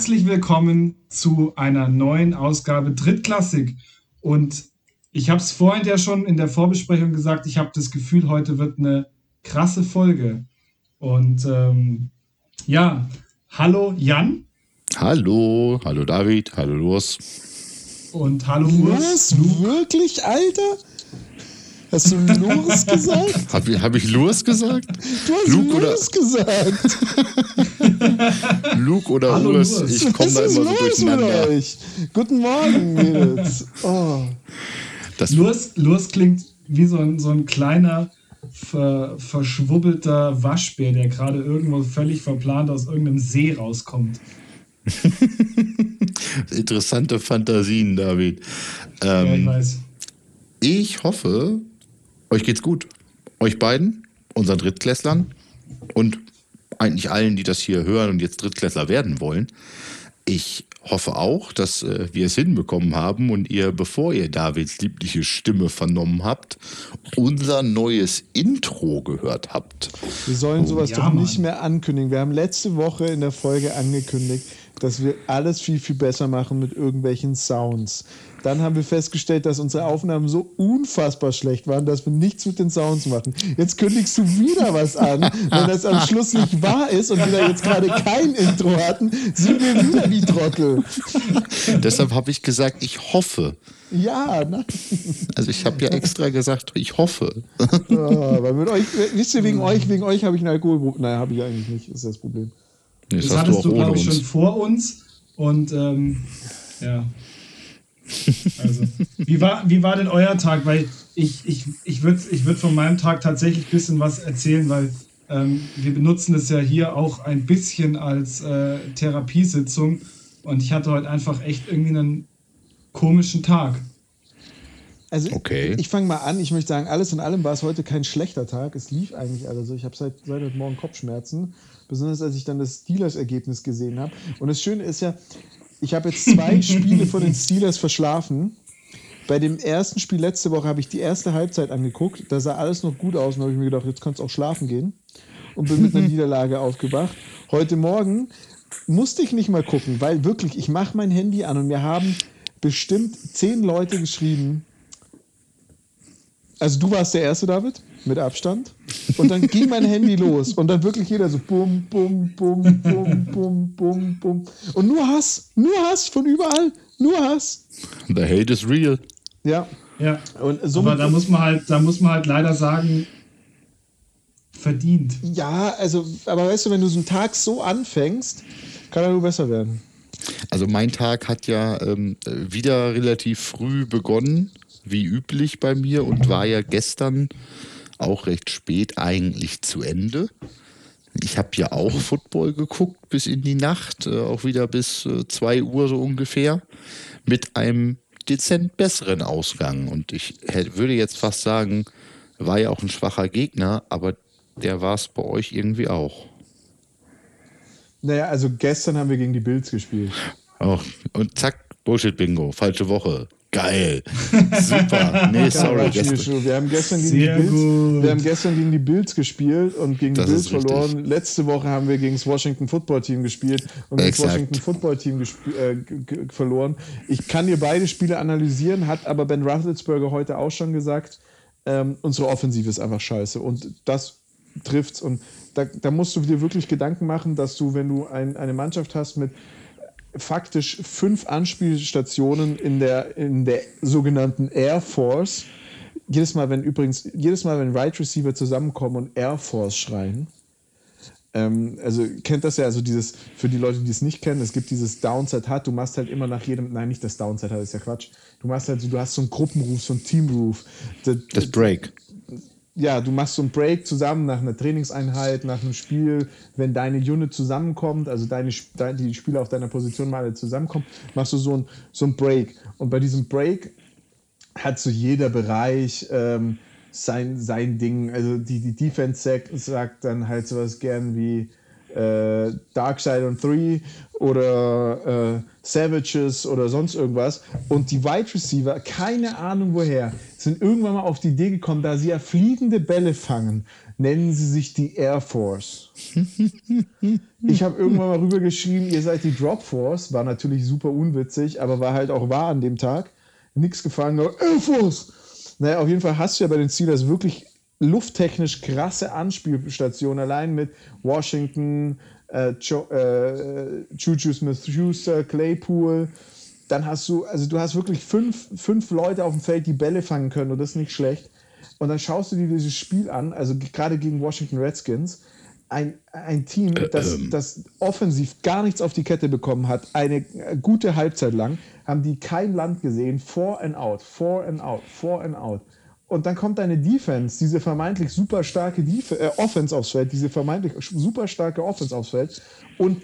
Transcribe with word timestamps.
Herzlich 0.00 0.24
willkommen 0.24 0.94
zu 1.10 1.52
einer 1.56 1.86
neuen 1.86 2.32
Ausgabe 2.32 2.92
Drittklassik. 2.92 3.76
Und 4.22 4.64
ich 5.12 5.28
habe 5.28 5.40
es 5.40 5.52
vorhin 5.52 5.86
ja 5.86 5.98
schon 5.98 6.24
in 6.24 6.38
der 6.38 6.48
Vorbesprechung 6.48 7.12
gesagt, 7.12 7.44
ich 7.44 7.58
habe 7.58 7.70
das 7.74 7.90
Gefühl, 7.90 8.26
heute 8.26 8.56
wird 8.56 8.78
eine 8.78 9.08
krasse 9.42 9.82
Folge. 9.82 10.46
Und 11.00 11.44
ähm, 11.44 12.08
ja, 12.64 13.10
hallo 13.50 13.92
Jan. 13.98 14.46
Hallo, 14.96 15.78
hallo 15.84 16.06
David, 16.06 16.56
hallo 16.56 16.92
Urs. 16.92 17.18
Und 18.12 18.46
hallo 18.46 18.70
Urs. 18.70 19.02
Was? 19.02 19.60
Wirklich, 19.60 20.24
Alter? 20.24 20.78
Hast 21.92 22.12
du 22.12 22.16
Lurs 22.16 22.86
gesagt? 22.86 23.52
Habe 23.52 23.80
hab 23.80 23.96
ich 23.96 24.10
Lurs 24.10 24.44
gesagt? 24.44 24.86
Du 25.26 25.34
hast 25.34 25.48
Luke 25.48 25.80
Lurs 25.80 26.10
gesagt. 26.10 26.98
Luke 28.78 29.10
oder 29.10 29.34
Hallo, 29.34 29.50
Urs, 29.50 29.82
ich 29.82 30.12
komme 30.12 30.30
da 30.32 30.40
immer 30.40 30.50
so 30.50 30.64
durcheinander. 30.64 31.48
Euch? 31.48 31.78
Guten 32.12 32.38
Morgen, 32.38 32.94
Mädels. 32.94 33.66
Oh. 33.82 34.22
Das 35.18 35.32
Lurs, 35.32 35.72
Lurs 35.76 36.08
klingt 36.08 36.44
wie 36.68 36.86
so 36.86 36.98
ein, 36.98 37.18
so 37.18 37.30
ein 37.30 37.44
kleiner, 37.44 38.08
ver, 38.52 39.16
verschwubbelter 39.18 40.40
Waschbär, 40.42 40.92
der 40.92 41.08
gerade 41.08 41.42
irgendwo 41.42 41.82
völlig 41.82 42.22
verplant 42.22 42.70
aus 42.70 42.86
irgendeinem 42.86 43.18
See 43.18 43.52
rauskommt. 43.52 44.20
Interessante 46.52 47.18
Fantasien, 47.18 47.96
David. 47.96 48.40
Ähm, 49.02 49.08
ja, 49.08 49.24
ich 49.24 49.30
ähm, 49.30 49.46
weiß. 49.46 49.78
Ich 50.62 51.02
hoffe, 51.02 51.60
euch 52.30 52.44
geht's 52.44 52.62
gut. 52.62 52.86
Euch 53.40 53.58
beiden, 53.58 54.06
unseren 54.34 54.58
Drittklässlern 54.58 55.34
und 55.94 56.18
eigentlich 56.78 57.10
allen, 57.10 57.36
die 57.36 57.42
das 57.42 57.58
hier 57.58 57.84
hören 57.84 58.10
und 58.10 58.22
jetzt 58.22 58.42
Drittklässler 58.42 58.88
werden 58.88 59.20
wollen. 59.20 59.48
Ich 60.24 60.64
hoffe 60.82 61.16
auch, 61.16 61.52
dass 61.52 61.82
äh, 61.82 62.08
wir 62.12 62.26
es 62.26 62.34
hinbekommen 62.34 62.94
haben 62.94 63.30
und 63.30 63.50
ihr, 63.50 63.72
bevor 63.72 64.14
ihr 64.14 64.30
Davids 64.30 64.78
liebliche 64.78 65.24
Stimme 65.24 65.68
vernommen 65.68 66.24
habt, 66.24 66.58
unser 67.16 67.62
neues 67.62 68.24
Intro 68.32 69.02
gehört 69.02 69.52
habt. 69.52 69.90
Wir 70.26 70.36
sollen 70.36 70.66
sowas 70.66 70.90
oh, 70.92 70.94
ja, 70.94 71.10
doch 71.10 71.12
nicht 71.12 71.38
mehr 71.38 71.62
ankündigen. 71.62 72.10
Wir 72.10 72.20
haben 72.20 72.32
letzte 72.32 72.76
Woche 72.76 73.06
in 73.06 73.20
der 73.20 73.32
Folge 73.32 73.74
angekündigt, 73.74 74.44
dass 74.78 75.02
wir 75.02 75.14
alles 75.26 75.60
viel, 75.60 75.78
viel 75.78 75.96
besser 75.96 76.28
machen 76.28 76.58
mit 76.58 76.72
irgendwelchen 76.72 77.34
Sounds. 77.34 78.04
Dann 78.42 78.60
haben 78.60 78.74
wir 78.76 78.84
festgestellt, 78.84 79.46
dass 79.46 79.58
unsere 79.58 79.84
Aufnahmen 79.84 80.28
so 80.28 80.50
unfassbar 80.56 81.32
schlecht 81.32 81.66
waren, 81.66 81.86
dass 81.86 82.06
wir 82.06 82.12
nichts 82.12 82.46
mit 82.46 82.58
den 82.58 82.70
Sounds 82.70 83.06
machen. 83.06 83.34
Jetzt 83.56 83.76
kündigst 83.78 84.16
du 84.18 84.26
wieder 84.26 84.72
was 84.72 84.96
an. 84.96 85.20
Wenn 85.22 85.66
das 85.66 85.84
am 85.84 86.00
Schluss 86.06 86.32
nicht 86.32 86.62
wahr 86.62 86.90
ist 86.90 87.10
und 87.10 87.18
wir 87.18 87.26
da 87.26 87.48
jetzt 87.48 87.62
gerade 87.62 87.88
kein 87.88 88.34
Intro 88.34 88.70
hatten, 88.76 89.10
sind 89.34 89.60
wir 89.60 89.74
wieder 89.82 90.08
die 90.08 90.20
Trottel. 90.20 90.82
Deshalb 91.82 92.12
habe 92.12 92.30
ich 92.30 92.42
gesagt, 92.42 92.82
ich 92.82 93.12
hoffe. 93.12 93.56
Ja, 93.90 94.44
nein. 94.44 94.64
Also 95.34 95.50
ich 95.50 95.64
habe 95.66 95.84
ja 95.84 95.90
extra 95.90 96.28
gesagt, 96.28 96.72
ich 96.74 96.96
hoffe. 96.96 97.42
Ja, 97.88 98.42
weil 98.42 98.54
mit 98.54 98.68
euch, 98.68 98.84
wisst 99.14 99.34
ihr, 99.34 99.42
wegen 99.42 99.60
euch, 99.60 99.88
wegen 99.88 100.04
euch 100.04 100.24
habe 100.24 100.36
ich 100.36 100.42
ein 100.42 100.48
Alkoholproblem. 100.48 101.02
Nein, 101.02 101.18
habe 101.18 101.34
ich 101.34 101.42
eigentlich 101.42 101.68
nicht, 101.68 101.88
ist 101.88 102.04
das 102.04 102.18
Problem. 102.18 102.52
Das, 103.08 103.26
das 103.26 103.36
hattest 103.36 103.64
du, 103.64 103.72
glaube 103.72 103.96
ich, 103.96 104.04
schon 104.04 104.22
vor 104.22 104.56
uns. 104.58 105.00
Und 105.36 105.72
ähm, 105.72 106.22
ja. 106.80 107.04
Also, 108.58 108.84
wie 109.18 109.40
war, 109.40 109.68
wie 109.68 109.82
war 109.82 109.96
denn 109.96 110.08
euer 110.08 110.36
Tag? 110.38 110.66
Weil 110.66 110.88
ich, 111.14 111.46
ich, 111.46 111.66
ich 111.84 112.02
würde 112.02 112.20
ich 112.30 112.44
würd 112.44 112.58
von 112.58 112.74
meinem 112.74 112.98
Tag 112.98 113.20
tatsächlich 113.20 113.66
ein 113.66 113.70
bisschen 113.70 113.98
was 113.98 114.18
erzählen, 114.18 114.68
weil 114.68 114.92
ähm, 115.28 115.60
wir 115.76 115.94
benutzen 115.94 116.34
es 116.34 116.48
ja 116.48 116.58
hier 116.58 116.96
auch 116.96 117.20
ein 117.20 117.46
bisschen 117.46 117.96
als 117.96 118.40
äh, 118.40 118.78
Therapiesitzung. 118.94 120.00
Und 120.42 120.62
ich 120.62 120.72
hatte 120.72 120.90
heute 120.90 121.08
einfach 121.08 121.42
echt 121.42 121.68
irgendwie 121.68 121.90
einen 121.90 122.28
komischen 122.92 123.42
Tag. 123.42 123.80
Also 125.10 125.32
okay. 125.32 125.72
ich, 125.72 125.80
ich 125.80 125.88
fange 125.88 126.06
mal 126.06 126.18
an. 126.18 126.38
Ich 126.40 126.52
möchte 126.52 126.68
sagen, 126.68 126.86
alles 126.86 127.12
in 127.12 127.20
allem 127.20 127.44
war 127.44 127.52
es 127.52 127.62
heute 127.62 127.82
kein 127.82 128.04
schlechter 128.04 128.46
Tag. 128.46 128.76
Es 128.76 128.90
lief 128.90 129.12
eigentlich 129.12 129.48
alles 129.48 129.68
so. 129.68 129.74
Ich 129.74 129.84
habe 129.84 129.96
seit, 129.96 130.20
seit 130.24 130.42
heute 130.42 130.56
Morgen 130.56 130.76
Kopfschmerzen 130.76 131.54
besonders 131.90 132.22
als 132.22 132.36
ich 132.36 132.44
dann 132.44 132.58
das 132.58 132.82
Steelers-Ergebnis 132.82 133.62
gesehen 133.62 133.98
habe. 133.98 134.12
Und 134.38 134.48
das 134.48 134.62
Schöne 134.62 134.84
ist 134.84 135.00
ja, 135.00 135.14
ich 135.80 135.94
habe 135.94 136.10
jetzt 136.10 136.24
zwei 136.24 136.60
Spiele 136.62 137.06
von 137.06 137.22
den 137.22 137.34
Steelers 137.34 137.78
verschlafen. 137.78 138.56
Bei 139.26 139.38
dem 139.38 139.58
ersten 139.58 140.00
Spiel 140.00 140.20
letzte 140.20 140.50
Woche 140.50 140.66
habe 140.66 140.80
ich 140.80 140.88
die 140.88 140.98
erste 140.98 141.32
Halbzeit 141.32 141.70
angeguckt. 141.70 142.24
Da 142.30 142.40
sah 142.40 142.56
alles 142.56 142.82
noch 142.82 142.98
gut 142.98 143.16
aus 143.16 143.36
und 143.36 143.42
habe 143.42 143.52
ich 143.52 143.58
mir 143.58 143.66
gedacht, 143.66 143.86
jetzt 143.86 144.00
kannst 144.00 144.18
du 144.18 144.24
auch 144.24 144.30
schlafen 144.30 144.66
gehen. 144.66 144.92
Und 145.54 145.68
bin 145.68 145.82
mit 145.82 145.94
einer 145.94 146.08
Niederlage 146.08 146.58
aufgewacht. 146.58 147.16
Heute 147.50 147.76
Morgen 147.76 148.28
musste 148.86 149.22
ich 149.22 149.32
nicht 149.32 149.48
mal 149.48 149.62
gucken, 149.62 150.00
weil 150.00 150.24
wirklich, 150.24 150.58
ich 150.58 150.68
mache 150.68 150.96
mein 150.96 151.10
Handy 151.10 151.44
an 151.44 151.56
und 151.56 151.66
mir 151.66 151.82
haben 151.82 152.16
bestimmt 152.60 153.16
zehn 153.16 153.62
Leute 153.62 153.98
geschrieben. 153.98 154.64
Also 156.58 156.78
du 156.78 156.90
warst 156.90 157.14
der 157.14 157.22
Erste, 157.22 157.46
David? 157.46 157.82
Mit 158.04 158.18
Abstand. 158.18 158.72
Und 159.16 159.30
dann 159.30 159.42
ging 159.42 159.68
mein 159.68 159.84
Handy 159.84 160.16
los 160.16 160.52
und 160.54 160.68
dann 160.68 160.82
wirklich 160.82 161.08
jeder 161.08 161.28
so 161.28 161.38
bum, 161.38 161.86
bum, 161.90 162.32
bum, 162.36 162.82
bum, 162.82 163.24
bum, 163.26 163.72
bum, 163.74 164.18
bum. 164.18 164.44
Und 164.74 164.86
nur 164.86 165.06
Hass, 165.06 165.50
nur 165.54 165.74
Hass 165.90 166.08
von 166.08 166.26
überall, 166.26 166.72
nur 166.98 167.16
Hass. 167.18 167.66
The 168.08 168.22
hate 168.22 168.52
is 168.52 168.68
real. 168.68 168.98
Ja. 169.44 169.66
Ja. 169.98 170.18
Und 170.40 170.60
so 170.64 170.80
Aber 170.80 170.96
da 170.96 171.08
muss 171.08 171.28
man 171.28 171.40
halt, 171.40 171.68
da 171.68 171.78
muss 171.78 172.00
man 172.00 172.12
halt 172.12 172.26
leider 172.26 172.54
sagen, 172.54 173.06
verdient. 174.52 175.14
Ja, 175.22 175.74
also, 175.78 176.06
aber 176.26 176.46
weißt 176.46 176.66
du, 176.66 176.70
wenn 176.70 176.80
du 176.80 176.88
so 176.88 176.98
einen 176.98 177.06
Tag 177.06 177.34
so 177.34 177.62
anfängst, 177.62 178.44
kann 178.90 179.04
er 179.04 179.10
nur 179.10 179.22
besser 179.22 179.48
werden. 179.48 179.80
Also 180.50 180.66
mein 180.66 180.92
Tag 180.92 181.28
hat 181.28 181.46
ja 181.46 181.80
ähm, 181.80 182.16
wieder 182.26 182.94
relativ 182.94 183.40
früh 183.40 183.86
begonnen, 183.86 184.50
wie 184.84 185.04
üblich 185.04 185.60
bei 185.60 185.74
mir, 185.74 186.04
und 186.04 186.28
war 186.28 186.44
ja 186.44 186.62
gestern 186.62 187.28
auch 188.00 188.26
recht 188.26 188.50
spät 188.50 188.98
eigentlich 188.98 189.62
zu 189.62 189.82
Ende. 189.82 190.28
Ich 191.22 191.38
habe 191.38 191.50
ja 191.54 191.72
auch 191.72 191.90
Football 191.90 192.52
geguckt 192.52 193.08
bis 193.08 193.26
in 193.26 193.42
die 193.42 193.56
Nacht, 193.56 194.06
äh, 194.06 194.20
auch 194.20 194.44
wieder 194.44 194.66
bis 194.66 195.08
2 195.28 195.56
äh, 195.56 195.60
Uhr 195.62 195.88
so 195.88 196.00
ungefähr, 196.00 196.62
mit 197.26 197.56
einem 197.56 197.98
dezent 198.28 198.76
besseren 198.76 199.22
Ausgang. 199.22 199.88
Und 199.88 200.12
ich 200.12 200.34
würde 200.76 200.92
jetzt 200.92 201.18
fast 201.18 201.42
sagen, 201.42 201.84
war 202.38 202.58
ja 202.58 202.70
auch 202.70 202.82
ein 202.82 202.88
schwacher 202.88 203.28
Gegner, 203.28 203.82
aber 203.88 204.16
der 204.56 204.80
war 204.80 204.94
es 204.94 205.08
bei 205.08 205.22
euch 205.22 205.52
irgendwie 205.52 205.88
auch. 205.88 206.26
Naja, 208.02 208.28
also 208.28 208.50
gestern 208.50 208.96
haben 208.96 209.10
wir 209.10 209.16
gegen 209.16 209.32
die 209.32 209.40
Bills 209.40 209.70
gespielt. 209.70 210.12
Oh, 210.58 210.78
und 211.12 211.38
zack, 211.38 211.66
Bullshit-Bingo, 211.84 212.52
falsche 212.52 212.88
Woche. 212.88 213.28
Geil. 213.52 214.02
Super. 214.60 215.28
Nee, 215.32 215.50
sorry. 215.50 215.90
Gestern. 215.90 216.44
Wir 216.44 216.54
haben 216.54 216.68
gestern 216.68 217.00
gegen 217.02 217.16
die 217.16 217.26
Bills, 217.26 218.02
wir 218.02 218.10
haben 218.10 218.22
gestern 218.22 218.54
gegen 218.56 218.70
die 218.70 218.78
Bills 218.78 219.14
gespielt 219.16 219.74
und 219.74 219.98
gegen 219.98 220.14
die 220.14 220.20
das 220.20 220.30
Bills 220.30 220.48
verloren. 220.48 220.90
Richtig. 220.92 221.06
Letzte 221.06 221.46
Woche 221.46 221.66
haben 221.66 221.88
wir 221.88 221.98
gegen 221.98 222.14
das 222.14 222.26
Washington 222.26 222.68
Football 222.68 223.00
Team 223.00 223.24
gespielt 223.24 223.66
und 223.88 223.98
gegen 223.98 224.10
das 224.10 224.20
Washington 224.20 224.54
Football 224.54 224.96
Team 224.98 225.20
äh, 225.22 225.76
verloren. 226.32 226.76
Ich 227.08 227.26
kann 227.26 227.48
dir 227.48 227.58
beide 227.58 227.88
Spiele 227.88 228.18
analysieren, 228.18 228.86
hat 228.86 229.06
aber 229.08 229.24
Ben 229.24 229.42
Roethlisberger 229.42 230.12
heute 230.12 230.38
auch 230.38 230.50
schon 230.50 230.72
gesagt. 230.72 231.18
Ähm, 231.66 231.96
unsere 232.02 232.28
Offensive 232.28 232.70
ist 232.70 232.78
einfach 232.78 233.00
scheiße 233.00 233.40
und 233.40 233.74
das 233.84 234.20
trifft's 234.64 235.02
und 235.02 235.20
da, 235.54 235.64
da 235.64 235.90
musst 235.90 236.14
du 236.14 236.20
dir 236.20 236.40
wirklich 236.40 236.68
Gedanken 236.68 237.06
machen, 237.06 237.34
dass 237.34 237.56
du, 237.56 237.74
wenn 237.74 237.88
du 237.88 238.06
ein, 238.06 238.36
eine 238.36 238.52
Mannschaft 238.52 238.94
hast 238.94 239.16
mit 239.16 239.32
faktisch 240.16 240.78
fünf 240.82 241.26
Anspielstationen 241.26 242.56
in 242.56 242.80
der, 242.80 243.16
in 243.16 243.44
der 243.44 243.60
sogenannten 243.82 244.48
Air 244.48 244.80
Force. 244.80 245.44
Jedes 246.08 246.34
Mal, 246.34 246.50
wenn 246.50 246.62
übrigens, 246.62 247.08
jedes 247.14 247.44
Mal, 247.44 247.58
wenn 247.58 247.76
Right 247.76 247.98
Receiver 247.98 248.34
zusammenkommen 248.34 248.96
und 248.96 249.16
Air 249.16 249.38
Force 249.38 249.76
schreien, 249.76 250.26
ähm, 251.32 251.78
also 251.84 252.04
kennt 252.24 252.42
das 252.42 252.56
ja, 252.56 252.64
also 252.64 252.80
dieses, 252.80 253.14
für 253.36 253.48
die 253.48 253.58
Leute, 253.58 253.78
die 253.78 253.90
es 253.90 254.02
nicht 254.02 254.20
kennen, 254.20 254.40
es 254.40 254.52
gibt 254.52 254.70
dieses 254.70 255.00
Downside 255.00 255.48
hat, 255.48 255.66
du 255.66 255.72
machst 255.72 255.96
halt 255.96 256.08
immer 256.08 256.26
nach 256.26 256.42
jedem, 256.42 256.72
nein, 256.72 256.88
nicht 256.88 257.04
das 257.04 257.16
Downside 257.16 257.54
hat, 257.54 257.62
ist 257.62 257.72
ja 257.72 257.78
Quatsch. 257.78 258.08
Du 258.40 258.48
machst 258.48 258.68
halt, 258.68 258.92
du 258.92 258.98
hast 258.98 259.14
so 259.14 259.20
einen 259.20 259.30
Gruppenruf, 259.30 259.80
so 259.80 259.92
einen 259.92 260.02
Teamruf. 260.02 260.64
Das, 261.04 261.16
das 261.32 261.50
Break 261.50 261.92
ja, 262.74 263.00
du 263.00 263.10
machst 263.10 263.34
so 263.34 263.42
einen 263.42 263.50
Break 263.50 263.86
zusammen 263.86 264.26
nach 264.26 264.40
einer 264.40 264.56
Trainingseinheit, 264.56 265.44
nach 265.44 265.62
einem 265.62 265.72
Spiel, 265.72 266.28
wenn 266.56 266.72
deine 266.72 266.98
Unit 266.98 267.34
zusammenkommt, 267.34 268.08
also 268.08 268.26
deine, 268.26 268.50
die 268.94 269.14
Spieler 269.14 269.42
auf 269.42 269.48
deiner 269.48 269.68
Position 269.68 270.08
mal 270.08 270.32
zusammenkommen, 270.34 270.86
machst 271.14 271.32
du 271.32 271.36
so 271.36 271.54
einen 271.54 271.68
so 271.92 272.12
Break. 272.16 272.54
Und 272.78 272.90
bei 272.90 273.00
diesem 273.00 273.26
Break 273.26 273.72
hat 274.56 274.78
so 274.78 274.90
jeder 274.90 275.28
Bereich 275.28 276.06
ähm, 276.10 276.58
sein, 276.90 277.38
sein 277.38 277.78
Ding. 277.78 278.10
Also 278.10 278.38
die, 278.38 278.60
die 278.60 278.74
Defense 278.74 279.22
sagt, 279.22 279.50
sagt 279.58 280.04
dann 280.04 280.28
halt 280.28 280.46
sowas 280.48 280.78
gern 280.78 281.16
wie 281.16 281.50
äh, 281.94 282.52
Dark 282.74 283.00
Side 283.00 283.26
on 283.26 283.36
Three 283.36 283.80
oder 284.18 285.36
äh, 285.36 285.42
Savages 285.62 286.46
oder 286.46 286.68
sonst 286.68 286.94
irgendwas. 286.94 287.42
Und 287.68 287.90
die 287.90 288.04
Wide 288.04 288.32
Receiver, 288.32 288.78
keine 288.80 289.36
Ahnung 289.38 289.74
woher, 289.74 290.12
sind 290.44 290.62
irgendwann 290.62 290.94
mal 290.94 291.02
auf 291.02 291.20
die 291.20 291.28
Idee 291.28 291.50
gekommen, 291.50 291.82
da 291.82 291.96
sie 291.96 292.08
ja 292.08 292.18
fliegende 292.18 292.80
Bälle 292.80 293.14
fangen, 293.14 293.66
nennen 293.98 294.32
sie 294.32 294.46
sich 294.46 294.72
die 294.72 294.94
Air 294.94 295.20
Force. 295.20 295.90
ich 297.42 297.62
habe 297.62 297.78
irgendwann 297.78 298.08
mal 298.08 298.18
rübergeschrieben, 298.18 298.88
ihr 298.88 299.02
seid 299.02 299.24
die 299.24 299.34
Drop 299.34 299.62
Force, 299.62 300.12
war 300.12 300.24
natürlich 300.24 300.64
super 300.64 300.90
unwitzig, 300.90 301.60
aber 301.60 301.78
war 301.80 301.92
halt 301.92 302.10
auch 302.10 302.30
wahr 302.30 302.48
an 302.48 302.60
dem 302.60 302.76
Tag. 302.76 303.10
Nichts 303.54 303.82
gefangen, 303.82 304.16
nur 304.16 304.40
Air 304.40 304.60
Force. 304.60 305.12
Naja, 305.58 305.78
auf 305.78 305.88
jeden 305.88 306.00
Fall 306.00 306.16
hast 306.16 306.40
du 306.40 306.44
ja 306.44 306.48
bei 306.48 306.56
den 306.56 306.70
Steelers 306.70 307.06
wirklich 307.06 307.46
lufttechnisch 307.80 308.62
krasse 308.62 309.12
Anspielstationen, 309.12 310.20
allein 310.20 310.54
mit 310.54 310.70
Washington, 311.02 311.98
äh, 312.28 312.50
äh, 312.52 313.84
Juju 313.96 314.32
Smith-Schuster, 314.32 315.24
Claypool. 315.24 316.08
Dann 316.70 316.86
hast 316.86 317.08
du, 317.08 317.24
also 317.24 317.46
du 317.46 317.58
hast 317.58 317.74
wirklich 317.74 318.04
fünf, 318.04 318.48
fünf 318.60 318.90
Leute 318.90 319.24
auf 319.24 319.32
dem 319.32 319.40
Feld, 319.40 319.66
die 319.66 319.72
Bälle 319.72 320.02
fangen 320.02 320.30
können 320.30 320.50
und 320.50 320.58
das 320.58 320.70
ist 320.70 320.76
nicht 320.76 320.92
schlecht. 320.92 321.30
Und 321.78 321.88
dann 321.88 321.98
schaust 321.98 322.32
du 322.32 322.36
dir 322.36 322.46
dieses 322.46 322.74
Spiel 322.74 323.10
an, 323.10 323.32
also 323.32 323.54
gerade 323.72 323.98
gegen 323.98 324.20
Washington 324.20 324.58
Redskins, 324.58 325.22
ein, 325.68 325.94
ein 326.12 326.44
Team, 326.44 326.76
äh, 326.76 326.88
das, 326.88 327.14
ähm. 327.14 327.30
das 327.30 327.64
offensiv 327.78 328.42
gar 328.42 328.62
nichts 328.62 328.82
auf 328.82 328.92
die 328.92 329.04
Kette 329.04 329.28
bekommen 329.28 329.68
hat, 329.68 329.88
eine 329.94 330.22
gute 330.60 330.96
Halbzeit 330.96 331.32
lang, 331.32 331.58
haben 331.86 332.02
die 332.02 332.18
kein 332.18 332.54
Land 332.54 332.82
gesehen, 332.82 333.18
four 333.18 333.60
and 333.60 333.76
out, 333.76 334.02
four 334.02 334.44
and 334.44 334.60
out, 334.60 334.82
four 334.86 335.22
and 335.22 335.36
out. 335.36 335.62
Und 336.08 336.26
dann 336.26 336.34
kommt 336.34 336.58
deine 336.58 336.76
Defense, 336.76 337.38
diese 337.38 337.60
vermeintlich 337.60 338.12
super 338.12 338.42
starke 338.42 338.82
Def 338.82 339.12
äh, 339.12 339.30
Offense 339.36 339.76
aufs 339.76 339.90
Feld, 339.90 340.12
diese 340.12 340.28
vermeintlich 340.28 340.72
super 340.90 341.28
starke 341.28 341.64
Offense 341.64 341.96
aufs 341.96 342.10
Feld 342.10 342.42
und 342.78 343.00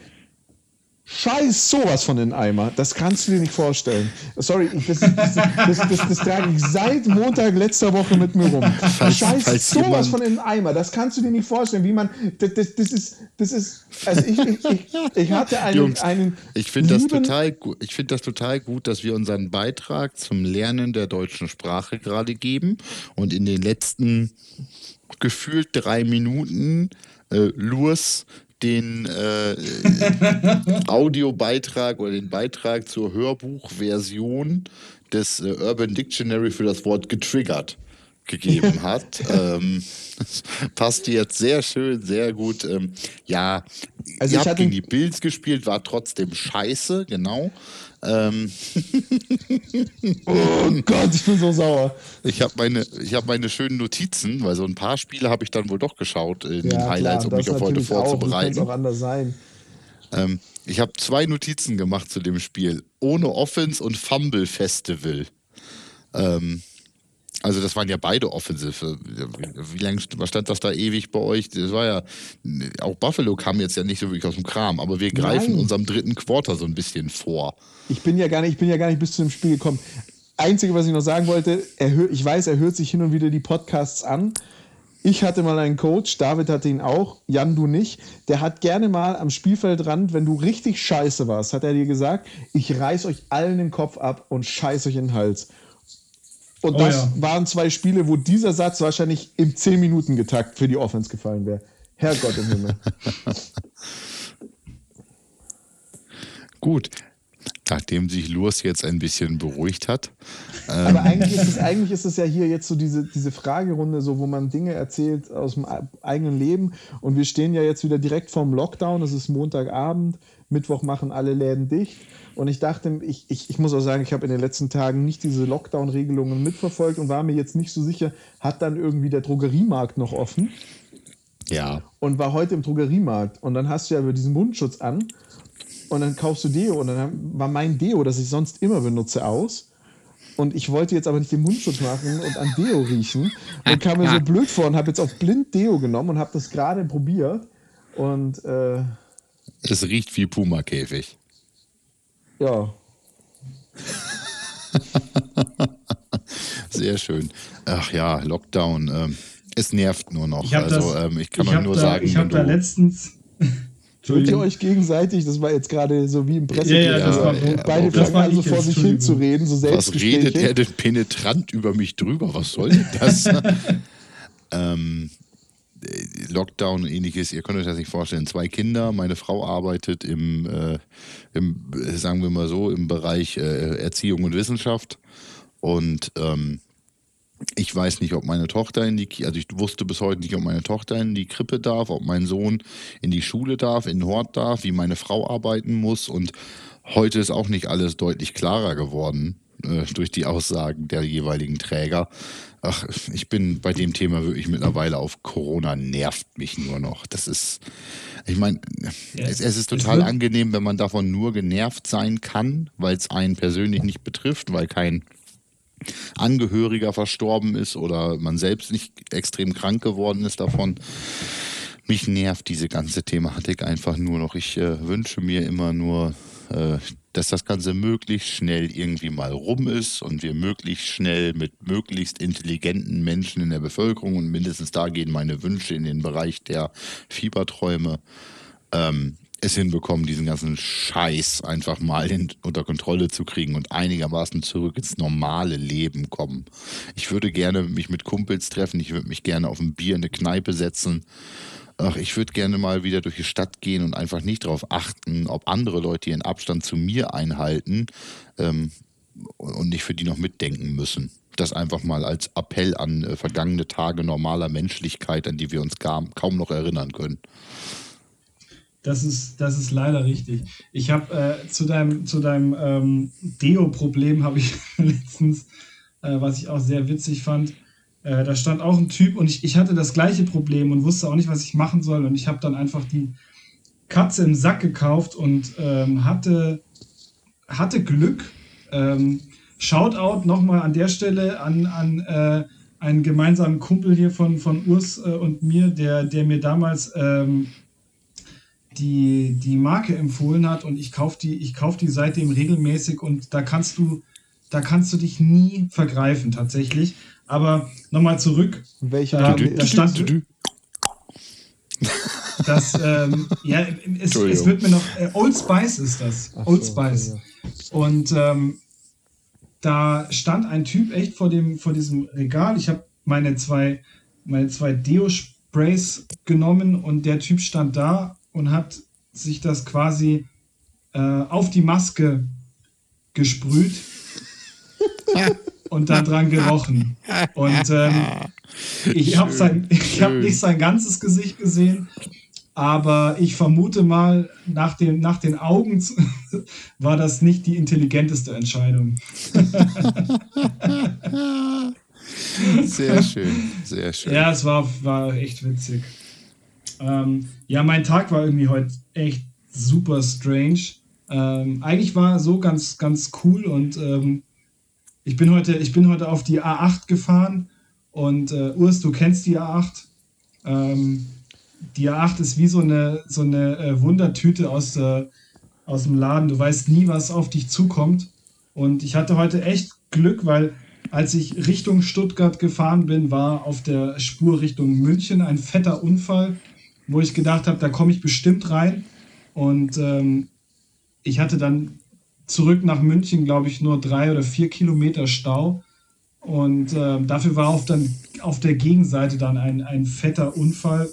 Scheiß 1.08 1.70
sowas 1.70 2.03
von 2.03 2.17
den 2.17 2.32
Eimer. 2.32 2.73
Das 2.75 2.93
kannst 2.93 3.29
du 3.29 3.32
dir 3.32 3.38
nicht 3.38 3.53
vorstellen. 3.53 4.11
Sorry, 4.35 4.69
das, 4.88 4.99
das, 4.99 5.35
das, 5.35 6.08
das 6.08 6.19
trage 6.19 6.50
ich 6.50 6.61
seit 6.61 7.06
Montag 7.06 7.55
letzter 7.55 7.93
Woche 7.93 8.17
mit 8.17 8.35
mir 8.35 8.49
rum. 8.49 8.64
Falls, 8.99 9.17
Scheiß 9.17 9.44
falls 9.44 9.70
sowas 9.70 10.08
von 10.08 10.20
den 10.20 10.41
Eimer. 10.41 10.75
Das 10.75 10.91
kannst 10.91 11.17
du 11.17 11.23
dir 11.23 11.31
nicht 11.31 11.47
vorstellen, 11.47 11.85
wie 11.85 11.93
man. 11.93 12.11
Das, 12.38 12.55
das, 12.55 12.91
ist. 12.91 13.19
Das 13.37 13.53
ist. 13.53 13.87
Also 14.05 14.25
ich, 14.26 14.37
ich, 14.37 14.64
ich, 14.64 14.87
ich 15.14 15.31
hatte 15.31 15.62
einen. 15.62 15.76
Jungs, 15.76 16.00
einen 16.00 16.37
ich 16.55 16.73
finde 16.73 16.94
das, 16.94 17.06
total, 17.06 17.56
find 17.88 18.11
das 18.11 18.23
total 18.23 18.58
gut, 18.58 18.88
dass 18.88 19.05
wir 19.05 19.14
unseren 19.14 19.53
Beitrag 19.53 20.19
zum 20.19 20.44
Lernen 20.44 20.93
der 20.93 21.06
deutschen 21.06 21.49
Sprache 21.49 22.00
gerade 22.00 22.35
geben 22.35 22.79
und 23.14 23.32
in 23.32 23.47
den 23.47 23.62
letzten 23.62 24.32
gefühlt 25.20 25.69
drei 25.70 26.03
Minuten 26.03 26.91
äh, 27.31 27.53
Lurs 27.55 28.26
den 28.62 29.06
äh, 29.06 29.56
Audiobeitrag 30.87 32.00
oder 32.00 32.12
den 32.12 32.31
Beitrag 32.31 32.88
zur 32.88 33.12
Hörbuchversion 33.12 34.64
des 35.12 35.41
äh, 35.41 35.53
Urban 35.53 35.94
Dictionary 35.94 36.50
für 36.50 36.64
das 36.64 36.85
Wort 36.85 37.08
getriggert 37.08 37.76
gegeben 38.26 38.82
hat. 38.82 39.23
ähm, 39.31 39.82
passt 40.75 41.06
jetzt 41.08 41.38
sehr 41.38 41.62
schön, 41.62 42.03
sehr 42.03 42.32
gut. 42.32 42.64
Ähm, 42.64 42.93
ja, 43.25 43.64
also 44.19 44.37
ihr 44.37 44.44
habt 44.44 44.56
gegen 44.56 44.70
die 44.70 44.81
Bills 44.81 45.20
gespielt, 45.20 45.67
war 45.67 45.82
trotzdem 45.82 46.35
scheiße, 46.35 47.06
genau. 47.08 47.50
Ähm 48.06 48.50
oh 50.26 50.70
Gott, 50.85 51.14
ich 51.14 51.25
bin 51.25 51.38
so 51.38 51.53
sauer. 51.53 51.94
Ich 52.23 52.41
habe 52.43 52.53
meine, 52.56 52.81
hab 52.81 53.26
meine 53.26 53.49
schönen 53.49 53.76
Notizen, 53.76 54.43
weil 54.43 54.55
so 54.55 54.64
ein 54.64 54.75
paar 54.75 54.97
Spiele 54.97 55.29
habe 55.29 55.44
ich 55.44 55.50
dann 55.50 55.69
wohl 55.69 55.79
doch 55.79 55.97
geschaut 55.97 56.44
in 56.44 56.69
ja, 56.69 56.79
den 56.79 56.88
Highlights, 56.88 57.25
klar, 57.25 57.32
um 57.32 57.38
mich 57.38 57.50
auf 57.50 57.61
heute 57.61 57.81
vorzubereiten. 57.81 58.58
Auch, 58.58 58.67
auch 58.67 58.70
anders 58.70 58.99
sein. 58.99 59.35
Ähm, 60.12 60.41
ich 60.64 60.81
habe 60.81 60.93
zwei 60.97 61.26
Notizen 61.26 61.76
gemacht 61.76 62.11
zu 62.11 62.20
dem 62.20 62.38
Spiel. 62.38 62.82
Ohne 63.00 63.29
Offense 63.29 63.82
und 63.82 63.97
Fumble 63.97 64.47
Festival. 64.47 65.26
Ähm, 66.14 66.62
also 67.42 67.60
das 67.60 67.76
waren 67.76 67.88
ja 67.88 67.96
beide 67.96 68.32
Offensive. 68.32 68.98
Wie 69.74 69.78
lange 69.78 70.00
stand 70.00 70.48
das 70.48 70.60
da 70.60 70.72
ewig 70.72 71.10
bei 71.10 71.18
euch? 71.18 71.48
Das 71.48 71.70
war 71.70 71.84
ja, 71.84 72.02
auch 72.80 72.96
Buffalo 72.96 73.36
kam 73.36 73.60
jetzt 73.60 73.76
ja 73.76 73.84
nicht 73.84 74.00
so 74.00 74.06
wirklich 74.06 74.24
aus 74.24 74.34
dem 74.34 74.44
Kram, 74.44 74.80
aber 74.80 75.00
wir 75.00 75.12
greifen 75.12 75.52
Nein. 75.52 75.60
unserem 75.60 75.86
dritten 75.86 76.14
Quarter 76.14 76.56
so 76.56 76.64
ein 76.64 76.74
bisschen 76.74 77.08
vor. 77.08 77.54
Ich 77.88 78.02
bin 78.02 78.18
ja 78.18 78.28
gar 78.28 78.40
nicht, 78.40 78.52
ich 78.52 78.58
bin 78.58 78.68
ja 78.68 78.76
gar 78.76 78.88
nicht 78.88 78.98
bis 78.98 79.12
zu 79.12 79.22
dem 79.22 79.30
Spiel 79.30 79.52
gekommen. 79.52 79.78
Einzige, 80.36 80.74
was 80.74 80.86
ich 80.86 80.92
noch 80.92 81.00
sagen 81.00 81.26
wollte, 81.26 81.62
hör, 81.78 82.10
ich 82.10 82.24
weiß, 82.24 82.46
er 82.48 82.58
hört 82.58 82.76
sich 82.76 82.90
hin 82.90 83.02
und 83.02 83.12
wieder 83.12 83.30
die 83.30 83.40
Podcasts 83.40 84.02
an. 84.02 84.34
Ich 85.02 85.22
hatte 85.22 85.44
mal 85.44 85.58
einen 85.58 85.76
Coach, 85.76 86.18
David 86.18 86.48
hatte 86.48 86.68
ihn 86.68 86.80
auch, 86.80 87.18
Jan, 87.28 87.54
du 87.54 87.68
nicht. 87.68 88.00
Der 88.26 88.40
hat 88.40 88.60
gerne 88.60 88.88
mal 88.88 89.16
am 89.16 89.30
Spielfeldrand, 89.30 90.12
wenn 90.12 90.26
du 90.26 90.34
richtig 90.34 90.82
scheiße 90.82 91.28
warst, 91.28 91.52
hat 91.52 91.62
er 91.62 91.74
dir 91.74 91.86
gesagt, 91.86 92.26
ich 92.52 92.80
reiß 92.80 93.06
euch 93.06 93.22
allen 93.28 93.58
den 93.58 93.70
Kopf 93.70 93.98
ab 93.98 94.26
und 94.30 94.44
scheiß 94.44 94.86
euch 94.88 94.96
in 94.96 95.08
den 95.08 95.14
Hals. 95.14 95.48
Und 96.66 96.74
oh, 96.74 96.78
das 96.78 96.96
ja. 96.96 97.12
waren 97.22 97.46
zwei 97.46 97.70
Spiele, 97.70 98.08
wo 98.08 98.16
dieser 98.16 98.52
Satz 98.52 98.80
wahrscheinlich 98.80 99.30
im 99.36 99.54
10-Minuten-Getakt 99.54 100.58
für 100.58 100.66
die 100.66 100.76
Offense 100.76 101.08
gefallen 101.08 101.46
wäre. 101.46 101.60
Herrgott 101.94 102.36
im 102.36 102.48
Himmel. 102.48 102.74
Gut, 106.60 106.90
nachdem 107.70 108.08
sich 108.08 108.28
Lurs 108.28 108.64
jetzt 108.64 108.84
ein 108.84 108.98
bisschen 108.98 109.38
beruhigt 109.38 109.86
hat. 109.86 110.10
Aber 110.66 110.90
ähm, 110.90 110.96
eigentlich, 110.96 111.34
ist 111.34 111.48
es, 111.48 111.58
eigentlich 111.58 111.92
ist 111.92 112.04
es 112.04 112.16
ja 112.16 112.24
hier 112.24 112.48
jetzt 112.48 112.66
so 112.66 112.74
diese, 112.74 113.04
diese 113.04 113.30
Fragerunde, 113.30 114.00
so, 114.00 114.19
wo 114.19 114.26
man 114.26 114.50
Dinge 114.50 114.72
erzählt 114.72 115.30
aus 115.30 115.54
dem 115.54 115.66
eigenen 116.02 116.36
Leben. 116.36 116.72
Und 117.00 117.16
wir 117.16 117.24
stehen 117.24 117.54
ja 117.54 117.62
jetzt 117.62 117.84
wieder 117.84 117.98
direkt 118.00 118.32
vorm 118.32 118.54
Lockdown. 118.54 119.02
Es 119.02 119.12
ist 119.12 119.28
Montagabend. 119.28 120.19
Mittwoch 120.48 120.82
machen 120.82 121.12
alle 121.12 121.34
Läden 121.34 121.69
dicht. 121.69 121.96
Und 122.34 122.48
ich 122.48 122.58
dachte, 122.58 123.00
ich, 123.02 123.25
ich, 123.28 123.50
ich 123.50 123.58
muss 123.58 123.72
auch 123.72 123.81
sagen, 123.81 124.02
ich 124.02 124.12
habe 124.12 124.26
in 124.26 124.31
den 124.31 124.40
letzten 124.40 124.69
Tagen 124.69 125.04
nicht 125.04 125.22
diese 125.22 125.44
Lockdown-Regelungen 125.44 126.43
mitverfolgt 126.43 126.98
und 126.98 127.08
war 127.08 127.22
mir 127.22 127.34
jetzt 127.34 127.56
nicht 127.56 127.72
so 127.72 127.82
sicher, 127.82 128.12
hat 128.40 128.62
dann 128.62 128.76
irgendwie 128.76 129.10
der 129.10 129.22
Drogeriemarkt 129.22 129.96
noch 129.96 130.12
offen? 130.12 130.50
Ja. 131.48 131.82
Und 131.98 132.19
war 132.19 132.32
heute 132.32 132.54
im 132.54 132.62
Drogeriemarkt. 132.62 133.43
Und 133.43 133.54
dann 133.54 133.69
hast 133.69 133.90
du 133.90 133.94
ja 133.94 134.00
über 134.00 134.12
diesen 134.12 134.32
Mundschutz 134.32 134.81
an 134.81 135.08
und 135.88 136.00
dann 136.00 136.16
kaufst 136.16 136.44
du 136.44 136.48
Deo 136.48 136.81
und 136.81 136.88
dann 136.88 137.38
war 137.38 137.48
mein 137.48 137.78
Deo, 137.78 138.04
das 138.04 138.19
ich 138.19 138.28
sonst 138.28 138.62
immer 138.62 138.81
benutze, 138.81 139.25
aus. 139.25 139.70
Und 140.37 140.54
ich 140.54 140.70
wollte 140.70 140.94
jetzt 140.94 141.08
aber 141.08 141.19
nicht 141.19 141.32
den 141.32 141.43
Mundschutz 141.43 141.81
machen 141.81 142.20
und 142.20 142.37
an 142.37 142.52
Deo 142.58 142.82
riechen 142.82 143.32
und 143.64 143.81
kam 143.81 143.98
mir 143.98 144.10
so 144.10 144.20
blöd 144.25 144.50
vor 144.50 144.66
und 144.66 144.76
habe 144.76 144.88
jetzt 144.88 145.00
auf 145.00 145.14
blind 145.19 145.54
Deo 145.54 145.78
genommen 145.78 146.10
und 146.10 146.19
habe 146.19 146.31
das 146.32 146.50
gerade 146.50 146.84
probiert. 146.84 147.46
Und 147.96 148.44
äh, 148.44 148.82
es 149.70 149.84
riecht 149.84 150.16
wie 150.16 150.26
Puma-Käfig. 150.26 151.16
Ja. 152.38 152.74
Sehr 156.70 156.98
schön. 156.98 157.30
Ach 157.64 157.92
ja, 157.92 158.20
Lockdown. 158.20 158.88
Ähm, 158.88 159.16
es 159.54 159.72
nervt 159.72 160.12
nur 160.12 160.28
noch. 160.28 160.44
Ich 160.44 160.56
also 160.56 160.93
das, 160.93 161.05
ähm, 161.05 161.19
ich 161.19 161.31
kann 161.31 161.48
euch 161.48 161.62
nur 161.62 161.74
da, 161.74 161.81
sagen, 161.81 162.06
ich 162.06 162.17
habe 162.17 162.29
da 162.29 162.43
letztens. 162.43 163.12
Hört 164.06 164.29
ihr 164.29 164.38
euch 164.38 164.60
gegenseitig, 164.60 165.24
das 165.24 165.41
war 165.41 165.50
jetzt 165.50 165.69
gerade 165.69 166.08
so 166.08 166.29
wie 166.29 166.36
im 166.36 166.46
Presse. 166.46 166.76
Ja, 166.76 166.96
ja, 166.96 167.06
das 167.06 167.17
war, 167.17 167.34
ja, 167.34 167.56
beide 167.67 167.91
fangen 167.91 168.14
an, 168.14 168.34
so 168.36 168.43
vor 168.43 168.62
sich 168.62 168.76
hin 168.76 169.00
zu 169.00 169.14
reden, 169.14 169.46
so 169.46 169.60
Was 169.62 169.93
redet 169.94 170.36
er 170.36 170.55
denn 170.55 170.69
penetrant 170.76 171.50
über 171.50 171.74
mich 171.74 171.96
drüber? 171.96 172.32
Was 172.32 172.52
soll 172.52 172.69
denn 172.69 172.86
das? 173.00 173.29
ähm, 174.52 175.10
Lockdown 176.28 176.82
und 176.82 176.90
ähnliches, 176.90 177.32
ihr 177.32 177.43
könnt 177.43 177.58
euch 177.58 177.66
das 177.66 177.78
nicht 177.78 177.90
vorstellen. 177.90 178.26
Zwei 178.26 178.48
Kinder, 178.48 178.93
meine 178.93 179.16
Frau 179.16 179.46
arbeitet 179.46 180.05
im, 180.05 180.46
äh, 180.46 180.78
im 181.34 181.70
sagen 181.94 182.22
wir 182.22 182.31
mal 182.31 182.48
so, 182.48 182.70
im 182.70 182.88
Bereich 182.88 183.36
äh, 183.36 183.76
Erziehung 183.78 184.24
und 184.24 184.34
Wissenschaft. 184.34 184.98
Und 185.60 186.12
ähm, 186.16 186.60
ich 187.55 187.74
weiß 187.74 188.00
nicht, 188.00 188.14
ob 188.14 188.24
meine 188.24 188.46
Tochter 188.46 188.86
in 188.86 188.96
die, 188.96 189.08
also 189.24 189.38
ich 189.38 189.46
wusste 189.52 189.84
bis 189.84 190.00
heute 190.00 190.20
nicht, 190.20 190.34
ob 190.34 190.43
meine 190.43 190.62
Tochter 190.62 191.00
in 191.00 191.14
die 191.14 191.26
Krippe 191.26 191.60
darf, 191.60 191.90
ob 191.90 192.02
mein 192.02 192.26
Sohn 192.26 192.62
in 193.02 193.10
die 193.10 193.22
Schule 193.22 193.56
darf, 193.56 193.86
in 193.86 193.98
den 194.00 194.06
Hort 194.06 194.36
darf, 194.36 194.64
wie 194.64 194.72
meine 194.72 194.96
Frau 194.96 195.28
arbeiten 195.28 195.74
muss. 195.74 196.08
Und 196.08 196.32
heute 196.84 197.19
ist 197.19 197.31
auch 197.31 197.48
nicht 197.48 197.66
alles 197.66 197.96
deutlich 197.96 198.34
klarer 198.34 198.74
geworden 198.74 199.36
äh, 199.65 199.84
durch 199.93 200.10
die 200.10 200.27
Aussagen 200.27 200.89
der 200.89 201.03
jeweiligen 201.03 201.58
Träger. 201.58 202.08
Ach, 202.63 202.84
ich 203.13 203.29
bin 203.29 203.60
bei 203.60 203.72
dem 203.72 203.93
Thema 203.93 204.25
wirklich 204.25 204.48
mittlerweile 204.48 204.98
auf 204.98 205.22
Corona 205.22 205.77
nervt 205.77 206.39
mich 206.39 206.58
nur 206.58 206.81
noch. 206.81 207.06
Das 207.06 207.29
ist, 207.29 207.60
ich 208.27 208.36
meine, 208.36 208.60
ja, 208.81 208.91
es, 209.25 209.41
es, 209.41 209.56
ist 209.56 209.70
total 209.70 210.01
es 210.01 210.06
angenehm, 210.06 210.53
wenn 210.53 210.63
man 210.63 210.77
davon 210.77 211.10
nur 211.10 211.32
genervt 211.32 211.86
sein 211.86 212.20
kann, 212.20 212.70
weil 212.77 212.96
es 212.96 213.10
einen 213.10 213.36
persönlich 213.36 213.82
nicht 213.82 214.03
betrifft, 214.03 214.53
weil 214.53 214.67
kein 214.67 215.05
Angehöriger 216.17 216.93
verstorben 216.93 217.55
ist 217.55 217.77
oder 217.77 218.17
man 218.17 218.39
selbst 218.39 218.72
nicht 218.72 219.13
extrem 219.13 219.55
krank 219.55 219.82
geworden 219.82 220.25
ist 220.25 220.41
davon. 220.41 220.77
Mich 221.86 222.08
nervt 222.08 222.48
diese 222.48 222.69
ganze 222.69 223.05
Thematik 223.05 223.63
einfach 223.63 223.96
nur 223.96 224.19
noch. 224.19 224.34
Ich 224.34 224.56
äh, 224.56 224.89
wünsche 224.89 225.20
mir 225.20 225.46
immer 225.46 225.72
nur 225.72 226.15
dass 226.48 227.29
das 227.29 227.44
Ganze 227.44 227.74
möglichst 227.74 228.29
schnell 228.29 228.70
irgendwie 228.70 229.10
mal 229.10 229.32
rum 229.32 229.69
ist 229.69 230.03
und 230.03 230.22
wir 230.22 230.34
möglichst 230.34 230.86
schnell 230.86 231.32
mit 231.32 231.67
möglichst 231.67 232.19
intelligenten 232.19 233.03
Menschen 233.03 233.43
in 233.43 233.50
der 233.50 233.60
Bevölkerung 233.60 234.17
und 234.17 234.31
mindestens 234.31 234.70
da 234.70 234.88
gehen 234.88 235.10
meine 235.10 235.43
Wünsche 235.43 235.74
in 235.74 235.84
den 235.84 236.03
Bereich 236.03 236.43
der 236.43 236.70
Fieberträume 237.08 237.98
ähm, 238.72 239.17
es 239.41 239.55
hinbekommen, 239.55 240.06
diesen 240.06 240.26
ganzen 240.26 240.56
Scheiß 240.56 241.43
einfach 241.43 241.79
mal 241.79 242.10
in, 242.10 242.32
unter 242.43 242.65
Kontrolle 242.65 243.08
zu 243.08 243.24
kriegen 243.24 243.55
und 243.55 243.70
einigermaßen 243.70 244.43
zurück 244.43 244.79
ins 244.79 244.96
normale 244.96 245.56
Leben 245.56 246.08
kommen. 246.08 246.46
Ich 246.94 247.10
würde 247.10 247.31
gerne 247.31 247.62
mich 247.62 247.88
mit 247.91 248.05
Kumpels 248.05 248.48
treffen, 248.48 248.81
ich 248.81 248.93
würde 248.93 249.08
mich 249.08 249.22
gerne 249.22 249.48
auf 249.48 249.60
ein 249.60 249.74
Bier 249.74 249.94
in 249.94 250.03
eine 250.03 250.10
Kneipe 250.10 250.53
setzen. 250.53 251.05
Ach, 251.78 251.96
ich 251.96 252.16
würde 252.16 252.32
gerne 252.32 252.56
mal 252.56 252.84
wieder 252.84 253.02
durch 253.02 253.16
die 253.16 253.24
Stadt 253.24 253.60
gehen 253.60 253.82
und 253.82 253.94
einfach 253.94 254.22
nicht 254.22 254.44
darauf 254.44 254.70
achten, 254.70 255.26
ob 255.26 255.46
andere 255.46 255.80
Leute 255.80 256.10
ihren 256.10 256.22
Abstand 256.22 256.64
zu 256.64 256.76
mir 256.76 257.12
einhalten 257.12 257.86
ähm, 258.38 258.70
und 259.36 259.68
nicht 259.68 259.84
für 259.84 259.94
die 259.94 260.04
noch 260.04 260.16
mitdenken 260.16 260.74
müssen. 260.74 261.10
Das 261.36 261.52
einfach 261.52 261.82
mal 261.82 262.04
als 262.04 262.30
Appell 262.34 262.74
an 262.76 263.04
äh, 263.04 263.16
vergangene 263.16 263.68
Tage 263.68 264.04
normaler 264.04 264.48
Menschlichkeit, 264.48 265.28
an 265.28 265.36
die 265.36 265.52
wir 265.52 265.60
uns 265.60 265.76
kaum, 265.76 266.14
kaum 266.14 266.36
noch 266.36 266.50
erinnern 266.50 266.92
können. 266.92 267.18
Das 268.82 269.04
ist, 269.04 269.40
das 269.40 269.58
ist 269.58 269.70
leider 269.70 270.04
richtig. 270.04 270.42
Ich 270.72 270.90
habe 270.90 271.12
äh, 271.44 271.48
zu 271.48 271.66
deinem, 271.66 272.06
zu 272.06 272.20
deinem 272.20 272.56
ähm, 272.58 273.12
Deo-Problem 273.20 274.22
habe 274.22 274.38
ich 274.38 274.54
letztens, 274.78 275.46
äh, 276.00 276.20
was 276.20 276.38
ich 276.38 276.48
auch 276.48 276.60
sehr 276.60 276.88
witzig 276.88 277.22
fand, 277.22 277.52
äh, 278.06 278.22
da 278.22 278.36
stand 278.36 278.63
auch 278.63 278.79
ein 278.79 278.89
Typ 278.89 279.17
und 279.17 279.29
ich, 279.29 279.43
ich 279.43 279.56
hatte 279.56 279.75
das 279.75 279.93
gleiche 279.93 280.22
Problem 280.22 280.70
und 280.70 280.84
wusste 280.84 281.08
auch 281.08 281.17
nicht, 281.17 281.27
was 281.27 281.43
ich 281.43 281.55
machen 281.55 281.82
soll. 281.82 282.06
Und 282.06 282.15
ich 282.15 282.29
habe 282.29 282.39
dann 282.41 282.55
einfach 282.55 282.84
die 282.84 283.15
Katze 283.89 284.22
im 284.22 284.36
Sack 284.36 284.60
gekauft 284.60 285.17
und 285.17 285.55
ähm, 285.58 286.05
hatte, 286.05 286.63
hatte 287.48 287.82
Glück. 287.82 288.25
Ähm, 288.70 289.22
Shoutout 289.58 290.25
nochmal 290.25 290.63
an 290.63 290.72
der 290.72 290.86
Stelle 290.86 291.41
an, 291.41 291.67
an 291.67 291.98
äh, 291.98 292.44
einen 292.79 293.03
gemeinsamen 293.03 293.58
Kumpel 293.58 293.96
hier 293.96 294.13
von, 294.13 294.39
von 294.39 294.65
Urs 294.67 294.98
äh, 294.98 295.10
und 295.10 295.43
mir, 295.43 295.69
der, 295.69 296.05
der 296.05 296.25
mir 296.25 296.39
damals 296.39 296.93
ähm, 296.94 297.48
die, 298.79 299.34
die 299.43 299.56
Marke 299.56 299.96
empfohlen 299.96 300.48
hat 300.48 300.63
und 300.63 300.79
ich 300.79 300.93
kaufe 300.93 301.19
die, 301.20 301.53
kauf 301.53 301.77
die 301.77 301.89
seitdem 301.89 302.31
regelmäßig 302.31 303.03
und 303.03 303.34
da 303.34 303.43
kannst 303.43 303.79
du, 303.79 304.05
da 304.51 304.60
kannst 304.60 304.93
du 304.93 304.96
dich 304.96 305.19
nie 305.19 305.67
vergreifen 305.70 306.31
tatsächlich. 306.31 306.94
Aber 307.26 307.70
nochmal 307.90 308.18
zurück. 308.18 308.62
Welcher 308.80 309.36
ähm, 309.36 309.56
da 309.56 309.66
stand. 309.66 310.22
Das, 312.44 312.74
ähm, 312.80 313.28
ja, 313.44 313.66
es, 313.98 314.14
es, 314.14 314.46
wird 314.46 314.62
mir 314.62 314.68
noch. 314.68 314.82
Äh, 314.98 315.10
Old 315.14 315.36
Spice 315.36 315.78
ist 315.78 316.00
das. 316.00 316.32
Ach 316.36 316.46
Old 316.46 316.64
so, 316.64 316.72
Spice. 316.72 317.12
Okay, 317.12 317.20
ja. 317.42 317.76
Und 317.76 318.12
ähm, 318.12 318.58
da 319.60 320.06
stand 320.10 320.46
ein 320.46 320.64
Typ 320.64 320.92
echt 320.92 321.14
vor, 321.14 321.28
dem, 321.28 321.58
vor 321.58 321.72
diesem 321.72 322.04
Regal. 322.14 322.56
Ich 322.56 322.68
habe 322.68 322.86
meine 323.04 323.34
zwei, 323.36 323.82
meine 324.24 324.48
zwei 324.48 324.72
Deo-Sprays 324.72 326.06
genommen 326.24 326.84
und 326.84 327.02
der 327.04 327.18
Typ 327.18 327.40
stand 327.40 327.76
da 327.76 328.16
und 328.32 328.50
hat 328.50 328.80
sich 329.12 329.40
das 329.40 329.64
quasi 329.64 330.28
äh, 330.92 331.00
auf 331.00 331.50
die 331.50 331.62
Maske 331.62 332.28
gesprüht 333.14 333.74
und 335.70 335.91
dann 335.91 336.05
dran 336.05 336.31
gerochen. 336.31 336.96
Und 337.35 337.70
ähm, 337.70 337.94
ich 338.94 339.17
habe 339.17 339.32
hab 339.32 340.13
nicht 340.13 340.39
sein 340.39 340.58
ganzes 340.58 341.01
Gesicht 341.01 341.39
gesehen, 341.39 341.89
aber 342.55 343.17
ich 343.20 343.37
vermute 343.37 343.82
mal, 343.82 344.31
nach, 344.46 344.79
dem, 344.79 345.01
nach 345.01 345.19
den 345.19 345.39
Augen 345.39 345.85
war 346.79 346.96
das 346.96 347.20
nicht 347.20 347.46
die 347.46 347.56
intelligenteste 347.56 348.35
Entscheidung. 348.35 348.96
sehr 352.65 353.03
schön, 353.03 353.53
sehr 353.63 353.93
schön. 353.93 354.13
Ja, 354.15 354.32
es 354.32 354.44
war, 354.44 354.67
war 354.82 355.15
echt 355.15 355.44
witzig. 355.44 355.82
Ähm, 356.81 357.29
ja, 357.46 357.63
mein 357.63 357.85
Tag 357.85 358.11
war 358.11 358.25
irgendwie 358.25 358.49
heute 358.49 358.73
echt 358.94 359.27
super 359.51 360.03
strange. 360.03 360.61
Ähm, 361.08 361.63
eigentlich 361.63 361.94
war 361.94 362.19
so 362.19 362.39
ganz, 362.39 362.79
ganz 362.79 363.11
cool 363.23 363.44
und 363.44 363.77
ähm, 363.77 364.23
ich, 365.06 365.17
bin 365.17 365.31
heute, 365.31 365.55
ich 365.56 365.72
bin 365.72 365.89
heute 365.89 366.08
auf 366.08 366.22
die 366.22 366.43
A8 366.43 366.86
gefahren 366.86 367.48
und 367.93 368.32
äh, 368.32 368.51
Urs, 368.51 368.81
du 368.81 368.93
kennst 368.93 369.25
die 369.25 369.39
A8. 369.39 369.84
Ähm, 370.44 371.06
die 371.79 371.89
A8 371.89 372.20
ist 372.20 372.36
wie 372.36 372.46
so 372.46 372.60
eine, 372.60 373.03
so 373.08 373.22
eine 373.22 373.56
äh, 373.56 373.81
Wundertüte 373.81 374.51
aus, 374.51 374.77
äh, 374.77 375.06
aus 375.65 375.84
dem 375.84 375.94
Laden. 375.94 376.29
Du 376.29 376.39
weißt 376.39 376.69
nie, 376.69 376.86
was 376.89 377.10
auf 377.10 377.31
dich 377.31 377.48
zukommt. 377.48 378.10
Und 378.53 378.82
ich 378.82 378.96
hatte 378.96 379.17
heute 379.17 379.43
echt 379.43 379.72
Glück, 379.91 380.27
weil 380.27 380.53
als 380.91 381.15
ich 381.15 381.46
Richtung 381.46 381.81
Stuttgart 381.81 382.39
gefahren 382.39 382.84
bin, 382.84 383.10
war 383.10 383.46
auf 383.46 383.63
der 383.63 383.98
Spur 383.98 384.43
Richtung 384.43 384.79
München 384.79 385.22
ein 385.22 385.39
fetter 385.39 385.82
Unfall 385.82 386.36
wo 386.89 387.01
ich 387.01 387.15
gedacht 387.15 387.46
habe, 387.46 387.58
da 387.58 387.69
komme 387.69 387.93
ich 387.93 388.01
bestimmt 388.01 388.51
rein. 388.51 388.84
Und 389.34 389.77
ähm, 389.77 390.29
ich 391.03 391.19
hatte 391.19 391.36
dann 391.36 391.79
zurück 392.26 392.64
nach 392.64 392.82
München, 392.82 393.24
glaube 393.24 393.48
ich, 393.48 393.60
nur 393.60 393.80
drei 393.80 394.10
oder 394.10 394.22
vier 394.22 394.50
Kilometer 394.50 395.06
Stau. 395.06 395.62
Und 396.20 396.72
äh, 396.72 397.00
dafür 397.02 397.36
war 397.36 397.48
auf, 397.48 397.64
dann, 397.66 397.94
auf 398.20 398.40
der 398.40 398.54
Gegenseite 398.54 399.16
dann 399.16 399.36
ein, 399.36 399.62
ein 399.62 399.86
fetter 399.86 400.36
Unfall, 400.36 400.88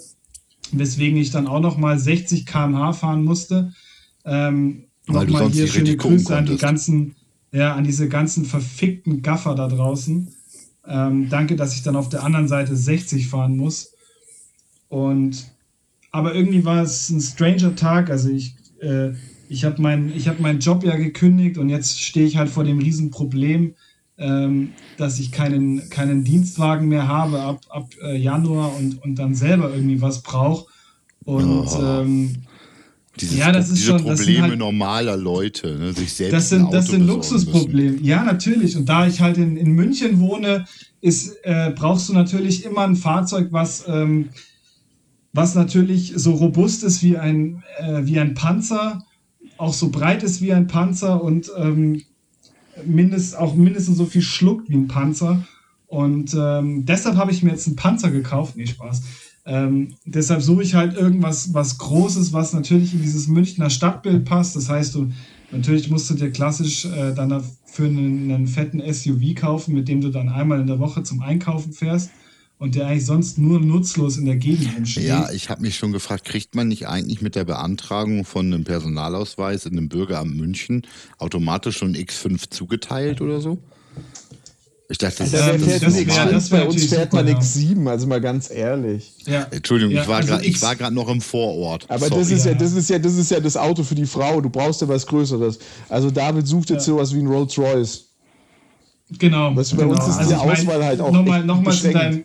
weswegen 0.70 1.18
ich 1.18 1.30
dann 1.30 1.48
auch 1.48 1.60
noch 1.60 1.76
mal 1.76 1.98
60 1.98 2.46
km/h 2.46 2.92
fahren 2.92 3.24
musste. 3.24 3.72
Ähm, 4.24 4.84
Nochmal 5.06 5.50
hier 5.50 5.66
schöne 5.66 5.96
Grüße 5.96 6.34
an 6.34 6.46
die 6.46 6.56
ganzen, 6.56 7.16
ja, 7.52 7.74
an 7.74 7.84
diese 7.84 8.08
ganzen 8.08 8.44
verfickten 8.44 9.22
Gaffer 9.22 9.54
da 9.54 9.68
draußen. 9.68 10.28
Ähm, 10.86 11.28
danke, 11.28 11.56
dass 11.56 11.74
ich 11.74 11.82
dann 11.82 11.96
auf 11.96 12.08
der 12.08 12.22
anderen 12.22 12.48
Seite 12.48 12.76
60 12.76 13.28
fahren 13.28 13.56
muss. 13.56 13.92
Und 14.88 15.50
aber 16.10 16.32
irgendwie 16.34 16.64
war 16.64 16.82
es 16.82 17.10
ein 17.10 17.20
stranger 17.20 17.74
Tag. 17.74 18.08
Also 18.08 18.28
ich, 18.28 18.54
äh, 18.80 19.10
ich 19.48 19.64
habe 19.64 19.80
mein, 19.80 20.12
hab 20.26 20.40
meinen 20.40 20.60
Job 20.60 20.84
ja 20.84 20.96
gekündigt 20.96 21.58
und 21.58 21.68
jetzt 21.68 22.00
stehe 22.00 22.26
ich 22.26 22.36
halt 22.36 22.48
vor 22.48 22.64
dem 22.64 22.78
Riesenproblem, 22.78 23.74
ähm, 24.16 24.72
dass 24.96 25.18
ich 25.18 25.32
keinen, 25.32 25.88
keinen 25.90 26.24
Dienstwagen 26.24 26.88
mehr 26.88 27.08
habe 27.08 27.40
ab, 27.40 27.60
ab 27.68 27.90
äh, 28.02 28.16
Januar 28.16 28.76
und, 28.76 29.02
und 29.02 29.16
dann 29.16 29.34
selber 29.34 29.74
irgendwie 29.74 30.00
was 30.00 30.22
brauche. 30.22 30.66
Und 31.24 31.66
oh. 31.66 31.82
ähm, 31.82 32.36
dieses, 33.18 33.38
ja, 33.38 33.52
das 33.52 33.68
ist 33.68 33.78
diese 33.78 33.90
schon, 33.90 34.02
Probleme 34.02 34.48
halt, 34.48 34.58
normaler 34.58 35.16
Leute, 35.16 35.76
ne, 35.78 35.92
sich 35.92 36.12
selbst 36.12 36.32
Das 36.32 36.48
sind, 36.48 36.72
das 36.72 36.88
sind 36.88 37.06
Luxusprobleme. 37.06 37.98
Ja, 38.02 38.24
natürlich. 38.24 38.76
Und 38.76 38.88
da 38.88 39.06
ich 39.06 39.20
halt 39.20 39.38
in, 39.38 39.56
in 39.56 39.72
München 39.72 40.20
wohne, 40.20 40.64
ist, 41.00 41.36
äh, 41.42 41.72
brauchst 41.74 42.08
du 42.08 42.12
natürlich 42.12 42.64
immer 42.64 42.82
ein 42.82 42.96
Fahrzeug, 42.96 43.48
was 43.50 43.84
ähm, 43.86 44.30
was 45.34 45.56
natürlich 45.56 46.12
so 46.14 46.32
robust 46.32 46.84
ist 46.84 47.02
wie 47.02 47.18
ein, 47.18 47.64
äh, 47.78 48.02
wie 48.04 48.18
ein 48.20 48.34
Panzer, 48.34 49.04
auch 49.56 49.72
so 49.72 49.90
breit 49.90 50.22
ist 50.22 50.40
wie 50.40 50.52
ein 50.52 50.66
Panzer 50.66 51.22
und 51.22 51.50
ähm, 51.56 52.02
mindest, 52.84 53.36
auch 53.36 53.54
mindestens 53.54 53.96
so 53.96 54.06
viel 54.06 54.22
schluckt 54.22 54.68
wie 54.68 54.76
ein 54.76 54.88
Panzer. 54.88 55.44
Und 55.86 56.34
ähm, 56.38 56.84
deshalb 56.84 57.16
habe 57.16 57.30
ich 57.30 57.42
mir 57.42 57.50
jetzt 57.50 57.66
einen 57.66 57.76
Panzer 57.76 58.10
gekauft. 58.10 58.56
Nee, 58.56 58.66
Spaß. 58.66 59.02
Ähm, 59.46 59.94
deshalb 60.06 60.42
suche 60.42 60.62
ich 60.62 60.74
halt 60.74 60.96
irgendwas 60.96 61.52
was 61.52 61.78
Großes, 61.78 62.32
was 62.32 62.52
natürlich 62.52 62.94
in 62.94 63.02
dieses 63.02 63.28
Münchner 63.28 63.70
Stadtbild 63.70 64.24
passt. 64.24 64.56
Das 64.56 64.68
heißt, 64.68 64.94
du 64.94 65.12
natürlich 65.52 65.90
musst 65.90 66.10
du 66.10 66.14
dir 66.14 66.30
klassisch 66.30 66.86
äh, 66.86 67.14
dann 67.14 67.28
dafür 67.28 67.86
einen, 67.86 68.30
einen 68.30 68.46
fetten 68.46 68.82
SUV 68.92 69.34
kaufen, 69.34 69.74
mit 69.74 69.86
dem 69.86 70.00
du 70.00 70.08
dann 70.08 70.28
einmal 70.28 70.60
in 70.60 70.66
der 70.66 70.78
Woche 70.78 71.02
zum 71.02 71.20
Einkaufen 71.20 71.72
fährst 71.72 72.10
und 72.64 72.74
der 72.74 72.86
eigentlich 72.86 73.04
sonst 73.04 73.36
nur 73.36 73.60
nutzlos 73.60 74.16
in 74.16 74.24
der 74.24 74.36
Gegend 74.36 74.74
entsteht. 74.74 75.04
Ja, 75.04 75.30
ich 75.30 75.50
habe 75.50 75.60
mich 75.60 75.76
schon 75.76 75.92
gefragt, 75.92 76.24
kriegt 76.24 76.54
man 76.54 76.66
nicht 76.66 76.88
eigentlich 76.88 77.20
mit 77.20 77.34
der 77.34 77.44
Beantragung 77.44 78.24
von 78.24 78.46
einem 78.46 78.64
Personalausweis 78.64 79.66
in 79.66 79.72
einem 79.72 79.90
Bürgeramt 79.90 80.34
München 80.34 80.86
automatisch 81.18 81.76
schon 81.76 81.94
X5 81.94 82.48
zugeteilt 82.48 83.20
oder 83.20 83.42
so? 83.42 83.58
Ich 84.88 84.96
dachte, 84.96 85.24
das, 85.24 85.34
also, 85.34 85.66
ist 85.66 85.82
das, 85.82 85.94
das, 85.94 86.06
wär, 86.06 86.32
das 86.32 86.48
Bei 86.48 86.66
uns 86.66 86.86
fährt 86.86 87.12
man 87.12 87.28
X7, 87.28 87.86
also 87.86 88.06
mal 88.06 88.22
ganz 88.22 88.50
ehrlich. 88.50 89.12
Ja. 89.26 89.46
Entschuldigung, 89.50 89.94
ja, 89.94 90.02
ich 90.02 90.08
war 90.08 90.16
also 90.16 90.38
gerade 90.78 90.94
noch 90.94 91.08
im 91.10 91.20
Vorort. 91.20 91.84
Aber 91.90 92.08
das 92.08 92.30
ist 92.30 92.46
ja. 92.46 92.52
ja. 92.52 92.58
das 92.58 92.72
ist 92.72 92.88
ja, 92.88 92.98
das 92.98 93.14
ist 93.14 93.30
ja 93.30 93.40
das 93.40 93.58
Auto 93.58 93.82
für 93.82 93.94
die 93.94 94.06
Frau. 94.06 94.40
Du 94.40 94.48
brauchst 94.48 94.80
ja 94.80 94.88
was 94.88 95.06
Größeres. 95.06 95.58
Also 95.90 96.10
David 96.10 96.46
sucht 96.46 96.70
jetzt 96.70 96.86
ja. 96.86 96.94
sowas 96.94 97.14
wie 97.14 97.18
ein 97.18 97.26
Rolls 97.26 97.58
Royce. 97.58 98.06
Genau. 99.18 99.54
Was 99.54 99.70
bei 99.70 99.82
genau. 99.82 99.96
uns 99.96 100.08
ist 100.08 100.16
also 100.16 100.30
die 100.30 100.36
Auswahl 100.36 100.78
mein, 100.78 100.86
halt 100.86 101.00
auch. 101.02 101.12
Nochmal, 101.12 101.44
nochmal 101.44 101.74
zu 101.74 101.92
deinem, 101.92 102.24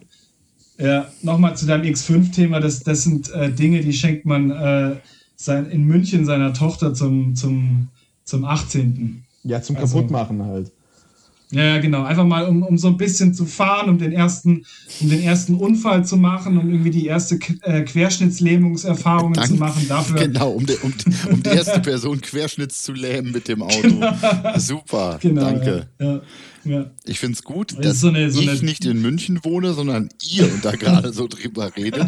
ja, 0.80 1.08
nochmal 1.22 1.58
zu 1.58 1.66
deinem 1.66 1.84
X5-Thema. 1.84 2.60
Das, 2.60 2.82
das 2.82 3.04
sind 3.04 3.32
äh, 3.32 3.52
Dinge, 3.52 3.82
die 3.82 3.94
schenkt 3.94 4.26
man 4.26 4.50
äh, 4.52 4.96
sein, 5.36 5.70
in 5.70 5.86
München 5.86 6.26
seiner 6.26 6.54
Tochter 6.54 6.94
zum, 6.94 7.36
zum, 7.36 7.90
zum 8.24 8.46
18. 8.46 9.24
Ja, 9.44 9.62
zum 9.62 9.76
also, 9.76 9.98
Kaputtmachen 9.98 10.44
halt. 10.44 10.72
Ja, 11.52 11.80
genau. 11.80 12.04
Einfach 12.04 12.26
mal, 12.26 12.46
um, 12.46 12.62
um 12.62 12.78
so 12.78 12.90
ein 12.90 12.98
bisschen 12.98 13.34
zu 13.34 13.46
fahren, 13.46 13.90
um 13.90 13.98
den 13.98 14.12
ersten, 14.12 14.66
um 15.02 15.10
den 15.10 15.24
ersten 15.24 15.56
Unfall 15.56 16.06
zu 16.06 16.16
machen, 16.16 16.58
um 16.60 16.70
irgendwie 16.70 16.92
die 16.92 17.08
erste 17.08 17.40
äh, 17.64 17.82
Querschnittslähmungserfahrung 17.82 19.34
zu 19.34 19.56
machen. 19.56 19.88
Dafür. 19.90 20.28
Genau, 20.28 20.52
um, 20.52 20.66
de, 20.66 20.78
um, 20.84 20.94
um, 21.32 21.42
die 21.42 21.50
erste 21.50 21.80
Person 21.80 22.22
querschnitts 22.22 22.84
zu 22.84 22.94
lähmen 22.94 23.32
mit 23.32 23.48
dem 23.48 23.64
Auto. 23.64 23.80
Genau. 23.90 24.58
Super, 24.58 25.18
genau, 25.20 25.42
danke. 25.42 25.88
Ja, 26.00 26.06
ja. 26.06 26.22
Ich 27.06 27.20
finde 27.20 27.36
es 27.36 27.44
gut, 27.44 27.72
das 27.72 27.80
dass 27.80 28.00
so 28.02 28.10
eine, 28.10 28.30
so 28.32 28.42
ich 28.42 28.62
nicht 28.62 28.86
in 28.86 29.02
München 29.02 29.44
wohne, 29.44 29.74
sondern 29.74 30.10
ihr 30.22 30.50
da 30.62 30.72
gerade 30.72 31.14
so 31.14 31.28
drüber 31.28 31.76
redet. 31.76 32.08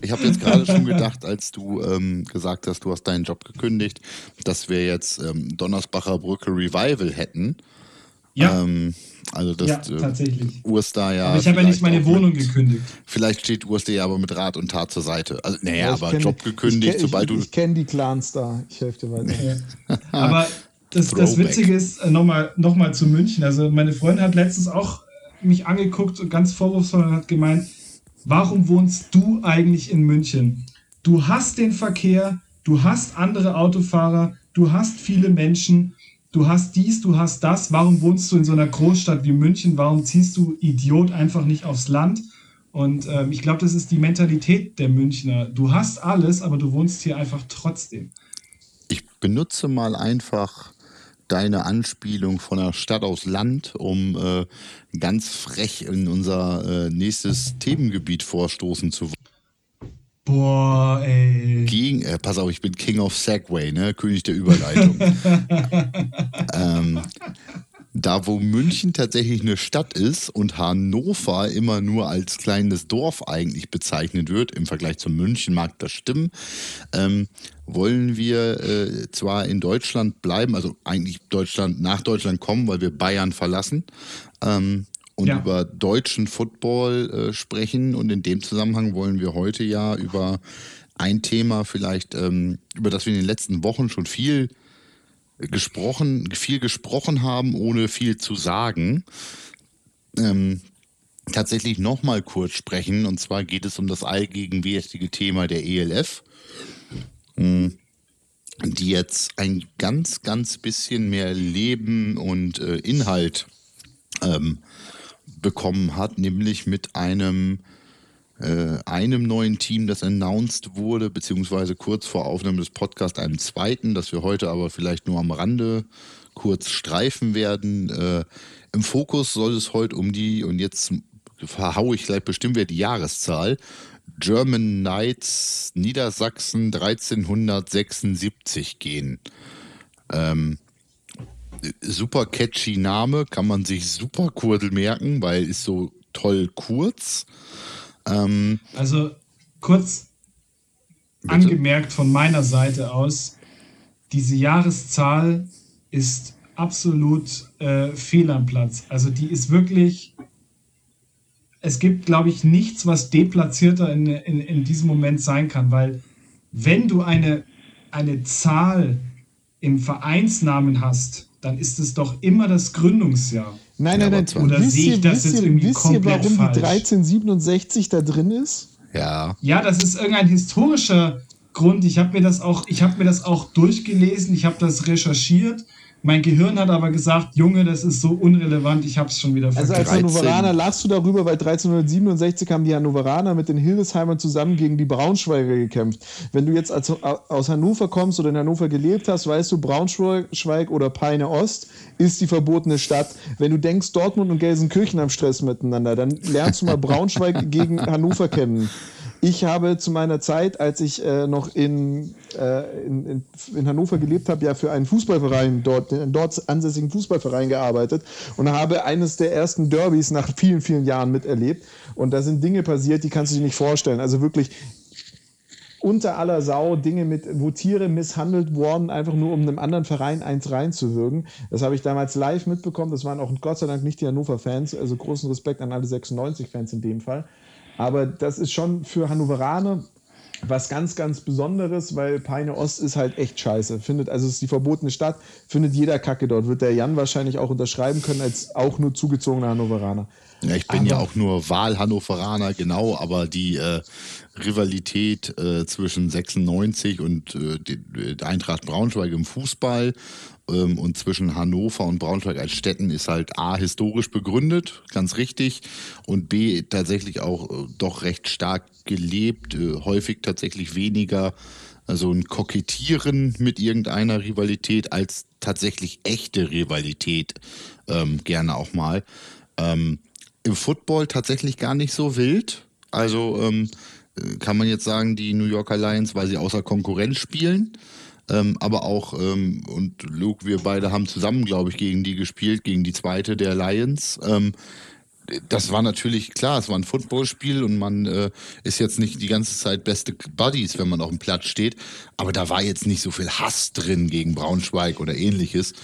Ich 0.00 0.10
habe 0.10 0.24
jetzt 0.24 0.40
gerade 0.40 0.66
schon 0.66 0.84
gedacht, 0.84 1.24
als 1.24 1.52
du 1.52 1.82
ähm, 1.82 2.24
gesagt 2.24 2.66
hast, 2.66 2.84
du 2.84 2.92
hast 2.92 3.04
deinen 3.04 3.24
Job 3.24 3.44
gekündigt, 3.44 4.00
dass 4.44 4.68
wir 4.68 4.84
jetzt 4.84 5.20
ähm, 5.20 5.56
Donnersbacher 5.56 6.18
Brücke 6.18 6.50
Revival 6.50 7.12
hätten. 7.12 7.56
Ja. 8.34 8.62
Ähm, 8.62 8.94
also 9.32 9.54
das 9.54 9.68
ja, 9.68 9.96
äh, 9.96 10.00
tatsächlich. 10.00 10.60
Urstar 10.64 11.14
ja. 11.14 11.26
Aber 11.28 11.38
ich 11.38 11.46
habe 11.46 11.60
ja 11.60 11.66
nicht 11.66 11.82
meine 11.82 12.04
Wohnung 12.04 12.32
mit, 12.32 12.40
gekündigt. 12.40 12.82
Vielleicht 13.06 13.40
steht 13.40 13.64
Urstar 13.66 13.94
ja 13.94 14.04
aber 14.04 14.18
mit 14.18 14.34
Rat 14.34 14.56
und 14.56 14.70
Tat 14.70 14.90
zur 14.90 15.02
Seite. 15.02 15.38
Also, 15.44 15.58
naja, 15.62 15.76
ja, 15.76 15.92
aber 15.92 16.10
kenn, 16.10 16.20
Job 16.20 16.42
gekündigt, 16.42 16.96
ich, 16.96 17.00
sobald 17.00 17.30
ich, 17.30 17.36
du. 17.36 17.42
Ich 17.42 17.50
kenne 17.50 17.74
die 17.74 17.84
Clans 17.84 18.32
da. 18.32 18.62
Ich 18.68 18.80
helfe 18.80 19.06
dir 19.06 19.12
weiter. 19.12 19.34
Ja. 19.42 19.98
aber 20.12 20.46
das, 20.92 21.10
das 21.10 21.36
Witzige 21.36 21.74
ist, 21.74 21.98
äh, 21.98 22.10
nochmal 22.10 22.52
noch 22.56 22.76
mal 22.76 22.94
zu 22.94 23.06
München. 23.06 23.44
Also, 23.44 23.70
meine 23.70 23.92
Freundin 23.92 24.24
hat 24.24 24.34
letztens 24.34 24.68
auch 24.68 25.02
mich 25.42 25.66
angeguckt 25.66 26.20
und 26.20 26.28
ganz 26.28 26.52
vorwurfsvoll 26.52 27.04
und 27.04 27.12
hat 27.12 27.28
gemeint: 27.28 27.66
Warum 28.24 28.68
wohnst 28.68 29.14
du 29.14 29.40
eigentlich 29.42 29.90
in 29.90 30.02
München? 30.02 30.66
Du 31.02 31.26
hast 31.26 31.58
den 31.58 31.72
Verkehr, 31.72 32.40
du 32.64 32.82
hast 32.82 33.18
andere 33.18 33.56
Autofahrer, 33.56 34.34
du 34.52 34.72
hast 34.72 35.00
viele 35.00 35.28
Menschen 35.28 35.94
du 36.32 36.48
hast 36.48 36.74
dies, 36.74 37.02
du 37.02 37.16
hast 37.16 37.44
das, 37.44 37.70
warum 37.70 38.00
wohnst 38.00 38.32
du 38.32 38.38
in 38.38 38.44
so 38.44 38.52
einer 38.52 38.66
Großstadt 38.66 39.22
wie 39.22 39.32
München, 39.32 39.76
warum 39.76 40.04
ziehst 40.04 40.36
du 40.36 40.56
Idiot 40.60 41.12
einfach 41.12 41.44
nicht 41.44 41.64
aufs 41.64 41.88
Land? 41.88 42.22
Und 42.72 43.06
ähm, 43.06 43.30
ich 43.30 43.42
glaube, 43.42 43.58
das 43.58 43.74
ist 43.74 43.90
die 43.90 43.98
Mentalität 43.98 44.78
der 44.78 44.88
Münchner. 44.88 45.44
Du 45.44 45.72
hast 45.72 45.98
alles, 45.98 46.40
aber 46.40 46.56
du 46.56 46.72
wohnst 46.72 47.02
hier 47.02 47.18
einfach 47.18 47.42
trotzdem. 47.48 48.10
Ich 48.88 49.06
benutze 49.20 49.68
mal 49.68 49.94
einfach 49.94 50.71
deine 51.32 51.64
Anspielung 51.64 52.38
von 52.38 52.58
der 52.58 52.74
Stadt 52.74 53.02
aus 53.02 53.24
Land, 53.24 53.74
um 53.74 54.16
äh, 54.16 54.44
ganz 54.98 55.30
frech 55.30 55.80
in 55.82 56.06
unser 56.06 56.86
äh, 56.86 56.90
nächstes 56.90 57.58
Themengebiet 57.58 58.22
vorstoßen 58.22 58.92
zu 58.92 59.06
wollen. 59.06 59.14
Boah, 60.24 61.00
ey. 61.02 61.64
Gegen, 61.64 62.02
äh, 62.02 62.18
pass 62.18 62.36
auf, 62.36 62.50
ich 62.50 62.60
bin 62.60 62.76
King 62.76 63.00
of 63.00 63.16
Segway, 63.16 63.72
ne? 63.72 63.94
König 63.94 64.22
der 64.24 64.34
Überleitung. 64.34 64.98
ähm, 66.52 67.00
da, 67.94 68.26
wo 68.26 68.38
München 68.38 68.92
tatsächlich 68.92 69.42
eine 69.42 69.56
Stadt 69.56 69.94
ist 69.94 70.30
und 70.30 70.56
Hannover 70.56 71.50
immer 71.50 71.80
nur 71.80 72.08
als 72.08 72.38
kleines 72.38 72.88
Dorf 72.88 73.22
eigentlich 73.28 73.70
bezeichnet 73.70 74.30
wird, 74.30 74.52
im 74.52 74.66
Vergleich 74.66 74.98
zu 74.98 75.10
München 75.10 75.54
mag 75.54 75.78
das 75.78 75.92
stimmen, 75.92 76.30
ähm, 76.94 77.28
wollen 77.66 78.16
wir 78.16 78.60
äh, 78.60 79.10
zwar 79.12 79.46
in 79.46 79.60
Deutschland 79.60 80.22
bleiben, 80.22 80.54
also 80.54 80.76
eigentlich 80.84 81.18
Deutschland 81.28 81.80
nach 81.80 82.00
Deutschland 82.00 82.40
kommen, 82.40 82.66
weil 82.66 82.80
wir 82.80 82.96
Bayern 82.96 83.32
verlassen, 83.32 83.84
ähm, 84.42 84.86
und 85.14 85.28
ja. 85.28 85.38
über 85.38 85.64
deutschen 85.64 86.26
Football 86.26 87.10
äh, 87.10 87.32
sprechen. 87.32 87.94
Und 87.94 88.10
in 88.10 88.22
dem 88.22 88.42
Zusammenhang 88.42 88.94
wollen 88.94 89.20
wir 89.20 89.34
heute 89.34 89.62
ja 89.62 89.94
über 89.94 90.40
ein 90.96 91.22
Thema 91.22 91.64
vielleicht, 91.64 92.14
ähm, 92.14 92.58
über 92.74 92.90
das 92.90 93.06
wir 93.06 93.12
in 93.12 93.20
den 93.20 93.26
letzten 93.26 93.62
Wochen 93.62 93.88
schon 93.88 94.06
viel 94.06 94.48
gesprochen, 95.50 96.28
viel 96.32 96.58
gesprochen 96.58 97.22
haben, 97.22 97.54
ohne 97.54 97.88
viel 97.88 98.16
zu 98.16 98.34
sagen. 98.34 99.04
Ähm, 100.16 100.60
tatsächlich 101.30 101.78
nochmal 101.78 102.22
kurz 102.22 102.52
sprechen. 102.52 103.06
Und 103.06 103.20
zwar 103.20 103.44
geht 103.44 103.64
es 103.64 103.78
um 103.78 103.86
das 103.86 104.02
allgegenwärtige 104.02 105.10
Thema 105.10 105.46
der 105.46 105.64
ELF, 105.64 106.22
hm, 107.36 107.78
die 108.64 108.90
jetzt 108.90 109.38
ein 109.38 109.64
ganz, 109.78 110.22
ganz 110.22 110.58
bisschen 110.58 111.10
mehr 111.10 111.34
Leben 111.34 112.16
und 112.16 112.58
äh, 112.58 112.76
Inhalt 112.76 113.46
ähm, 114.22 114.58
bekommen 115.40 115.96
hat, 115.96 116.18
nämlich 116.18 116.66
mit 116.66 116.94
einem, 116.94 117.60
äh, 118.42 118.78
einem 118.86 119.22
neuen 119.22 119.58
Team, 119.58 119.86
das 119.86 120.02
announced 120.02 120.74
wurde, 120.74 121.10
beziehungsweise 121.10 121.76
kurz 121.76 122.06
vor 122.06 122.26
Aufnahme 122.26 122.58
des 122.58 122.70
Podcasts 122.70 123.18
einem 123.18 123.38
zweiten, 123.38 123.94
das 123.94 124.12
wir 124.12 124.22
heute 124.22 124.50
aber 124.50 124.68
vielleicht 124.68 125.06
nur 125.06 125.20
am 125.20 125.30
Rande 125.30 125.84
kurz 126.34 126.68
streifen 126.68 127.34
werden. 127.34 127.88
Äh, 127.90 128.24
Im 128.72 128.82
Fokus 128.82 129.32
soll 129.32 129.54
es 129.54 129.72
heute 129.74 129.96
um 129.96 130.12
die, 130.12 130.44
und 130.44 130.58
jetzt 130.58 130.92
verhaue 131.38 131.94
ich 131.94 132.04
gleich 132.04 132.24
bestimmt 132.24 132.56
wieder 132.56 132.66
die 132.66 132.78
Jahreszahl, 132.78 133.56
German 134.18 134.80
Knights 134.80 135.72
Niedersachsen 135.74 136.74
1376 136.74 138.78
gehen. 138.78 139.20
Ähm, 140.12 140.58
super 141.80 142.26
catchy 142.26 142.76
Name, 142.76 143.24
kann 143.26 143.46
man 143.46 143.64
sich 143.64 143.90
super 143.90 144.30
kurz 144.34 144.64
merken, 144.70 145.22
weil 145.22 145.44
ist 145.44 145.64
so 145.64 145.92
toll 146.12 146.50
kurz. 146.54 147.26
Ähm, 148.06 148.60
also 148.76 149.10
kurz 149.60 150.08
bitte? 151.22 151.34
angemerkt 151.34 151.92
von 151.92 152.10
meiner 152.10 152.42
Seite 152.42 152.92
aus, 152.92 153.38
diese 154.12 154.36
Jahreszahl 154.36 155.48
ist 155.90 156.36
absolut 156.54 157.48
äh, 157.58 157.92
fehl 157.92 158.30
am 158.30 158.46
Platz. 158.46 158.84
Also 158.88 159.10
die 159.10 159.26
ist 159.26 159.50
wirklich, 159.50 160.14
es 161.60 161.78
gibt, 161.78 162.06
glaube 162.06 162.28
ich, 162.28 162.44
nichts, 162.44 162.86
was 162.86 163.10
deplatzierter 163.10 163.92
in, 163.92 164.06
in, 164.06 164.40
in 164.40 164.64
diesem 164.64 164.88
Moment 164.88 165.20
sein 165.20 165.48
kann, 165.48 165.70
weil 165.70 166.02
wenn 166.50 166.88
du 166.88 167.02
eine, 167.02 167.44
eine 167.90 168.22
Zahl 168.22 168.98
im 169.60 169.78
Vereinsnamen 169.78 170.80
hast, 170.80 171.28
dann 171.40 171.58
ist 171.58 171.78
es 171.78 171.94
doch 171.94 172.22
immer 172.22 172.48
das 172.48 172.72
Gründungsjahr. 172.72 173.58
Nein, 173.82 173.98
nein, 173.98 174.10
nein. 174.12 174.42
Oder 174.44 174.62
sehe 174.62 174.94
ich 174.94 175.00
das 175.00 175.24
jetzt 175.24 175.42
irgendwie 175.42 175.68
wisst 175.68 175.74
komplett 175.76 176.04
ihr, 176.04 176.10
warum 176.10 176.36
falsch? 176.36 176.58
die 176.58 176.64
1367 176.64 177.88
da 177.88 178.00
drin 178.00 178.30
ist? 178.30 178.68
Ja. 178.94 179.36
Ja, 179.40 179.60
das 179.62 179.82
ist 179.82 179.96
irgendein 179.96 180.28
historischer 180.28 181.20
Grund. 181.52 181.84
Ich 181.84 181.98
habe 181.98 182.12
mir 182.12 182.20
das 182.22 182.40
auch, 182.40 182.64
ich 182.68 182.82
habe 182.82 182.96
mir 182.98 183.04
das 183.04 183.24
auch 183.24 183.52
durchgelesen, 183.52 184.34
ich 184.34 184.44
habe 184.44 184.56
das 184.58 184.86
recherchiert 184.86 185.64
mein 186.02 186.20
Gehirn 186.20 186.58
hat 186.58 186.68
aber 186.68 186.90
gesagt, 186.90 187.36
Junge, 187.36 187.64
das 187.64 187.84
ist 187.84 188.00
so 188.00 188.10
unrelevant, 188.10 188.84
ich 188.84 188.98
habe 188.98 189.08
es 189.08 189.20
schon 189.20 189.34
wieder 189.34 189.52
vergessen. 189.52 189.74
Also 189.74 189.90
als 189.90 189.98
Hannoveraner 189.98 190.52
lachst 190.52 190.82
du 190.82 190.88
darüber, 190.88 191.24
weil 191.24 191.34
1367 191.34 192.50
haben 192.50 192.64
die 192.64 192.74
Hannoveraner 192.74 193.34
mit 193.34 193.48
den 193.48 193.56
Hildesheimern 193.56 194.18
zusammen 194.18 194.56
gegen 194.56 194.76
die 194.76 194.84
Braunschweiger 194.84 195.56
gekämpft. 195.56 196.04
Wenn 196.32 196.46
du 196.46 196.52
jetzt 196.52 196.72
als, 196.72 196.90
aus 197.02 197.48
Hannover 197.48 197.88
kommst 197.88 198.18
oder 198.18 198.30
in 198.30 198.36
Hannover 198.36 198.68
gelebt 198.68 199.06
hast, 199.06 199.28
weißt 199.28 199.52
du, 199.52 199.58
Braunschweig 199.58 200.70
oder 200.70 200.90
Peine 200.90 201.28
Ost 201.28 201.68
ist 201.98 202.20
die 202.20 202.26
verbotene 202.26 202.78
Stadt. 202.78 203.14
Wenn 203.38 203.52
du 203.52 203.58
denkst, 203.58 203.92
Dortmund 203.92 204.30
und 204.30 204.38
Gelsenkirchen 204.38 204.98
haben 204.98 205.10
Stress 205.10 205.40
miteinander, 205.40 205.94
dann 205.94 206.10
lernst 206.10 206.62
du 206.62 206.66
mal 206.66 206.78
Braunschweig 206.78 207.50
gegen 207.50 207.80
Hannover 207.80 208.26
kennen. 208.26 208.68
Ich 209.24 209.44
habe 209.44 209.76
zu 209.78 209.92
meiner 209.92 210.18
Zeit, 210.18 210.58
als 210.58 210.80
ich 210.80 211.04
äh, 211.04 211.28
noch 211.28 211.54
in, 211.54 212.12
äh, 212.36 212.84
in, 212.84 213.06
in, 213.06 213.24
in, 213.54 213.68
Hannover 213.68 213.98
gelebt 213.98 214.28
habe, 214.28 214.44
ja 214.44 214.54
für 214.54 214.72
einen 214.72 214.84
Fußballverein 214.84 215.62
dort, 215.62 215.92
einen 215.92 216.12
dort 216.12 216.48
ansässigen 216.48 216.90
Fußballverein 216.90 217.48
gearbeitet 217.48 218.02
und 218.36 218.50
habe 218.50 218.84
eines 218.84 219.18
der 219.18 219.32
ersten 219.32 219.70
Derbys 219.70 220.10
nach 220.10 220.28
vielen, 220.36 220.60
vielen 220.60 220.86
Jahren 220.86 221.12
miterlebt. 221.12 221.64
Und 221.94 222.10
da 222.10 222.20
sind 222.20 222.42
Dinge 222.42 222.64
passiert, 222.64 223.04
die 223.04 223.10
kannst 223.10 223.30
du 223.30 223.36
dir 223.36 223.44
nicht 223.44 223.54
vorstellen. 223.54 224.00
Also 224.00 224.20
wirklich 224.20 224.50
unter 225.78 226.18
aller 226.18 226.42
Sau 226.42 226.74
Dinge 226.74 227.04
mit, 227.04 227.22
wo 227.34 227.52
Tiere 227.52 227.88
misshandelt 227.88 228.56
wurden, 228.56 228.90
einfach 228.90 229.14
nur 229.14 229.32
um 229.32 229.42
einem 229.42 229.60
anderen 229.60 229.84
Verein 229.84 230.24
eins 230.24 230.50
reinzuwirken. 230.50 231.28
Das 231.48 231.62
habe 231.62 231.76
ich 231.76 231.82
damals 231.82 232.16
live 232.16 232.48
mitbekommen. 232.48 232.90
Das 232.90 233.04
waren 233.04 233.20
auch 233.20 233.30
Gott 233.40 233.58
sei 233.58 233.68
Dank 233.68 233.84
nicht 233.84 234.00
die 234.00 234.06
Hannover-Fans. 234.08 234.74
Also 234.74 234.96
großen 234.96 235.28
Respekt 235.28 235.60
an 235.60 235.70
alle 235.70 235.86
96-Fans 235.86 236.72
in 236.72 236.80
dem 236.80 237.00
Fall. 237.00 237.24
Aber 237.78 238.06
das 238.06 238.38
ist 238.38 238.52
schon 238.52 238.84
für 238.84 239.08
Hannoveraner 239.08 239.82
was 240.48 240.68
ganz, 240.68 240.96
ganz 240.96 241.20
Besonderes, 241.20 241.94
weil 241.94 242.18
Peine 242.18 242.56
Ost 242.56 242.80
ist 242.80 242.96
halt 242.96 243.16
echt 243.16 243.38
scheiße. 243.38 243.78
Findet, 243.80 244.08
also 244.08 244.26
es 244.26 244.34
ist 244.34 244.42
die 244.42 244.48
verbotene 244.48 244.90
Stadt, 244.90 245.16
findet 245.46 245.74
jeder 245.74 245.98
Kacke 245.98 246.26
dort. 246.26 246.46
Wird 246.46 246.62
der 246.62 246.74
Jan 246.74 246.96
wahrscheinlich 246.96 247.38
auch 247.38 247.50
unterschreiben 247.50 248.02
können, 248.02 248.20
als 248.20 248.54
auch 248.54 248.78
nur 248.78 248.92
zugezogener 248.92 249.48
Hannoveraner. 249.48 250.08
Ja, 250.42 250.56
ich 250.56 250.66
bin 250.66 250.80
aber, 250.80 250.88
ja 250.88 250.98
auch 250.98 251.14
nur 251.14 251.48
Wahlhannoveraner, 251.48 252.54
genau, 252.54 252.96
aber 252.96 253.28
die 253.28 253.56
äh, 253.56 253.80
Rivalität 254.44 255.38
äh, 255.38 255.64
zwischen 255.66 256.10
96 256.10 257.00
und 257.00 257.36
äh, 257.36 258.16
Eintracht 258.24 258.66
Braunschweig 258.66 259.12
im 259.12 259.24
Fußball 259.24 259.92
Ähm, 260.48 260.78
und 260.78 260.96
zwischen 260.96 261.34
Hannover 261.34 261.84
und 261.84 261.98
Braunschweig 261.98 262.38
als 262.38 262.52
Städten 262.52 262.90
ist 262.90 263.08
halt 263.08 263.38
A 263.38 263.56
historisch 263.56 264.10
begründet, 264.10 264.82
ganz 264.92 265.16
richtig, 265.16 265.62
und 266.06 266.28
B 266.28 266.62
tatsächlich 266.62 267.20
auch 267.20 267.50
äh, 267.50 267.66
doch 267.78 268.02
recht 268.02 268.28
stark 268.28 268.66
gelebt, 268.84 269.54
äh, 269.54 269.74
häufig 269.74 270.18
tatsächlich 270.22 270.74
weniger 270.74 271.34
also 271.86 272.12
ein 272.12 272.24
Kokettieren 272.24 273.34
mit 273.38 273.58
irgendeiner 273.58 274.22
Rivalität 274.22 274.92
als 274.92 275.26
tatsächlich 275.40 276.00
echte 276.04 276.50
Rivalität 276.50 277.34
ähm, 277.88 278.22
gerne 278.24 278.56
auch 278.56 278.72
mal. 278.72 279.04
Ähm, 279.56 279.98
Im 280.44 280.54
Football 280.54 281.06
tatsächlich 281.06 281.56
gar 281.56 281.74
nicht 281.74 281.92
so 281.92 282.16
wild. 282.16 282.64
Also 282.90 283.40
ähm, 283.42 283.68
kann 284.38 284.56
man 284.56 284.68
jetzt 284.68 284.84
sagen, 284.84 285.16
die 285.16 285.34
New 285.34 285.46
Yorker 285.46 285.76
Lions, 285.76 286.14
weil 286.14 286.26
sie 286.26 286.36
außer 286.36 286.62
Konkurrenz 286.62 287.18
spielen. 287.18 287.72
Ähm, 288.32 288.56
aber 288.60 288.84
auch, 288.84 289.12
ähm, 289.12 289.62
und 289.68 290.02
Luke, 290.02 290.46
wir 290.46 290.58
beide 290.58 290.90
haben 290.90 291.06
zusammen, 291.06 291.44
glaube 291.44 291.70
ich, 291.70 291.76
gegen 291.76 292.02
die 292.02 292.16
gespielt, 292.16 292.64
gegen 292.64 292.82
die 292.82 292.94
zweite 292.94 293.36
der 293.36 293.54
Lions. 293.54 294.18
Ähm, 294.26 294.52
das 295.48 295.70
war 295.70 295.82
natürlich 295.82 296.34
klar, 296.34 296.58
es 296.58 296.68
war 296.68 296.76
ein 296.76 296.84
Footballspiel 296.84 297.62
und 297.62 297.78
man 297.78 298.06
äh, 298.06 298.30
ist 298.64 298.80
jetzt 298.80 298.98
nicht 298.98 299.22
die 299.22 299.28
ganze 299.28 299.56
Zeit 299.56 299.84
beste 299.84 300.14
Buddies, 300.36 300.78
wenn 300.78 300.88
man 300.88 301.00
auf 301.00 301.10
dem 301.10 301.18
Platz 301.18 301.46
steht. 301.46 301.76
Aber 302.16 302.32
da 302.32 302.48
war 302.48 302.62
jetzt 302.62 302.86
nicht 302.86 303.02
so 303.02 303.10
viel 303.10 303.28
Hass 303.28 303.72
drin 303.72 304.08
gegen 304.08 304.34
Braunschweig 304.34 304.98
oder 304.98 305.14
ähnliches. 305.14 305.74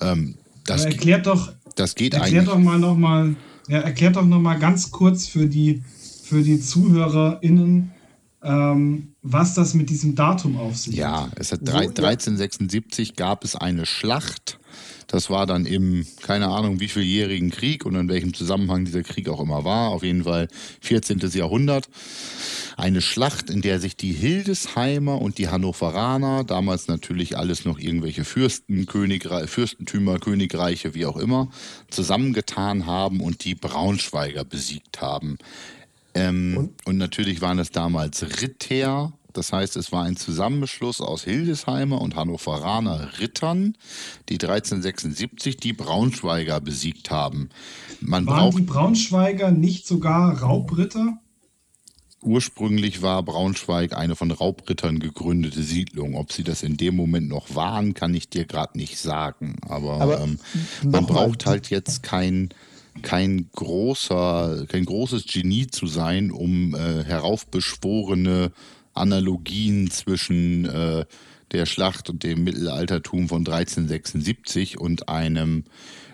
Ähm, 0.00 0.36
das 0.64 0.84
erklärt 0.84 1.26
doch, 1.26 1.52
das 1.74 1.94
geht 1.94 2.14
erklärt 2.14 2.48
eigentlich. 2.48 2.48
doch 2.48 2.58
mal 2.58 2.78
noch 2.78 2.96
mal, 2.96 3.36
ja, 3.68 3.80
erklärt 3.80 4.16
doch 4.16 4.24
noch 4.24 4.40
mal 4.40 4.58
ganz 4.58 4.90
kurz 4.90 5.26
für 5.26 5.46
die 5.46 5.82
für 6.22 6.42
die 6.42 6.60
ZuhörerInnen, 6.60 7.90
ähm, 8.42 9.14
was 9.22 9.54
das 9.54 9.74
mit 9.74 9.90
diesem 9.90 10.14
Datum 10.14 10.56
auf 10.56 10.76
sich 10.76 10.94
ja, 10.94 11.24
hat. 11.24 11.38
Es 11.38 11.52
hat 11.52 11.60
drei, 11.62 11.84
so, 11.84 11.90
1376 11.90 13.16
gab 13.16 13.44
es 13.44 13.56
eine 13.56 13.86
Schlacht. 13.86 14.58
Das 15.08 15.30
war 15.30 15.46
dann 15.46 15.64
im, 15.64 16.06
keine 16.20 16.48
Ahnung, 16.48 16.80
wie 16.80 16.88
vieljährigen 16.88 17.50
Krieg 17.50 17.86
und 17.86 17.94
in 17.94 18.08
welchem 18.10 18.34
Zusammenhang 18.34 18.84
dieser 18.84 19.02
Krieg 19.02 19.28
auch 19.30 19.40
immer 19.40 19.64
war. 19.64 19.88
Auf 19.88 20.02
jeden 20.02 20.24
Fall 20.24 20.48
14. 20.82 21.18
Jahrhundert. 21.32 21.88
Eine 22.76 23.00
Schlacht, 23.00 23.48
in 23.48 23.62
der 23.62 23.80
sich 23.80 23.96
die 23.96 24.12
Hildesheimer 24.12 25.20
und 25.20 25.38
die 25.38 25.48
Hannoveraner, 25.48 26.44
damals 26.44 26.88
natürlich 26.88 27.38
alles 27.38 27.64
noch 27.64 27.78
irgendwelche 27.78 28.24
Fürsten, 28.24 28.86
Königre 28.86 29.48
Fürstentümer, 29.48 30.18
Königreiche, 30.18 30.94
wie 30.94 31.06
auch 31.06 31.16
immer, 31.16 31.48
zusammengetan 31.90 32.86
haben 32.86 33.20
und 33.20 33.44
die 33.44 33.54
Braunschweiger 33.54 34.44
besiegt 34.44 35.00
haben. 35.00 35.38
Ähm, 36.18 36.56
und? 36.56 36.86
und? 36.86 36.96
natürlich 36.98 37.40
waren 37.40 37.58
es 37.58 37.70
damals 37.70 38.42
Ritter. 38.42 39.12
Das 39.32 39.52
heißt, 39.52 39.76
es 39.76 39.92
war 39.92 40.04
ein 40.04 40.16
Zusammenschluss 40.16 41.00
aus 41.00 41.24
Hildesheimer 41.24 42.00
und 42.00 42.16
Hannoveraner 42.16 43.20
Rittern, 43.20 43.76
die 44.28 44.34
1376 44.34 45.58
die 45.58 45.72
Braunschweiger 45.72 46.60
besiegt 46.60 47.10
haben. 47.10 47.50
Man 48.00 48.26
waren 48.26 48.54
die 48.54 48.62
Braunschweiger 48.62 49.50
nicht 49.50 49.86
sogar 49.86 50.40
Raubritter? 50.40 51.18
Ursprünglich 52.20 53.00
war 53.00 53.22
Braunschweig 53.22 53.96
eine 53.96 54.16
von 54.16 54.32
Raubrittern 54.32 54.98
gegründete 54.98 55.62
Siedlung. 55.62 56.16
Ob 56.16 56.32
sie 56.32 56.42
das 56.42 56.64
in 56.64 56.76
dem 56.76 56.96
Moment 56.96 57.28
noch 57.28 57.54
waren, 57.54 57.94
kann 57.94 58.12
ich 58.12 58.28
dir 58.28 58.44
gerade 58.44 58.76
nicht 58.76 58.98
sagen. 58.98 59.56
Aber, 59.68 60.00
Aber 60.00 60.20
ähm, 60.20 60.40
man 60.84 61.06
braucht 61.06 61.46
halt 61.46 61.70
jetzt 61.70 62.02
kein 62.02 62.48
kein 63.02 63.48
großer, 63.54 64.66
kein 64.68 64.84
großes 64.84 65.24
Genie 65.26 65.66
zu 65.66 65.86
sein, 65.86 66.30
um 66.30 66.74
äh, 66.74 67.04
heraufbeschworene 67.04 68.52
Analogien 68.94 69.90
zwischen 69.90 70.66
äh, 70.66 71.04
der 71.52 71.66
Schlacht 71.66 72.08
und 72.10 72.24
dem 72.24 72.44
Mittelaltertum 72.44 73.28
von 73.28 73.46
1376 73.46 74.78
und 74.78 75.08
einem 75.08 75.64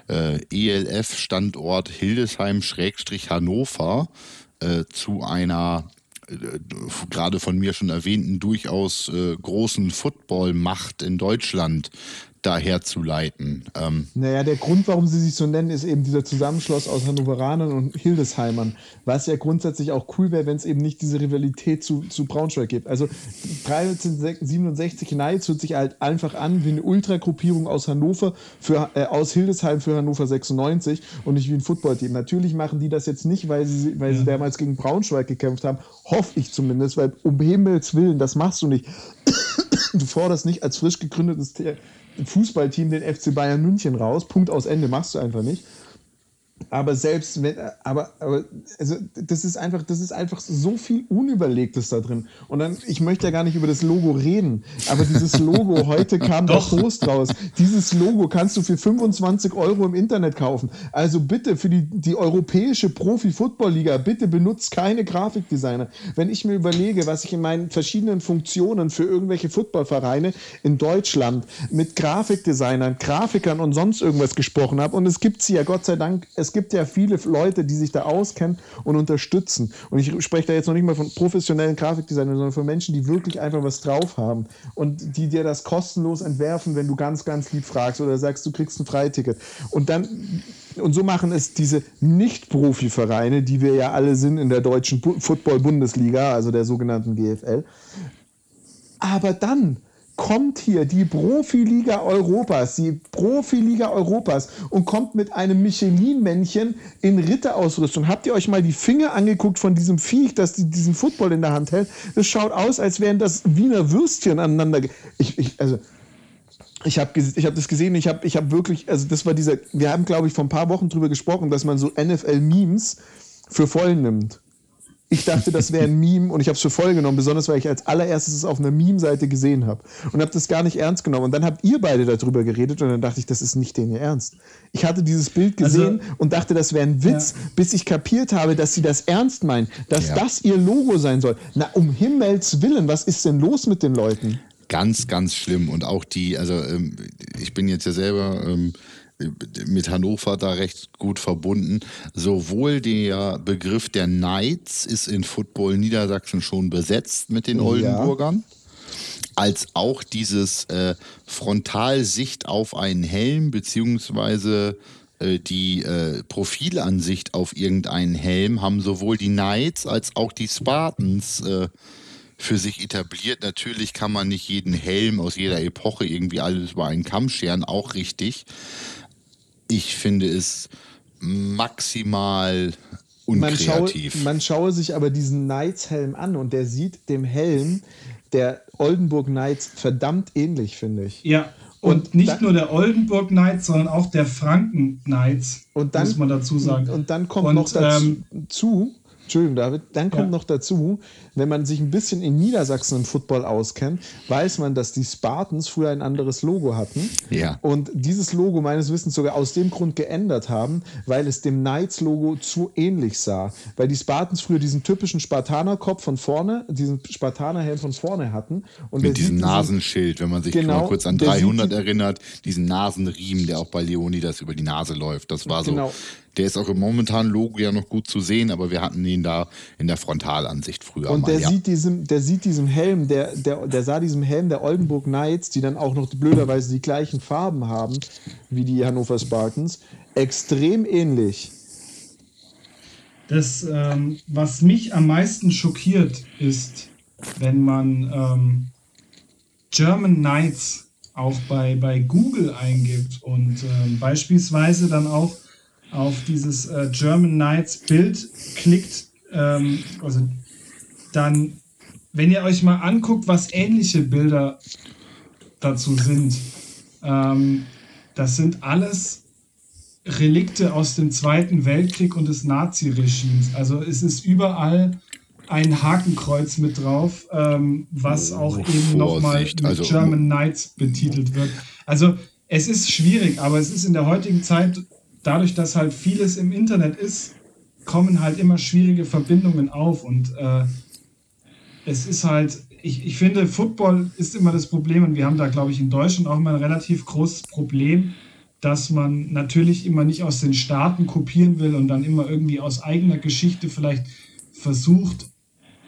äh, 0.08 0.40
ELF-Standort 0.50 1.88
Hildesheim-Hannover 1.88 4.08
äh, 4.60 4.84
zu 4.92 5.22
einer 5.22 5.88
äh, 6.28 6.36
gerade 7.10 7.40
von 7.40 7.58
mir 7.58 7.72
schon 7.72 7.90
erwähnten 7.90 8.38
durchaus 8.38 9.08
äh, 9.08 9.34
großen 9.40 9.90
Footballmacht 9.90 11.02
in 11.02 11.18
Deutschland 11.18 11.90
daherzuleiten. 12.44 13.64
Ähm 13.74 14.08
naja, 14.14 14.42
der 14.42 14.56
Grund, 14.56 14.86
warum 14.86 15.06
sie 15.06 15.18
sich 15.18 15.34
so 15.34 15.46
nennen, 15.46 15.70
ist 15.70 15.84
eben 15.84 16.04
dieser 16.04 16.24
Zusammenschluss 16.24 16.88
aus 16.88 17.06
Hannoveranern 17.06 17.72
und 17.72 17.96
Hildesheimern, 17.96 18.76
was 19.04 19.26
ja 19.26 19.36
grundsätzlich 19.36 19.92
auch 19.92 20.18
cool 20.18 20.30
wäre, 20.30 20.44
wenn 20.44 20.56
es 20.56 20.66
eben 20.66 20.80
nicht 20.80 21.00
diese 21.00 21.20
Rivalität 21.20 21.82
zu, 21.82 22.02
zu 22.02 22.26
Braunschweig 22.26 22.68
gibt. 22.68 22.86
Also 22.86 23.08
1367 23.64 25.08
Knights 25.08 25.48
hört 25.48 25.60
sich 25.60 25.74
halt 25.74 26.00
einfach 26.02 26.34
an 26.34 26.64
wie 26.64 26.70
eine 26.70 26.82
Ultragruppierung 26.82 27.66
aus 27.66 27.88
Hannover, 27.88 28.34
für, 28.60 28.90
äh, 28.94 29.04
aus 29.04 29.32
Hildesheim 29.32 29.80
für 29.80 29.96
Hannover 29.96 30.26
96 30.26 31.00
und 31.24 31.34
nicht 31.34 31.48
wie 31.48 31.54
ein 31.54 31.62
Footballteam. 31.62 32.12
Natürlich 32.12 32.52
machen 32.52 32.78
die 32.78 32.90
das 32.90 33.06
jetzt 33.06 33.24
nicht, 33.24 33.48
weil 33.48 33.64
sie, 33.64 33.98
weil 33.98 34.12
ja. 34.12 34.18
sie 34.18 34.24
damals 34.24 34.58
gegen 34.58 34.76
Braunschweig 34.76 35.26
gekämpft 35.26 35.64
haben, 35.64 35.78
hoffe 36.04 36.38
ich 36.38 36.52
zumindest, 36.52 36.98
weil 36.98 37.12
um 37.22 37.40
Himmels 37.40 37.94
Willen, 37.94 38.18
das 38.18 38.34
machst 38.34 38.60
du 38.60 38.66
nicht. 38.66 38.84
du 39.94 40.04
forderst 40.04 40.44
nicht 40.44 40.62
als 40.62 40.78
frisch 40.78 40.98
gegründetes 40.98 41.54
Fußballteam 42.24 42.90
den 42.90 43.02
FC 43.02 43.34
Bayern 43.34 43.62
München 43.62 43.94
raus. 43.94 44.26
Punkt 44.28 44.50
aus 44.50 44.66
Ende 44.66 44.88
machst 44.88 45.14
du 45.14 45.18
einfach 45.18 45.42
nicht. 45.42 45.64
Aber 46.70 46.94
selbst 46.94 47.42
wenn, 47.42 47.56
aber, 47.82 48.10
aber 48.20 48.44
also 48.78 48.96
das 49.14 49.44
ist 49.44 49.56
einfach, 49.56 49.82
das 49.82 50.00
ist 50.00 50.12
einfach 50.12 50.40
so 50.40 50.76
viel 50.76 51.04
Unüberlegtes 51.08 51.88
da 51.88 52.00
drin. 52.00 52.28
Und 52.48 52.58
dann, 52.58 52.76
ich 52.86 53.00
möchte 53.00 53.26
ja 53.26 53.30
gar 53.30 53.44
nicht 53.44 53.56
über 53.56 53.66
das 53.66 53.82
Logo 53.82 54.12
reden, 54.12 54.64
aber 54.88 55.04
dieses 55.04 55.38
Logo, 55.38 55.86
heute 55.86 56.18
kam 56.18 56.46
der 56.46 56.56
Post 56.56 57.06
raus. 57.06 57.28
Dieses 57.58 57.92
Logo 57.92 58.28
kannst 58.28 58.56
du 58.56 58.62
für 58.62 58.76
25 58.76 59.52
Euro 59.54 59.84
im 59.84 59.94
Internet 59.94 60.36
kaufen. 60.36 60.70
Also 60.92 61.20
bitte 61.20 61.56
für 61.56 61.68
die, 61.68 61.82
die 61.82 62.16
europäische 62.16 62.90
Profi-Football-Liga, 62.90 63.98
bitte 63.98 64.28
benutzt 64.28 64.70
keine 64.70 65.04
Grafikdesigner. 65.04 65.88
Wenn 66.14 66.30
ich 66.30 66.44
mir 66.44 66.54
überlege, 66.54 67.06
was 67.06 67.24
ich 67.24 67.32
in 67.32 67.40
meinen 67.40 67.70
verschiedenen 67.70 68.20
Funktionen 68.20 68.90
für 68.90 69.04
irgendwelche 69.04 69.50
Footballvereine 69.50 70.32
in 70.62 70.78
Deutschland 70.78 71.46
mit 71.70 71.96
Grafikdesignern, 71.96 72.96
Grafikern 72.98 73.60
und 73.60 73.72
sonst 73.72 74.02
irgendwas 74.02 74.34
gesprochen 74.34 74.80
habe, 74.80 74.96
und 74.96 75.06
es 75.06 75.20
gibt 75.20 75.42
sie 75.42 75.54
ja 75.54 75.62
Gott 75.62 75.84
sei 75.84 75.96
Dank, 75.96 76.26
es 76.34 76.52
gibt 76.54 76.72
ja 76.72 76.86
viele 76.86 77.18
Leute, 77.26 77.64
die 77.64 77.74
sich 77.74 77.92
da 77.92 78.02
auskennen 78.02 78.58
und 78.84 78.96
unterstützen. 78.96 79.74
Und 79.90 79.98
ich 79.98 80.24
spreche 80.24 80.46
da 80.46 80.52
jetzt 80.54 80.66
noch 80.66 80.72
nicht 80.72 80.84
mal 80.84 80.94
von 80.94 81.12
professionellen 81.12 81.76
Grafikdesignern, 81.76 82.36
sondern 82.36 82.52
von 82.52 82.64
Menschen, 82.64 82.94
die 82.94 83.06
wirklich 83.06 83.40
einfach 83.40 83.62
was 83.62 83.80
drauf 83.80 84.16
haben 84.16 84.46
und 84.74 85.18
die 85.18 85.28
dir 85.28 85.44
das 85.44 85.64
kostenlos 85.64 86.22
entwerfen, 86.22 86.74
wenn 86.76 86.86
du 86.86 86.96
ganz, 86.96 87.26
ganz 87.26 87.52
lieb 87.52 87.66
fragst 87.66 88.00
oder 88.00 88.16
sagst, 88.16 88.46
du 88.46 88.52
kriegst 88.52 88.80
ein 88.80 88.86
Freiticket. 88.86 89.36
Und 89.70 89.90
dann 89.90 90.08
und 90.76 90.92
so 90.92 91.04
machen 91.04 91.32
es 91.32 91.54
diese 91.54 91.82
Nicht-Profi-Vereine, 92.00 93.42
die 93.42 93.60
wir 93.60 93.74
ja 93.74 93.92
alle 93.92 94.16
sind 94.16 94.38
in 94.38 94.48
der 94.48 94.60
deutschen 94.60 95.00
Football-Bundesliga, 95.00 96.32
also 96.32 96.50
der 96.50 96.64
sogenannten 96.64 97.14
GFL. 97.14 97.64
Aber 98.98 99.32
dann 99.32 99.76
kommt 100.16 100.58
hier 100.58 100.84
die 100.84 101.04
Profiliga 101.04 102.00
Europas, 102.00 102.76
die 102.76 103.00
Profiliga 103.10 103.90
Europas 103.90 104.48
und 104.70 104.84
kommt 104.84 105.14
mit 105.14 105.32
einem 105.32 105.62
Michelin-Männchen 105.62 106.76
in 107.00 107.18
Ritterausrüstung. 107.18 108.06
Habt 108.06 108.26
ihr 108.26 108.34
euch 108.34 108.46
mal 108.46 108.62
die 108.62 108.72
Finger 108.72 109.12
angeguckt 109.12 109.58
von 109.58 109.74
diesem 109.74 109.98
Viech, 109.98 110.34
das 110.34 110.52
diesen 110.54 110.94
Football 110.94 111.32
in 111.32 111.42
der 111.42 111.52
Hand 111.52 111.72
hält? 111.72 111.88
Das 112.14 112.26
schaut 112.26 112.52
aus, 112.52 112.78
als 112.78 113.00
wären 113.00 113.18
das 113.18 113.42
Wiener 113.44 113.90
Würstchen 113.90 114.38
aneinander. 114.38 114.82
Ich, 115.18 115.38
ich, 115.38 115.60
also, 115.60 115.78
ich 116.84 116.98
habe 116.98 117.18
ich 117.18 117.46
hab 117.46 117.54
das 117.54 117.66
gesehen, 117.66 117.94
ich 117.94 118.06
habe 118.06 118.26
ich 118.26 118.36
hab 118.36 118.50
wirklich, 118.50 118.88
also 118.88 119.08
das 119.08 119.26
war 119.26 119.34
dieser, 119.34 119.58
wir 119.72 119.90
haben 119.90 120.04
glaube 120.04 120.28
ich 120.28 120.32
vor 120.32 120.44
ein 120.44 120.50
paar 120.50 120.68
Wochen 120.68 120.88
drüber 120.88 121.08
gesprochen, 121.08 121.50
dass 121.50 121.64
man 121.64 121.78
so 121.78 121.88
NFL-Memes 121.88 122.98
für 123.48 123.66
voll 123.66 123.96
nimmt. 123.96 124.40
Ich 125.10 125.24
dachte, 125.24 125.52
das 125.52 125.70
wäre 125.72 125.84
ein 125.84 125.98
Meme 126.00 126.32
und 126.32 126.40
ich 126.40 126.48
habe 126.48 126.56
es 126.56 126.62
für 126.62 126.70
voll 126.70 126.94
genommen, 126.94 127.16
besonders 127.16 127.48
weil 127.48 127.58
ich 127.58 127.68
als 127.68 127.86
allererstes 127.86 128.34
es 128.34 128.44
auf 128.44 128.58
einer 128.58 128.70
Meme-Seite 128.70 129.28
gesehen 129.28 129.66
habe 129.66 129.82
und 130.12 130.20
habe 130.20 130.30
das 130.30 130.48
gar 130.48 130.62
nicht 130.62 130.76
ernst 130.76 131.04
genommen. 131.04 131.26
Und 131.26 131.32
dann 131.32 131.44
habt 131.44 131.64
ihr 131.64 131.80
beide 131.80 132.04
darüber 132.04 132.42
geredet 132.42 132.80
und 132.82 132.88
dann 132.88 133.00
dachte 133.00 133.20
ich, 133.20 133.26
das 133.26 133.42
ist 133.42 133.54
nicht 133.54 133.76
den 133.76 133.92
ihr 133.92 134.00
Ernst. 134.00 134.36
Ich 134.72 134.84
hatte 134.84 135.02
dieses 135.02 135.30
Bild 135.30 135.62
also 135.62 135.78
gesehen 135.78 136.00
also, 136.00 136.14
und 136.18 136.32
dachte, 136.32 136.54
das 136.54 136.72
wäre 136.72 136.84
ein 136.84 137.04
Witz, 137.04 137.34
ja. 137.36 137.50
bis 137.54 137.72
ich 137.74 137.84
kapiert 137.84 138.32
habe, 138.32 138.56
dass 138.56 138.74
sie 138.74 138.82
das 138.82 139.02
ernst 139.02 139.44
meinen, 139.44 139.68
dass 139.88 140.08
ja. 140.08 140.14
das 140.14 140.42
ihr 140.42 140.56
Logo 140.56 140.98
sein 140.98 141.20
soll. 141.20 141.36
Na, 141.54 141.70
um 141.74 141.92
Himmels 141.92 142.62
Willen, 142.62 142.88
was 142.88 143.04
ist 143.04 143.24
denn 143.24 143.38
los 143.40 143.66
mit 143.66 143.82
den 143.82 143.94
Leuten? 143.94 144.40
Ganz, 144.68 145.06
ganz 145.06 145.34
schlimm. 145.34 145.68
Und 145.68 145.84
auch 145.84 146.04
die, 146.04 146.38
also 146.38 146.54
ähm, 146.54 146.96
ich 147.38 147.54
bin 147.54 147.68
jetzt 147.68 147.84
ja 147.84 147.92
selber. 147.92 148.42
Ähm, 148.46 148.72
mit 149.66 149.88
Hannover 149.88 150.36
da 150.36 150.52
recht 150.52 150.98
gut 150.98 151.18
verbunden. 151.18 151.80
Sowohl 152.14 152.80
der 152.80 153.38
Begriff 153.38 153.88
der 153.88 154.06
Knights 154.06 154.86
ist 154.86 155.06
in 155.06 155.24
Football 155.24 155.78
Niedersachsen 155.78 156.42
schon 156.42 156.70
besetzt 156.70 157.30
mit 157.30 157.46
den 157.46 157.60
Oldenburgern. 157.60 158.44
Ja 158.48 158.56
als 159.36 159.68
auch 159.74 160.02
dieses 160.04 160.64
äh, 160.66 160.94
Frontalsicht 161.26 162.46
auf 162.46 162.76
einen 162.76 163.02
Helm 163.02 163.50
beziehungsweise 163.50 164.78
äh, 165.18 165.38
die 165.38 165.82
äh, 165.82 166.22
Profilansicht 166.24 167.34
auf 167.34 167.56
irgendeinen 167.56 168.14
Helm 168.14 168.62
haben 168.62 168.80
sowohl 168.80 169.16
die 169.16 169.28
Knights 169.28 169.86
als 169.86 170.14
auch 170.14 170.32
die 170.32 170.48
Spartans 170.48 171.40
äh, 171.40 171.68
für 172.36 172.58
sich 172.58 172.82
etabliert. 172.82 173.42
Natürlich 173.42 173.92
kann 173.92 174.12
man 174.12 174.28
nicht 174.28 174.48
jeden 174.48 174.74
Helm 174.74 175.20
aus 175.20 175.36
jeder 175.36 175.62
Epoche 175.62 176.04
irgendwie 176.04 176.40
alles 176.40 176.72
über 176.72 176.86
einen 176.86 177.04
Kamm 177.04 177.28
scheren, 177.28 177.64
auch 177.64 177.94
richtig. 177.94 178.44
Ich 179.68 179.96
finde 179.96 180.26
es 180.26 180.68
maximal 181.20 182.72
unkreativ. 183.26 184.14
Man 184.16 184.20
schaue, 184.20 184.24
man 184.24 184.40
schaue 184.40 184.72
sich 184.72 184.94
aber 184.94 185.10
diesen 185.10 185.44
Knights-Helm 185.44 186.14
an 186.14 186.36
und 186.36 186.52
der 186.52 186.66
sieht 186.66 187.08
dem 187.08 187.24
Helm 187.24 187.82
der 188.32 188.62
Oldenburg 188.78 189.26
Knights 189.26 189.70
verdammt 189.74 190.32
ähnlich, 190.34 190.76
finde 190.76 191.04
ich. 191.04 191.22
Ja, 191.22 191.52
und, 191.80 192.06
und 192.06 192.14
nicht 192.14 192.30
dann, 192.30 192.42
nur 192.42 192.52
der 192.52 192.72
Oldenburg 192.72 193.28
Knights, 193.28 193.66
sondern 193.66 193.88
auch 193.88 194.10
der 194.10 194.24
Franken 194.24 195.02
Knights, 195.04 195.66
und 195.74 195.94
dann, 195.94 196.06
muss 196.08 196.16
man 196.16 196.28
dazu 196.28 196.58
sagen. 196.58 196.88
Und 196.88 197.10
dann 197.10 197.28
kommt 197.28 197.48
und, 197.48 197.54
noch 197.54 197.70
dazu, 197.70 198.94
ähm, 198.96 199.03
Entschuldigung, 199.24 199.56
David, 199.56 199.82
dann 199.94 200.10
kommt 200.10 200.24
ja. 200.24 200.30
noch 200.30 200.44
dazu, 200.44 201.00
wenn 201.34 201.48
man 201.48 201.64
sich 201.64 201.80
ein 201.80 201.90
bisschen 201.90 202.22
in 202.22 202.36
Niedersachsen 202.36 202.98
im 202.98 203.04
Football 203.04 203.44
auskennt, 203.44 204.02
weiß 204.28 204.58
man, 204.58 204.74
dass 204.74 204.92
die 204.92 205.04
Spartans 205.04 205.66
früher 205.66 205.90
ein 205.90 206.02
anderes 206.02 206.42
Logo 206.42 206.76
hatten. 206.76 207.08
Ja. 207.30 207.58
Und 207.62 207.90
dieses 207.94 208.34
Logo 208.34 208.60
meines 208.60 208.92
Wissens 208.92 209.14
sogar 209.14 209.34
aus 209.34 209.54
dem 209.54 209.70
Grund 209.70 209.96
geändert 209.96 210.50
haben, 210.50 210.82
weil 211.06 211.26
es 211.26 211.40
dem 211.40 211.60
Knights-Logo 211.60 212.36
zu 212.36 212.70
ähnlich 212.76 213.18
sah. 213.18 213.52
Weil 213.76 213.88
die 213.88 213.96
Spartans 213.96 214.42
früher 214.42 214.58
diesen 214.58 214.82
typischen 214.82 215.20
Spartanerkopf 215.20 216.04
von 216.04 216.18
vorne, 216.18 216.66
diesen 216.68 217.00
Spartanerhelm 217.08 217.78
von 217.78 217.92
vorne 217.94 218.32
hatten. 218.32 218.64
Und 218.90 219.02
Mit 219.02 219.16
diesem 219.16 219.36
Nasenschild, 219.36 220.20
wenn 220.20 220.30
man 220.30 220.42
sich 220.42 220.52
genau, 220.52 220.80
mal 220.80 220.86
kurz 220.86 221.06
an 221.06 221.16
300 221.16 221.72
erinnert, 221.72 222.18
diesen 222.44 222.66
Nasenriemen, 222.66 223.46
der 223.46 223.58
auch 223.58 223.68
bei 223.68 223.82
Leonidas 223.82 224.42
über 224.42 224.54
die 224.54 224.62
Nase 224.62 224.92
läuft. 224.92 225.30
Das 225.30 225.48
war 225.48 225.64
genau. 225.64 225.92
Der 226.36 226.46
ist 226.46 226.56
auch 226.56 226.68
im 226.68 226.78
momentanen 226.78 227.30
Logo 227.30 227.58
ja 227.58 227.72
noch 227.72 227.88
gut 227.88 228.06
zu 228.06 228.20
sehen, 228.20 228.50
aber 228.50 228.70
wir 228.70 228.80
hatten 228.80 229.04
ihn 229.04 229.22
da 229.22 229.48
in 229.78 229.86
der 229.86 229.96
Frontalansicht 229.96 230.84
früher. 230.84 231.10
Und 231.10 231.22
mal, 231.22 231.32
der, 231.32 231.40
ja. 231.40 231.48
sieht 231.48 231.66
diesem, 231.66 232.04
der 232.04 232.20
sieht 232.20 232.44
diesem 232.44 232.66
Helm, 232.66 233.08
der, 233.08 233.34
der, 233.36 233.66
der 233.66 233.82
sah 233.82 234.00
diesem 234.00 234.22
Helm 234.22 234.48
der 234.48 234.62
Oldenburg 234.62 235.04
Knights, 235.04 235.50
die 235.50 235.60
dann 235.60 235.76
auch 235.76 235.94
noch 235.94 236.08
blöderweise 236.14 236.72
die 236.72 236.80
gleichen 236.82 237.20
Farben 237.20 237.68
haben 237.68 237.98
wie 238.50 238.64
die 238.64 238.84
Hannover 238.84 239.18
Spartans, 239.18 239.80
extrem 240.14 240.84
ähnlich. 240.84 241.50
Das, 243.28 243.66
ähm, 243.70 244.18
was 244.26 244.60
mich 244.60 244.94
am 244.94 245.06
meisten 245.06 245.50
schockiert, 245.50 246.24
ist, 246.38 246.88
wenn 247.38 247.62
man 247.62 248.12
ähm, 248.12 248.66
German 249.70 250.16
Knights 250.16 250.88
auch 251.14 251.38
bei, 251.48 251.76
bei 251.76 252.00
Google 252.00 252.54
eingibt 252.54 253.22
und 253.22 253.62
ähm, 253.62 253.98
beispielsweise 253.98 254.88
dann 254.88 255.06
auch 255.06 255.34
auf 255.94 256.24
dieses 256.26 256.66
äh, 256.66 256.90
German 256.92 257.34
Knights 257.34 257.78
Bild 257.78 258.28
klickt, 258.56 259.08
ähm, 259.32 259.78
also 260.02 260.28
dann, 261.12 261.54
wenn 262.12 262.30
ihr 262.30 262.42
euch 262.42 262.62
mal 262.62 262.76
anguckt, 262.76 263.28
was 263.28 263.52
ähnliche 263.52 264.02
Bilder 264.02 264.58
dazu 265.60 265.94
sind, 265.94 266.36
ähm, 267.02 267.64
das 268.14 268.36
sind 268.36 268.62
alles 268.62 269.22
Relikte 270.06 270.74
aus 270.74 270.96
dem 270.96 271.10
Zweiten 271.10 271.64
Weltkrieg 271.64 272.16
und 272.16 272.28
des 272.28 272.44
Naziregimes. 272.44 273.54
Also 273.54 273.80
es 273.80 274.02
ist 274.02 274.24
überall 274.24 274.98
ein 275.46 275.82
Hakenkreuz 275.82 276.58
mit 276.58 276.82
drauf, 276.82 277.26
ähm, 277.30 277.86
was 277.90 278.32
oh, 278.32 278.36
auch 278.36 278.58
eben 278.58 278.98
nochmal 278.98 279.44
mit 279.44 279.64
also, 279.64 279.82
German 279.82 280.24
Knights 280.24 280.74
betitelt 280.76 281.34
wird. 281.34 281.50
Also 281.86 282.16
es 282.48 282.68
ist 282.68 282.90
schwierig, 282.90 283.40
aber 283.40 283.58
es 283.58 283.70
ist 283.70 283.84
in 283.84 283.92
der 283.92 284.06
heutigen 284.06 284.42
Zeit 284.42 284.78
dadurch, 285.24 285.54
dass 285.54 285.74
halt 285.74 285.92
vieles 285.92 286.36
im 286.36 286.52
Internet 286.52 286.96
ist, 286.96 287.34
kommen 287.84 288.20
halt 288.20 288.38
immer 288.38 288.58
schwierige 288.58 289.04
Verbindungen 289.04 289.68
auf 289.68 290.04
und 290.04 290.32
äh, 290.36 290.64
es 291.86 292.06
ist 292.06 292.24
halt, 292.24 292.62
ich, 292.82 293.04
ich 293.04 293.16
finde, 293.18 293.46
Football 293.46 294.10
ist 294.16 294.34
immer 294.34 294.52
das 294.52 294.68
Problem 294.68 295.04
und 295.04 295.16
wir 295.16 295.26
haben 295.26 295.36
da, 295.36 295.48
glaube 295.48 295.70
ich, 295.70 295.80
in 295.80 295.90
Deutschland 295.90 296.28
auch 296.28 296.36
immer 296.36 296.50
ein 296.50 296.62
relativ 296.62 297.04
großes 297.04 297.42
Problem, 297.42 298.14
dass 298.60 298.88
man 298.88 299.32
natürlich 299.32 299.84
immer 299.84 300.04
nicht 300.04 300.22
aus 300.22 300.40
den 300.40 300.54
Staaten 300.54 301.06
kopieren 301.06 301.58
will 301.58 301.74
und 301.74 301.88
dann 301.88 302.04
immer 302.04 302.28
irgendwie 302.28 302.60
aus 302.60 302.82
eigener 302.82 303.18
Geschichte 303.18 303.68
vielleicht 303.68 304.06
versucht, 304.52 305.30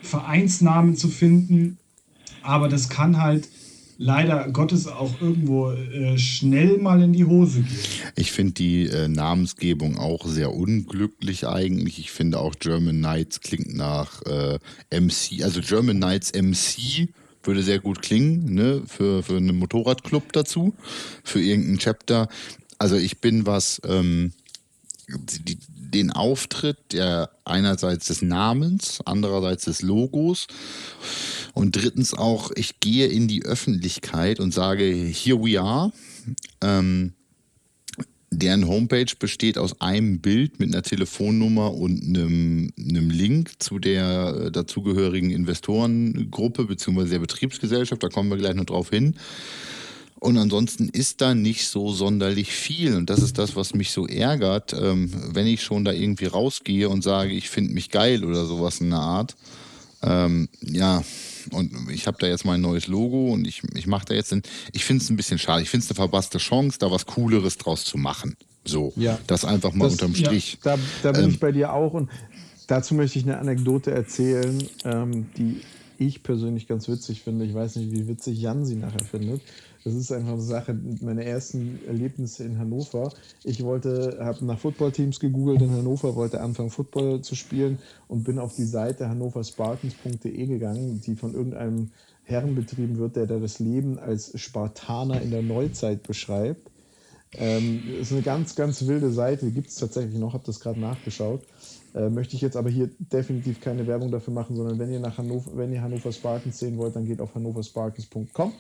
Vereinsnamen 0.03 0.97
zu 0.97 1.09
finden. 1.09 1.79
Aber 2.43 2.69
das 2.69 2.91
kann 2.91 3.21
halt 3.21 3.49
leider 3.99 4.49
Gottes 4.51 4.87
auch 4.87 5.21
irgendwo 5.21 5.71
äh, 5.71 6.19
schnell 6.19 6.79
mal 6.79 7.03
in 7.03 7.13
die 7.13 7.25
Hose 7.25 7.61
geht. 7.61 7.89
Ich 8.17 8.33
finde 8.33 8.53
die 8.53 8.87
äh, 8.87 9.09
Namensgebung 9.09 9.99
auch 9.99 10.27
sehr 10.27 10.55
unglücklich 10.55 11.47
eigentlich. 11.47 11.99
Ich 11.99 12.11
finde 12.11 12.39
auch 12.39 12.55
German 12.59 12.99
Knights 12.99 13.41
klingt 13.41 13.75
nach 13.75 14.23
äh, 14.23 14.59
MC, 14.91 15.43
also 15.43 15.61
German 15.61 15.97
Knights 15.97 16.33
MC 16.33 17.09
würde 17.43 17.63
sehr 17.63 17.79
gut 17.79 18.03
klingen, 18.03 18.55
ne, 18.55 18.83
für, 18.87 19.23
für 19.23 19.37
einen 19.37 19.57
Motorradclub 19.57 20.33
dazu, 20.33 20.75
für 21.23 21.41
irgendein 21.41 21.79
Chapter. 21.79 22.29
Also 22.79 22.97
ich 22.97 23.21
bin 23.21 23.47
was, 23.47 23.81
ähm, 23.85 24.33
die, 25.09 25.57
den 25.95 26.11
Auftritt 26.11 26.93
der 26.93 27.31
einerseits 27.45 28.07
des 28.07 28.23
Namens, 28.23 29.01
andererseits 29.05 29.65
des 29.65 29.83
Logos 29.83 30.47
und 31.55 31.77
drittens 31.77 32.13
auch, 32.13 32.51
ich 32.55 32.81
gehe 32.81 33.07
in 33.07 33.29
die 33.29 33.45
Öffentlichkeit 33.45 34.41
und 34.41 34.53
sage, 34.53 34.85
here 34.85 35.39
we 35.43 35.61
are. 35.61 35.93
Ähm, 36.61 37.13
deren 38.31 38.67
Homepage 38.69 39.13
besteht 39.19 39.57
aus 39.57 39.81
einem 39.81 40.21
Bild 40.21 40.59
mit 40.61 40.73
einer 40.73 40.83
Telefonnummer 40.83 41.73
und 41.73 42.03
einem, 42.03 42.73
einem 42.79 43.11
Link 43.11 43.63
zu 43.63 43.79
der 43.79 44.47
äh, 44.47 44.51
dazugehörigen 44.51 45.31
Investorengruppe 45.31 46.65
bzw. 46.65 47.09
der 47.09 47.19
Betriebsgesellschaft. 47.21 48.03
Da 48.03 48.09
kommen 48.09 48.31
wir 48.31 48.37
gleich 48.37 48.55
noch 48.55 48.65
drauf 48.65 48.91
hin. 48.91 49.15
Und 50.27 50.39
ansonsten 50.39 50.89
ist 50.89 51.21
da 51.21 51.37
nicht 51.37 51.69
so 51.69 51.93
sonderlich 51.93 52.51
viel. 52.51 52.97
Und 52.97 53.11
das 53.11 53.21
ist 53.21 53.39
das, 53.39 53.55
was 53.55 53.75
mich 53.75 53.93
so 53.93 54.09
ärgert, 54.09 54.73
ähm, 54.73 55.09
wenn 55.33 55.47
ich 55.47 55.63
schon 55.63 55.85
da 55.85 55.93
irgendwie 55.93 56.27
rausgehe 56.27 56.89
und 56.89 57.03
sage, 57.03 57.31
ich 57.31 57.49
finde 57.49 57.73
mich 57.73 57.91
geil 57.91 58.25
oder 58.25 58.45
sowas 58.45 58.81
in 58.81 58.91
der 58.91 58.99
Art. 58.99 59.37
Ähm, 60.03 60.49
ja, 60.63 61.05
und 61.53 61.71
ich 61.93 62.09
habe 62.09 62.17
da 62.19 62.27
jetzt 62.27 62.45
mein 62.45 62.61
neues 62.61 62.89
Logo 62.89 63.33
und 63.33 63.47
ich, 63.47 63.63
ich 63.75 63.87
mache 63.87 64.07
da 64.07 64.15
jetzt, 64.15 64.33
ein, 64.33 64.43
ich 64.73 64.85
finde 64.85 65.05
es 65.05 65.11
ein 65.11 65.17
bisschen 65.17 65.39
schade. 65.39 65.63
Ich 65.63 65.71
finde 65.71 65.85
es 65.85 65.91
eine 65.91 65.95
verpasste 65.95 66.39
Chance, 66.39 66.79
da 66.81 66.91
was 66.91 67.07
Cooleres 67.07 67.57
draus 67.57 67.85
zu 67.85 67.97
machen. 67.97 68.37
So, 68.65 68.93
ja. 68.97 69.21
das 69.29 69.45
einfach 69.45 69.75
mal 69.75 69.85
das, 69.85 69.93
unterm 69.93 70.17
Strich. 70.17 70.59
Ja, 70.65 70.77
da, 70.77 70.83
da 71.05 71.13
bin 71.13 71.27
ähm, 71.27 71.31
ich 71.31 71.39
bei 71.39 71.53
dir 71.53 71.73
auch 71.73 71.93
und 71.93 72.11
dazu 72.67 72.97
möchte 72.97 73.21
ich 73.21 73.27
eine 73.27 73.39
Anekdote 73.39 73.93
erzählen, 73.93 74.61
ähm, 74.85 75.29
die 75.37 75.61
ich 75.99 76.25
persönlich 76.25 76.67
ganz 76.67 76.89
witzig 76.89 77.23
finde. 77.23 77.45
Ich 77.45 77.55
weiß 77.55 77.77
nicht, 77.77 77.93
wie 77.93 78.09
witzig 78.09 78.41
Jan 78.41 78.67
sie 78.67 78.75
nachher 78.75 79.05
findet. 79.05 79.41
Das 79.87 79.95
ist 79.95 80.11
einfach 80.11 80.33
eine 80.33 80.43
Sache, 80.43 80.77
meine 81.01 81.25
ersten 81.25 81.79
Erlebnisse 81.87 82.43
in 82.43 82.59
Hannover. 82.59 83.13
Ich 83.45 83.63
wollte, 83.63 84.19
habe 84.19 84.45
nach 84.45 84.59
Footballteams 84.59 85.21
gegoogelt 85.21 85.63
in 85.63 85.71
Hannover, 85.71 86.17
wollte 86.17 86.41
anfangen 86.41 86.71
Football 86.71 87.21
zu 87.21 87.37
spielen 87.37 87.79
und 88.09 88.25
bin 88.25 88.41
auf 88.41 88.57
die 88.57 88.65
Seite 88.65 89.09
hannoverspartans.de 89.09 90.47
gegangen, 90.47 91.01
die 91.07 91.15
von 91.15 91.35
irgendeinem 91.35 91.93
Herren 92.25 92.57
betrieben 92.57 92.99
wird, 92.99 93.15
der 93.15 93.27
da 93.27 93.39
das 93.39 93.61
Leben 93.61 94.01
als 94.01 94.33
Spartaner 94.35 95.23
in 95.23 95.31
der 95.31 95.43
Neuzeit 95.43 96.03
beschreibt. 96.03 96.69
Ähm, 97.35 97.85
ist 98.01 98.11
eine 98.11 98.23
ganz, 98.23 98.57
ganz 98.57 98.89
wilde 98.89 99.13
Seite, 99.13 99.53
gibt 99.53 99.69
es 99.69 99.77
tatsächlich 99.77 100.19
noch, 100.19 100.33
habe 100.33 100.43
das 100.45 100.59
gerade 100.59 100.81
nachgeschaut. 100.81 101.43
Äh, 101.95 102.11
möchte 102.11 102.35
ich 102.35 102.43
jetzt 102.43 102.57
aber 102.57 102.71
hier 102.71 102.91
definitiv 102.99 103.61
keine 103.61 103.87
Werbung 103.87 104.11
dafür 104.11 104.35
machen, 104.35 104.57
sondern 104.57 104.81
wenn 104.81 104.91
ihr 104.91 104.99
nach 104.99 105.17
Hannover, 105.17 105.53
wenn 105.55 105.73
ihr 105.73 105.81
Hannover 105.81 106.11
Spartans 106.11 106.59
sehen 106.59 106.77
wollt, 106.77 106.97
dann 106.97 107.07
geht 107.07 107.21
auf 107.21 107.37
hannoverspartans.com. 107.37 108.53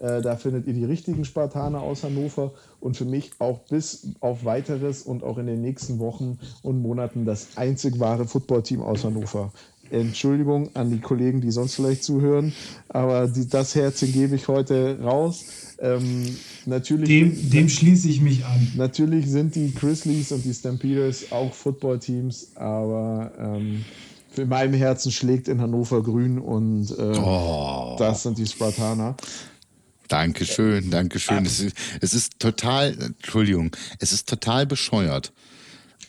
Äh, 0.00 0.22
da 0.22 0.36
findet 0.36 0.66
ihr 0.66 0.72
die 0.72 0.84
richtigen 0.84 1.24
Spartaner 1.24 1.82
aus 1.82 2.04
Hannover 2.04 2.52
und 2.80 2.96
für 2.96 3.04
mich 3.04 3.32
auch 3.38 3.60
bis 3.68 4.08
auf 4.20 4.44
weiteres 4.44 5.02
und 5.02 5.22
auch 5.22 5.38
in 5.38 5.46
den 5.46 5.60
nächsten 5.60 5.98
Wochen 5.98 6.38
und 6.62 6.80
Monaten 6.80 7.26
das 7.26 7.48
einzig 7.56 8.00
wahre 8.00 8.26
Footballteam 8.26 8.80
aus 8.80 9.04
Hannover. 9.04 9.52
Entschuldigung 9.90 10.70
an 10.74 10.90
die 10.90 11.00
Kollegen, 11.00 11.40
die 11.40 11.50
sonst 11.50 11.74
vielleicht 11.74 12.04
zuhören, 12.04 12.52
aber 12.88 13.26
die, 13.26 13.48
das 13.48 13.74
Herzchen 13.74 14.12
gebe 14.12 14.36
ich 14.36 14.48
heute 14.48 14.98
raus. 15.02 15.44
Ähm, 15.80 16.24
natürlich, 16.64 17.08
dem, 17.08 17.50
dem 17.50 17.68
schließe 17.68 18.08
ich 18.08 18.20
mich 18.20 18.44
an. 18.44 18.72
Natürlich 18.76 19.28
sind 19.28 19.54
die 19.54 19.74
Grizzlies 19.74 20.30
und 20.32 20.44
die 20.44 20.54
Stampeders 20.54 21.32
auch 21.32 21.52
Footballteams, 21.52 22.52
aber 22.54 23.32
ähm, 23.38 23.84
für 24.30 24.46
meinem 24.46 24.74
Herzen 24.74 25.10
schlägt 25.10 25.48
in 25.48 25.60
Hannover 25.60 26.02
grün 26.02 26.38
und 26.38 26.90
äh, 26.96 27.18
oh. 27.18 27.96
das 27.98 28.22
sind 28.22 28.38
die 28.38 28.46
Spartaner. 28.46 29.16
Dankeschön, 30.10 30.90
Dankeschön. 30.90 31.46
Es 31.46 31.60
ist, 31.60 31.76
es 32.00 32.14
ist 32.14 32.40
total, 32.40 32.96
Entschuldigung, 33.00 33.74
es 34.00 34.12
ist 34.12 34.28
total 34.28 34.66
bescheuert. 34.66 35.32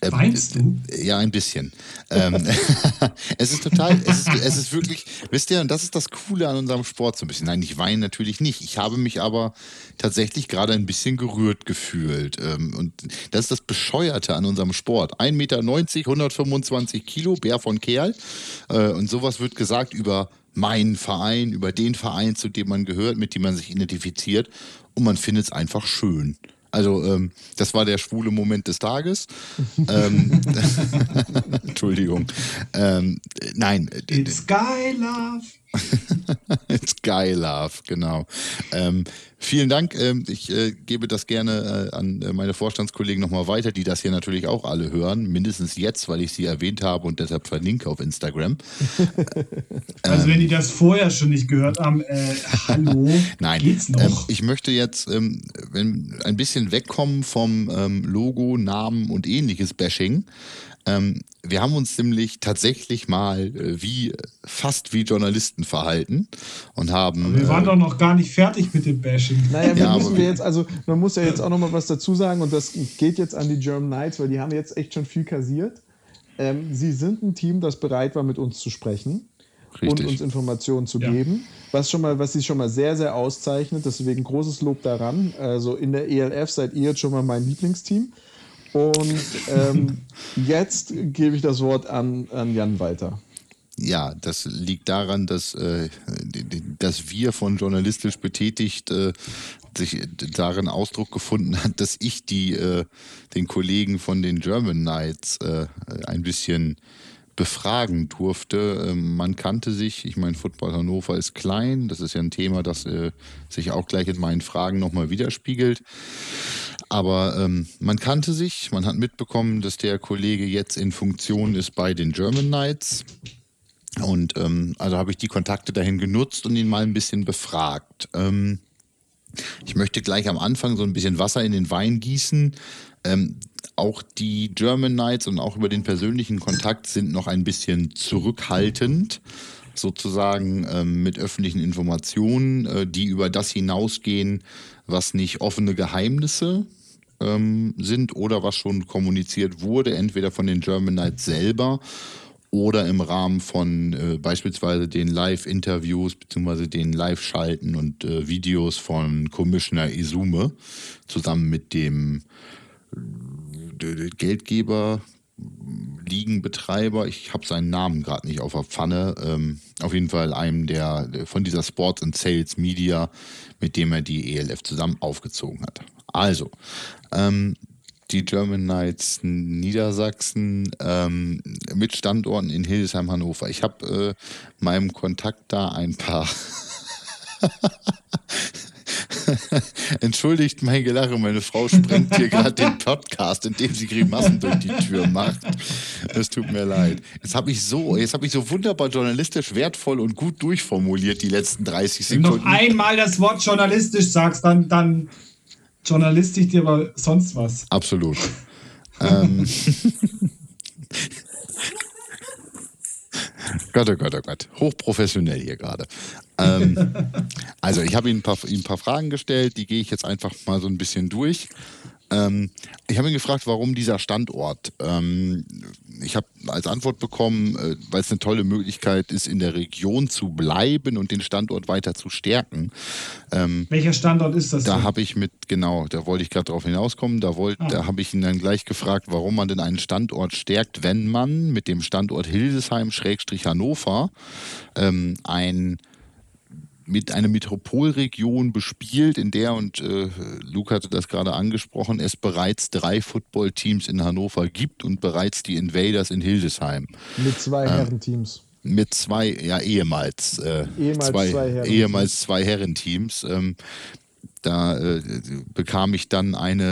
Ähm, 0.03 0.11
Weinst 0.13 0.55
du? 0.55 0.77
Ja, 0.99 1.19
ein 1.19 1.29
bisschen. 1.29 1.71
ähm, 2.09 2.33
es 3.37 3.51
ist 3.53 3.61
total, 3.61 4.01
es 4.03 4.21
ist, 4.21 4.29
es 4.43 4.57
ist 4.57 4.73
wirklich, 4.73 5.05
wisst 5.29 5.51
ihr, 5.51 5.61
und 5.61 5.69
das 5.69 5.83
ist 5.83 5.93
das 5.93 6.09
Coole 6.09 6.49
an 6.49 6.55
unserem 6.55 6.83
Sport 6.83 7.19
so 7.19 7.25
ein 7.25 7.27
bisschen. 7.27 7.45
Nein, 7.45 7.61
ich 7.61 7.77
weine 7.77 7.99
natürlich 7.99 8.41
nicht. 8.41 8.61
Ich 8.61 8.79
habe 8.79 8.97
mich 8.97 9.21
aber 9.21 9.53
tatsächlich 9.99 10.47
gerade 10.47 10.73
ein 10.73 10.87
bisschen 10.87 11.17
gerührt 11.17 11.67
gefühlt. 11.67 12.37
Ähm, 12.41 12.73
und 12.75 12.93
das 13.29 13.41
ist 13.41 13.51
das 13.51 13.61
Bescheuerte 13.61 14.35
an 14.35 14.45
unserem 14.45 14.73
Sport. 14.73 15.19
1,90 15.19 15.31
Meter, 15.33 15.57
125 15.59 17.05
Kilo, 17.05 17.35
Bär 17.35 17.59
von 17.59 17.79
Kerl. 17.79 18.15
Äh, 18.69 18.87
und 18.87 19.07
sowas 19.07 19.39
wird 19.39 19.53
gesagt 19.53 19.93
über 19.93 20.31
meinen 20.53 20.95
Verein, 20.95 21.51
über 21.51 21.71
den 21.71 21.95
Verein, 21.95 22.35
zu 22.35 22.49
dem 22.49 22.69
man 22.69 22.85
gehört, 22.85 23.17
mit 23.17 23.35
dem 23.35 23.43
man 23.43 23.55
sich 23.55 23.71
identifiziert 23.71 24.49
und 24.93 25.03
man 25.03 25.17
findet 25.17 25.45
es 25.45 25.51
einfach 25.51 25.85
schön. 25.85 26.37
Also 26.71 27.03
ähm, 27.03 27.31
das 27.57 27.73
war 27.73 27.83
der 27.83 27.97
schwule 27.97 28.31
Moment 28.31 28.67
des 28.67 28.79
Tages. 28.79 29.27
ähm, 29.89 30.41
Entschuldigung. 31.67 32.27
Ähm, 32.73 33.19
nein. 33.55 33.89
It's 34.09 34.47
Guy 34.47 34.93
Love. 34.97 35.43
It's 36.67 36.95
Guy 37.01 37.34
Love, 37.34 37.71
genau. 37.88 38.25
Ähm, 38.73 39.05
vielen 39.38 39.69
Dank. 39.69 39.95
Ähm, 39.95 40.25
ich 40.27 40.51
äh, 40.51 40.71
gebe 40.71 41.07
das 41.07 41.27
gerne 41.27 41.89
äh, 41.91 41.95
an 41.95 42.21
äh, 42.21 42.34
meine 42.34 42.53
Vorstandskollegen 42.53 43.21
nochmal 43.21 43.47
weiter, 43.47 43.71
die 43.71 43.84
das 43.84 44.01
hier 44.01 44.12
natürlich 44.12 44.47
auch 44.47 44.65
alle 44.65 44.91
hören. 44.91 45.27
Mindestens 45.27 45.77
jetzt, 45.77 46.10
weil 46.10 46.21
ich 46.21 46.34
sie 46.34 46.45
erwähnt 46.45 46.84
habe 46.84 47.07
und 47.07 47.19
deshalb 47.19 47.47
verlinke 47.47 47.89
auf 47.89 47.99
Instagram. 47.99 48.57
also 50.03 50.27
wenn 50.27 50.39
die 50.39 50.47
das 50.47 50.69
vorher 50.69 51.10
schon 51.10 51.29
nicht 51.29 51.47
gehört 51.47 51.79
haben, 51.79 52.01
äh, 52.01 52.36
hallo, 52.67 53.10
Nein, 53.39 53.62
geht's 53.62 53.88
noch? 53.89 54.01
Ähm, 54.01 54.17
ich 54.27 54.41
möchte 54.41 54.71
jetzt 54.71 55.07
ähm, 55.10 55.41
wenn, 55.71 56.19
ein 56.25 56.36
bisschen 56.36 56.71
wegkommen 56.71 57.23
vom 57.23 57.69
ähm, 57.73 58.03
Logo, 58.03 58.57
Namen 58.57 59.10
und 59.10 59.25
ähnliches 59.25 59.73
Bashing. 59.73 60.25
Ähm, 60.86 61.22
wir 61.44 61.62
haben 61.62 61.74
uns 61.76 61.98
nämlich 61.98 62.39
tatsächlich 62.39 63.08
mal 63.08 63.39
äh, 63.39 63.82
wie 63.82 64.13
fast 64.44 64.94
wie 64.94 65.02
Journalisten 65.02 65.63
verhalten 65.63 66.28
und 66.76 66.91
haben. 66.91 67.26
Aber 67.26 67.36
wir 67.36 67.48
waren 67.48 67.63
äh, 67.63 67.67
doch 67.67 67.76
noch 67.76 67.98
gar 67.98 68.15
nicht 68.15 68.32
fertig 68.32 68.74
mit 68.74 68.86
dem 68.86 69.02
Bashing. 69.02 69.41
Naja, 69.52 69.76
wir 69.76 69.84
ja, 69.84 69.98
müssen 69.98 70.17
wir 70.17 70.26
jetzt, 70.26 70.41
also 70.41 70.65
man 70.86 71.00
muss 71.00 71.15
ja 71.15 71.24
jetzt 71.24 71.39
auch 71.39 71.50
noch 71.50 71.58
mal 71.58 71.72
was 71.72 71.88
dazu 71.88 72.15
sagen 72.15 72.41
und 72.41 72.52
das 72.54 72.74
geht 72.98 73.17
jetzt 73.17 73.36
an 73.36 73.50
die 73.50 73.60
German 73.60 73.89
Knights, 73.89 74.20
weil 74.20 74.30
die 74.30 74.39
haben 74.39 74.52
jetzt 74.52 74.78
echt 74.78 74.94
schon 74.94 75.06
viel 75.06 75.24
kassiert. 75.24 75.82
Ähm, 76.38 76.74
sie 76.74 76.91
sind 76.91 77.22
ein 77.22 77.36
Team, 77.36 77.62
das 77.62 77.80
bereit 77.80 78.15
war, 78.15 78.24
mit 78.24 78.38
uns 78.38 78.60
zu 78.60 78.70
sprechen. 78.70 79.28
Richtig. 79.74 79.89
und 79.89 80.06
uns 80.06 80.22
Informationen 80.22 80.86
zu 80.86 81.00
ja. 81.00 81.10
geben, 81.10 81.46
was 81.72 81.89
schon 81.89 82.02
mal, 82.02 82.20
was 82.20 82.34
sie 82.34 82.44
schon 82.44 82.58
mal 82.58 82.67
sehr, 82.67 82.98
sehr 82.98 83.15
auszeichnet. 83.15 83.86
Deswegen 83.86 84.24
großes 84.24 84.62
Lob 84.62 84.82
daran. 84.82 85.34
Also 85.39 85.76
in 85.76 85.94
der 85.94 86.10
ELF 86.10 86.50
seid 86.50 86.74
ihr 86.74 86.89
jetzt 86.89 87.00
schon 87.00 87.12
mal 87.12 87.24
mein 87.24 87.46
Lieblingsteam. 87.46 88.12
Und 88.73 89.21
ähm, 89.49 89.97
jetzt 90.36 90.93
gebe 90.95 91.36
ich 91.36 91.41
das 91.41 91.60
Wort 91.62 91.88
an, 91.88 92.27
an 92.31 92.53
Jan 92.53 92.79
weiter. 92.79 93.19
Ja, 93.77 94.13
das 94.13 94.45
liegt 94.45 94.89
daran, 94.89 95.25
dass, 95.25 95.53
äh, 95.55 95.89
dass 96.77 97.10
wir 97.10 97.31
von 97.31 97.57
journalistisch 97.57 98.17
betätigt 98.17 98.91
äh, 98.91 99.13
sich 99.77 100.01
darin 100.15 100.67
Ausdruck 100.67 101.12
gefunden 101.12 101.57
hat, 101.63 101.79
dass 101.79 101.95
ich 101.99 102.25
die, 102.25 102.53
äh, 102.53 102.86
den 103.34 103.47
Kollegen 103.47 103.99
von 103.99 104.21
den 104.21 104.39
German 104.39 104.81
Knights 104.81 105.38
äh, 105.38 105.67
ein 106.05 106.21
bisschen 106.21 106.77
befragen 107.36 108.10
durfte. 108.10 108.88
Ähm, 108.89 109.15
man 109.15 109.36
kannte 109.36 109.71
sich, 109.71 110.05
ich 110.05 110.17
meine, 110.17 110.36
Football 110.36 110.73
Hannover 110.73 111.17
ist 111.17 111.34
klein, 111.34 111.88
das 111.88 111.99
ist 111.99 112.13
ja 112.13 112.21
ein 112.21 112.29
Thema, 112.29 112.62
das 112.62 112.86
äh, 112.86 113.12
sich 113.49 113.71
auch 113.71 113.88
gleich 113.88 114.07
in 114.07 114.19
meinen 114.19 114.41
Fragen 114.41 114.79
nochmal 114.79 115.10
widerspiegelt. 115.10 115.81
Aber 116.91 117.38
ähm, 117.38 117.67
man 117.80 117.97
kannte 117.97 118.34
sich, 118.34 118.73
man 118.73 118.86
hat 118.86 118.97
mitbekommen, 118.97 119.62
dass 119.62 119.77
der 119.77 119.97
Kollege 119.97 120.43
jetzt 120.43 120.75
in 120.75 120.91
Funktion 120.91 121.56
ist 121.56 121.73
bei 121.73 121.93
den 121.93 122.12
German 122.12 122.47
Knights. 122.47 123.06
Und 124.01 124.34
ähm, 124.36 124.75
also 124.77 124.97
habe 124.97 125.12
ich 125.12 125.15
die 125.15 125.30
Kontakte 125.30 125.71
dahin 125.71 125.99
genutzt 125.99 126.45
und 126.45 126.54
ihn 126.58 126.67
mal 126.67 126.84
ein 126.84 126.91
bisschen 126.91 127.23
befragt. 127.23 128.10
Ähm, 128.13 128.60
ich 129.65 129.77
möchte 129.77 130.01
gleich 130.01 130.27
am 130.27 130.38
Anfang 130.38 130.75
so 130.75 130.84
ein 130.84 130.91
bisschen 130.91 131.17
Wasser 131.17 131.41
in 131.45 131.54
den 131.54 131.71
Wein 131.71 132.01
gießen. 132.01 132.58
Ähm, 133.06 133.38
auch 133.77 134.01
die 134.01 134.54
German 134.54 134.91
Knights 134.91 135.27
und 135.27 135.39
auch 135.39 135.56
über 135.56 135.69
den 135.69 135.84
persönlichen 135.84 136.41
Kontakt 136.41 136.88
sind 136.88 137.13
noch 137.13 137.27
ein 137.27 137.45
bisschen 137.45 137.95
zurückhaltend, 137.95 139.21
sozusagen 139.75 140.67
ähm, 140.69 141.04
mit 141.04 141.17
öffentlichen 141.17 141.62
Informationen, 141.62 142.65
äh, 142.65 142.86
die 142.86 143.06
über 143.06 143.30
das 143.30 143.49
hinausgehen, 143.49 144.43
was 144.88 145.13
nicht 145.13 145.39
offene 145.39 145.73
Geheimnisse 145.73 146.65
ähm, 147.21 147.73
sind 147.77 148.15
oder 148.15 148.43
was 148.43 148.55
schon 148.55 148.88
kommuniziert 148.88 149.62
wurde, 149.62 149.95
entweder 149.95 150.31
von 150.31 150.47
den 150.47 150.60
German 150.60 150.95
Knights 150.95 151.25
selber 151.25 151.79
oder 152.51 152.86
im 152.86 152.99
Rahmen 152.99 153.39
von 153.39 153.93
äh, 153.93 154.17
beispielsweise 154.17 154.88
den 154.88 155.07
Live-Interviews 155.07 156.15
bzw. 156.15 156.67
den 156.67 156.91
Live-Schalten 156.91 157.75
und 157.75 158.03
äh, 158.03 158.27
Videos 158.27 158.77
von 158.77 159.29
Commissioner 159.31 159.89
Izume 159.89 160.51
zusammen 161.07 161.49
mit 161.49 161.73
dem 161.73 162.23
äh, 162.93 164.10
Geldgeber, 164.17 165.01
Ligenbetreiber, 166.08 167.08
ich 167.08 167.34
habe 167.34 167.45
seinen 167.45 167.69
Namen 167.69 168.04
gerade 168.04 168.27
nicht 168.27 168.41
auf 168.41 168.51
der 168.54 168.63
Pfanne, 168.63 169.15
ähm, 169.23 169.60
auf 169.82 169.93
jeden 169.93 170.10
Fall 170.10 170.34
einem 170.34 170.67
der 170.67 171.10
von 171.25 171.43
dieser 171.43 171.63
Sports 171.63 172.04
and 172.04 172.17
Sales 172.17 172.58
Media, 172.58 173.10
mit 173.60 173.77
dem 173.77 173.93
er 173.93 174.01
die 174.01 174.36
ELF 174.36 174.63
zusammen 174.63 174.97
aufgezogen 174.99 175.62
hat. 175.62 175.82
Also, 176.12 176.51
ähm, 177.12 177.56
die 178.12 178.25
German 178.25 178.63
Knights 178.63 179.19
Niedersachsen 179.23 180.69
ähm, 180.82 181.41
mit 181.73 181.95
Standorten 181.95 182.49
in 182.49 182.65
Hildesheim, 182.65 183.10
Hannover. 183.10 183.49
Ich 183.49 183.63
habe 183.63 184.15
äh, 184.19 184.63
meinem 184.63 184.91
Kontakt 184.91 185.43
da 185.47 185.69
ein 185.69 185.95
paar. 185.95 186.27
Entschuldigt 190.02 190.62
mein 190.62 190.84
Gelache, 190.84 191.17
meine 191.17 191.41
Frau 191.41 191.67
sprengt 191.67 192.15
hier 192.15 192.28
gerade 192.30 192.54
den 192.54 192.78
Podcast, 192.78 193.46
indem 193.46 193.74
sie 193.74 193.88
Grimassen 193.88 194.39
durch 194.41 194.56
die 194.60 194.70
Tür 194.70 195.08
macht. 195.08 195.39
Es 196.10 196.30
tut 196.30 196.52
mir 196.52 196.65
leid. 196.65 197.02
Jetzt 197.22 197.36
habe 197.36 197.52
ich 197.52 197.63
so, 197.63 197.98
jetzt 197.98 198.13
habe 198.13 198.26
ich 198.26 198.32
so 198.32 198.50
wunderbar 198.50 198.89
journalistisch 198.89 199.54
wertvoll 199.56 200.00
und 200.00 200.15
gut 200.15 200.41
durchformuliert 200.41 201.22
die 201.22 201.30
letzten 201.30 201.63
30 201.63 202.06
Sekunden. 202.06 202.24
Wenn 202.26 202.32
du 202.32 202.46
noch 202.46 202.46
einmal 202.46 202.98
das 202.98 203.20
Wort 203.20 203.44
journalistisch 203.44 204.08
sagst, 204.08 204.44
dann, 204.44 204.67
dann 204.67 205.10
journalistisch 205.86 206.48
dir 206.48 206.62
aber 206.62 206.91
sonst 206.96 207.36
was. 207.36 207.65
Absolut. 207.70 208.17
ähm. 209.00 209.46
Gott, 213.71 213.89
oh 213.89 213.95
Gott, 213.95 214.15
oh 214.15 214.21
Gott. 214.21 214.47
Hochprofessionell 214.60 215.39
hier 215.39 215.55
gerade. 215.55 215.86
Ähm, 216.38 216.93
also, 217.62 217.81
ich 217.81 217.95
habe 217.95 218.10
Ihnen 218.10 218.19
ein, 218.19 218.23
paar, 218.23 218.38
Ihnen 218.45 218.62
ein 218.62 218.63
paar 218.63 218.77
Fragen 218.77 219.10
gestellt, 219.10 219.57
die 219.57 219.65
gehe 219.65 219.81
ich 219.81 219.89
jetzt 219.89 220.05
einfach 220.05 220.34
mal 220.45 220.60
so 220.60 220.67
ein 220.67 220.77
bisschen 220.77 221.10
durch. 221.10 221.49
Ähm, 222.12 222.52
ich 222.88 222.97
habe 222.97 223.08
ihn 223.08 223.13
gefragt, 223.13 223.47
warum 223.47 223.74
dieser 223.74 223.97
Standort. 223.97 224.74
Ähm, 224.80 225.45
ich 226.02 226.15
habe 226.15 226.28
als 226.47 226.67
Antwort 226.67 227.00
bekommen, 227.00 227.56
äh, 227.56 227.76
weil 227.89 228.02
es 228.02 228.12
eine 228.12 228.19
tolle 228.19 228.43
Möglichkeit 228.43 229.12
ist, 229.12 229.28
in 229.28 229.39
der 229.39 229.54
Region 229.54 230.10
zu 230.10 230.30
bleiben 230.30 230.97
und 230.97 231.12
den 231.12 231.21
Standort 231.21 231.67
weiter 231.67 231.93
zu 231.93 232.10
stärken. 232.10 232.71
Ähm, 233.32 233.67
Welcher 233.69 233.93
Standort 233.93 234.36
ist 234.36 234.52
das? 234.52 234.65
Da 234.65 234.84
habe 234.84 235.02
ich 235.02 235.15
mit, 235.15 235.32
genau, 235.47 235.88
da 235.88 236.06
wollte 236.06 236.24
ich 236.24 236.30
gerade 236.30 236.45
drauf 236.45 236.65
hinauskommen, 236.65 237.21
da, 237.21 237.36
wollt, 237.38 237.62
ah. 237.62 237.67
da 237.67 237.86
habe 237.86 238.02
ich 238.02 238.13
ihn 238.13 238.21
dann 238.21 238.39
gleich 238.39 238.65
gefragt, 238.65 239.06
warum 239.10 239.36
man 239.36 239.47
denn 239.47 239.60
einen 239.60 239.80
Standort 239.80 240.36
stärkt, 240.36 240.84
wenn 240.84 241.08
man 241.08 241.52
mit 241.52 241.67
dem 241.67 241.82
Standort 241.82 242.28
Hildesheim-Hannover 242.28 244.10
ähm, 244.76 245.15
ein 245.24 245.78
mit 246.91 247.12
einer 247.12 247.30
Metropolregion 247.30 248.51
bespielt, 248.51 249.17
in 249.17 249.32
der, 249.32 249.54
und 249.54 249.80
äh, 249.80 250.10
Luke 250.41 250.75
hatte 250.75 250.89
das 250.89 251.08
gerade 251.08 251.34
angesprochen, 251.34 251.99
es 251.99 252.17
bereits 252.17 252.69
drei 252.69 253.01
Footballteams 253.01 253.88
in 253.88 254.04
Hannover 254.04 254.47
gibt 254.49 254.84
und 254.84 254.99
bereits 254.99 255.41
die 255.41 255.56
Invaders 255.56 256.12
in 256.12 256.21
Hildesheim. 256.21 256.88
Mit 257.17 257.39
zwei 257.39 257.63
ähm, 257.63 257.69
Herrenteams. 257.69 258.41
Mit 258.63 258.93
zwei, 258.93 259.30
ja, 259.30 259.60
ehemals. 259.60 260.39
Äh, 260.39 260.67
ehemals 260.77 261.08
zwei, 261.08 261.32
zwei 261.32 261.49
Herrenteams. 261.49 261.67
Ehemals 261.67 262.19
zwei 262.19 262.43
Herrenteams. 262.43 263.23
Ähm, 263.23 263.56
da 264.41 264.77
äh, 264.77 265.01
bekam 265.54 265.93
ich 265.93 266.10
dann 266.10 266.36
eine 266.36 266.63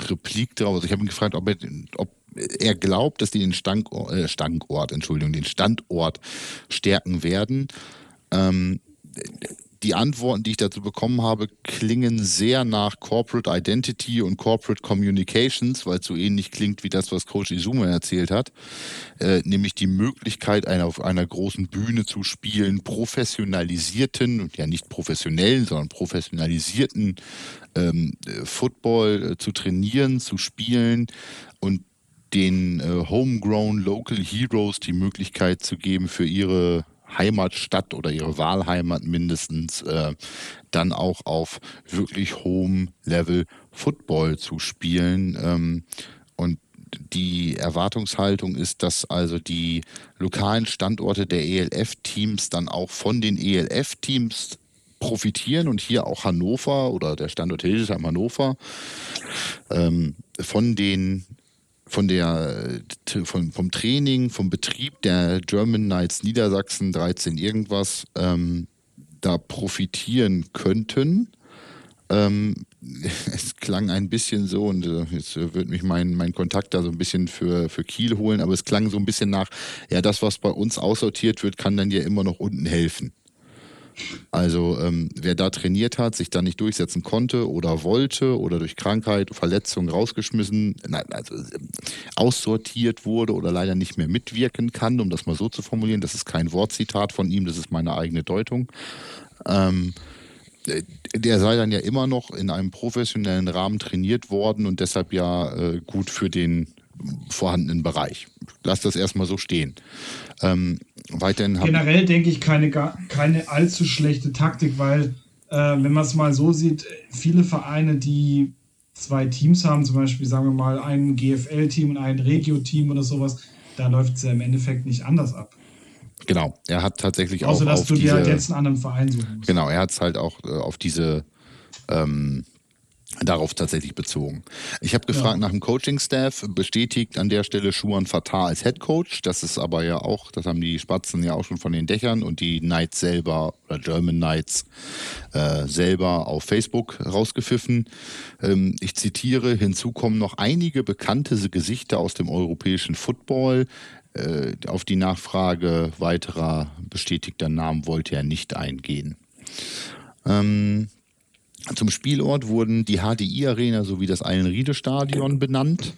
äh, 0.00 0.04
Replik 0.08 0.56
drauf. 0.56 0.74
Also 0.74 0.86
ich 0.86 0.92
habe 0.92 1.02
ihn 1.02 1.08
gefragt, 1.08 1.34
ob 1.34 1.48
er, 1.48 1.56
ob 1.96 2.10
er 2.34 2.74
glaubt, 2.74 3.22
dass 3.22 3.30
die 3.30 3.38
den 3.38 3.52
Standort, 3.52 4.12
äh, 4.12 4.28
Standort, 4.28 4.92
Entschuldigung, 4.92 5.32
den 5.32 5.44
Standort 5.44 6.20
stärken 6.68 7.22
werden. 7.22 7.68
Ähm, 8.30 8.80
die 9.82 9.94
Antworten, 9.94 10.42
die 10.42 10.52
ich 10.52 10.56
dazu 10.56 10.80
bekommen 10.80 11.22
habe, 11.22 11.46
klingen 11.62 12.22
sehr 12.24 12.64
nach 12.64 12.98
Corporate 12.98 13.48
Identity 13.48 14.22
und 14.22 14.36
Corporate 14.36 14.82
Communications, 14.82 15.86
weil 15.86 15.98
es 15.98 16.06
so 16.06 16.16
ähnlich 16.16 16.50
klingt 16.50 16.82
wie 16.82 16.88
das, 16.88 17.12
was 17.12 17.26
Coach 17.26 17.52
Izume 17.52 17.88
erzählt 17.88 18.30
hat, 18.30 18.52
äh, 19.20 19.40
nämlich 19.44 19.74
die 19.74 19.86
Möglichkeit, 19.86 20.66
einer, 20.66 20.86
auf 20.86 21.00
einer 21.00 21.24
großen 21.24 21.68
Bühne 21.68 22.04
zu 22.04 22.24
spielen, 22.24 22.82
professionalisierten, 22.82 24.50
ja 24.56 24.66
nicht 24.66 24.88
professionellen, 24.88 25.64
sondern 25.64 25.88
professionalisierten 25.88 27.16
ähm, 27.76 28.14
Football 28.44 29.32
äh, 29.32 29.36
zu 29.38 29.52
trainieren, 29.52 30.18
zu 30.18 30.38
spielen 30.38 31.06
und 31.60 31.82
den 32.34 32.80
äh, 32.80 33.06
Homegrown 33.08 33.78
Local 33.78 34.18
Heroes 34.18 34.80
die 34.80 34.92
Möglichkeit 34.92 35.62
zu 35.62 35.76
geben, 35.76 36.08
für 36.08 36.26
ihre 36.26 36.84
Heimatstadt 37.16 37.94
oder 37.94 38.10
ihre 38.10 38.38
Wahlheimat 38.38 39.04
mindestens 39.04 39.82
äh, 39.82 40.14
dann 40.70 40.92
auch 40.92 41.24
auf 41.24 41.58
wirklich 41.88 42.44
hohem 42.44 42.90
Level 43.04 43.46
Football 43.70 44.38
zu 44.38 44.58
spielen. 44.58 45.38
Ähm, 45.40 45.84
und 46.36 46.58
die 47.12 47.56
Erwartungshaltung 47.56 48.54
ist, 48.56 48.82
dass 48.82 49.04
also 49.04 49.38
die 49.38 49.82
lokalen 50.18 50.66
Standorte 50.66 51.26
der 51.26 51.44
ELF-Teams 51.44 52.50
dann 52.50 52.68
auch 52.68 52.90
von 52.90 53.20
den 53.20 53.38
ELF-Teams 53.38 54.58
profitieren 55.00 55.68
und 55.68 55.80
hier 55.80 56.06
auch 56.06 56.24
Hannover 56.24 56.92
oder 56.92 57.14
der 57.14 57.28
Standort 57.28 57.62
Hildesheim 57.62 58.04
Hannover 58.06 58.56
ähm, 59.70 60.16
von 60.40 60.74
den 60.74 61.24
von 61.88 62.08
der 62.08 62.80
von, 63.24 63.52
vom 63.52 63.70
Training, 63.70 64.30
vom 64.30 64.50
Betrieb 64.50 65.02
der 65.02 65.40
German 65.40 65.84
Knights 65.84 66.22
Niedersachsen 66.22 66.92
13 66.92 67.38
irgendwas 67.38 68.04
ähm, 68.14 68.68
da 69.20 69.38
profitieren 69.38 70.46
könnten. 70.52 71.28
Ähm, 72.10 72.54
es 73.32 73.56
klang 73.56 73.90
ein 73.90 74.08
bisschen 74.08 74.46
so, 74.46 74.66
und 74.66 74.86
äh, 74.86 75.04
jetzt 75.10 75.36
äh, 75.36 75.54
wird 75.54 75.68
mich 75.68 75.82
mein, 75.82 76.14
mein 76.14 76.32
Kontakt 76.32 76.74
da 76.74 76.82
so 76.82 76.88
ein 76.88 76.98
bisschen 76.98 77.28
für, 77.28 77.68
für 77.68 77.84
Kiel 77.84 78.16
holen, 78.16 78.40
aber 78.40 78.52
es 78.52 78.64
klang 78.64 78.88
so 78.88 78.96
ein 78.96 79.04
bisschen 79.04 79.30
nach, 79.30 79.48
ja, 79.90 80.00
das, 80.00 80.22
was 80.22 80.38
bei 80.38 80.50
uns 80.50 80.78
aussortiert 80.78 81.42
wird, 81.42 81.58
kann 81.58 81.76
dann 81.76 81.90
ja 81.90 82.02
immer 82.02 82.24
noch 82.24 82.38
unten 82.38 82.66
helfen. 82.66 83.12
Also 84.30 84.78
ähm, 84.80 85.08
wer 85.14 85.34
da 85.34 85.50
trainiert 85.50 85.98
hat, 85.98 86.14
sich 86.14 86.30
da 86.30 86.42
nicht 86.42 86.60
durchsetzen 86.60 87.02
konnte 87.02 87.48
oder 87.50 87.82
wollte 87.82 88.38
oder 88.38 88.58
durch 88.58 88.76
Krankheit, 88.76 89.34
Verletzung 89.34 89.88
rausgeschmissen, 89.88 90.76
nein, 90.86 91.04
also 91.10 91.34
äh, 91.34 91.58
aussortiert 92.16 93.04
wurde 93.06 93.34
oder 93.34 93.52
leider 93.52 93.74
nicht 93.74 93.98
mehr 93.98 94.08
mitwirken 94.08 94.72
kann, 94.72 95.00
um 95.00 95.10
das 95.10 95.26
mal 95.26 95.36
so 95.36 95.48
zu 95.48 95.62
formulieren, 95.62 96.00
das 96.00 96.14
ist 96.14 96.24
kein 96.24 96.52
Wortzitat 96.52 97.12
von 97.12 97.30
ihm, 97.30 97.44
das 97.44 97.58
ist 97.58 97.70
meine 97.70 97.96
eigene 97.96 98.22
Deutung. 98.22 98.70
Ähm, 99.46 99.94
der 101.14 101.40
sei 101.40 101.56
dann 101.56 101.72
ja 101.72 101.78
immer 101.78 102.06
noch 102.06 102.30
in 102.30 102.50
einem 102.50 102.70
professionellen 102.70 103.48
Rahmen 103.48 103.78
trainiert 103.78 104.30
worden 104.30 104.66
und 104.66 104.80
deshalb 104.80 105.12
ja 105.12 105.54
äh, 105.54 105.80
gut 105.86 106.10
für 106.10 106.28
den 106.28 106.68
vorhandenen 107.28 107.82
Bereich. 107.82 108.26
Lass 108.64 108.80
das 108.80 108.96
erstmal 108.96 109.26
so 109.26 109.38
stehen. 109.38 109.74
Ähm, 110.42 110.78
weiterhin 111.10 111.58
Generell 111.60 112.04
denke 112.04 112.30
ich 112.30 112.40
keine, 112.40 112.70
keine 112.70 113.48
allzu 113.48 113.84
schlechte 113.84 114.32
Taktik, 114.32 114.78
weil 114.78 115.14
äh, 115.50 115.56
wenn 115.56 115.92
man 115.92 116.04
es 116.04 116.14
mal 116.14 116.32
so 116.32 116.52
sieht, 116.52 116.86
viele 117.10 117.44
Vereine, 117.44 117.96
die 117.96 118.52
zwei 118.92 119.26
Teams 119.26 119.64
haben, 119.64 119.84
zum 119.84 119.96
Beispiel 119.96 120.26
sagen 120.26 120.46
wir 120.46 120.52
mal 120.52 120.78
ein 120.78 121.16
GFL-Team 121.16 121.90
und 121.90 121.96
ein 121.96 122.18
Regio-Team 122.18 122.90
oder 122.90 123.02
sowas, 123.02 123.42
da 123.76 123.88
läuft 123.88 124.16
es 124.16 124.22
ja 124.22 124.32
im 124.32 124.40
Endeffekt 124.40 124.86
nicht 124.86 125.04
anders 125.04 125.34
ab. 125.34 125.54
Genau, 126.26 126.54
er 126.66 126.82
hat 126.82 126.98
tatsächlich 126.98 127.44
Außer, 127.44 127.64
auch. 127.64 127.70
Außer, 127.72 127.80
dass 127.80 127.86
du 127.86 127.94
dir 127.94 128.12
halt 128.12 128.26
jetzt 128.26 128.50
einen 128.50 128.58
anderen 128.58 128.76
Verein 128.76 129.10
suchen 129.10 129.36
musst. 129.36 129.46
Genau, 129.46 129.68
er 129.68 129.78
hat 129.78 129.90
es 129.90 130.00
halt 130.00 130.18
auch 130.18 130.38
äh, 130.44 130.48
auf 130.48 130.76
diese. 130.76 131.24
Ähm, 131.88 132.44
darauf 133.22 133.54
tatsächlich 133.54 133.94
bezogen. 133.94 134.42
Ich 134.80 134.94
habe 134.94 135.06
gefragt 135.06 135.36
ja. 135.36 135.38
nach 135.38 135.50
dem 135.50 135.60
Coaching-Staff, 135.60 136.46
bestätigt 136.48 137.18
an 137.18 137.28
der 137.28 137.44
Stelle 137.44 137.72
Schuan 137.72 138.06
Fatah 138.06 138.46
als 138.46 138.62
Head 138.62 138.80
Coach. 138.80 139.22
Das 139.22 139.42
ist 139.42 139.58
aber 139.58 139.84
ja 139.84 139.98
auch, 139.98 140.30
das 140.30 140.46
haben 140.46 140.60
die 140.60 140.78
Spatzen 140.78 141.22
ja 141.22 141.34
auch 141.34 141.44
schon 141.44 141.58
von 141.58 141.72
den 141.72 141.86
Dächern 141.86 142.22
und 142.22 142.40
die 142.40 142.60
Knights 142.60 143.00
selber 143.00 143.54
oder 143.68 143.78
German 143.78 144.16
Knights 144.16 144.66
äh, 145.32 145.66
selber 145.66 146.26
auf 146.28 146.44
Facebook 146.44 146.98
rausgepfiffen. 147.04 147.88
Ähm, 148.42 148.76
ich 148.80 148.94
zitiere, 148.94 149.54
hinzu 149.54 149.92
kommen 149.92 150.18
noch 150.18 150.38
einige 150.38 150.84
bekannte 150.84 151.48
Gesichter 151.48 151.98
aus 151.98 152.14
dem 152.14 152.28
europäischen 152.28 152.94
Football. 152.94 153.66
Äh, 154.14 154.52
auf 154.66 154.84
die 154.84 154.96
Nachfrage 154.96 155.92
weiterer 155.98 156.70
bestätigter 156.80 157.48
Namen 157.48 157.86
wollte 157.86 158.16
er 158.16 158.22
nicht 158.22 158.56
eingehen. 158.56 159.16
Ähm, 160.26 160.88
zum 161.74 161.90
Spielort 161.90 162.48
wurden 162.48 162.84
die 162.84 162.98
HDI-Arena 162.98 163.84
sowie 163.84 164.06
das 164.06 164.24
Eilenriede-Stadion 164.24 165.38
benannt. 165.38 165.94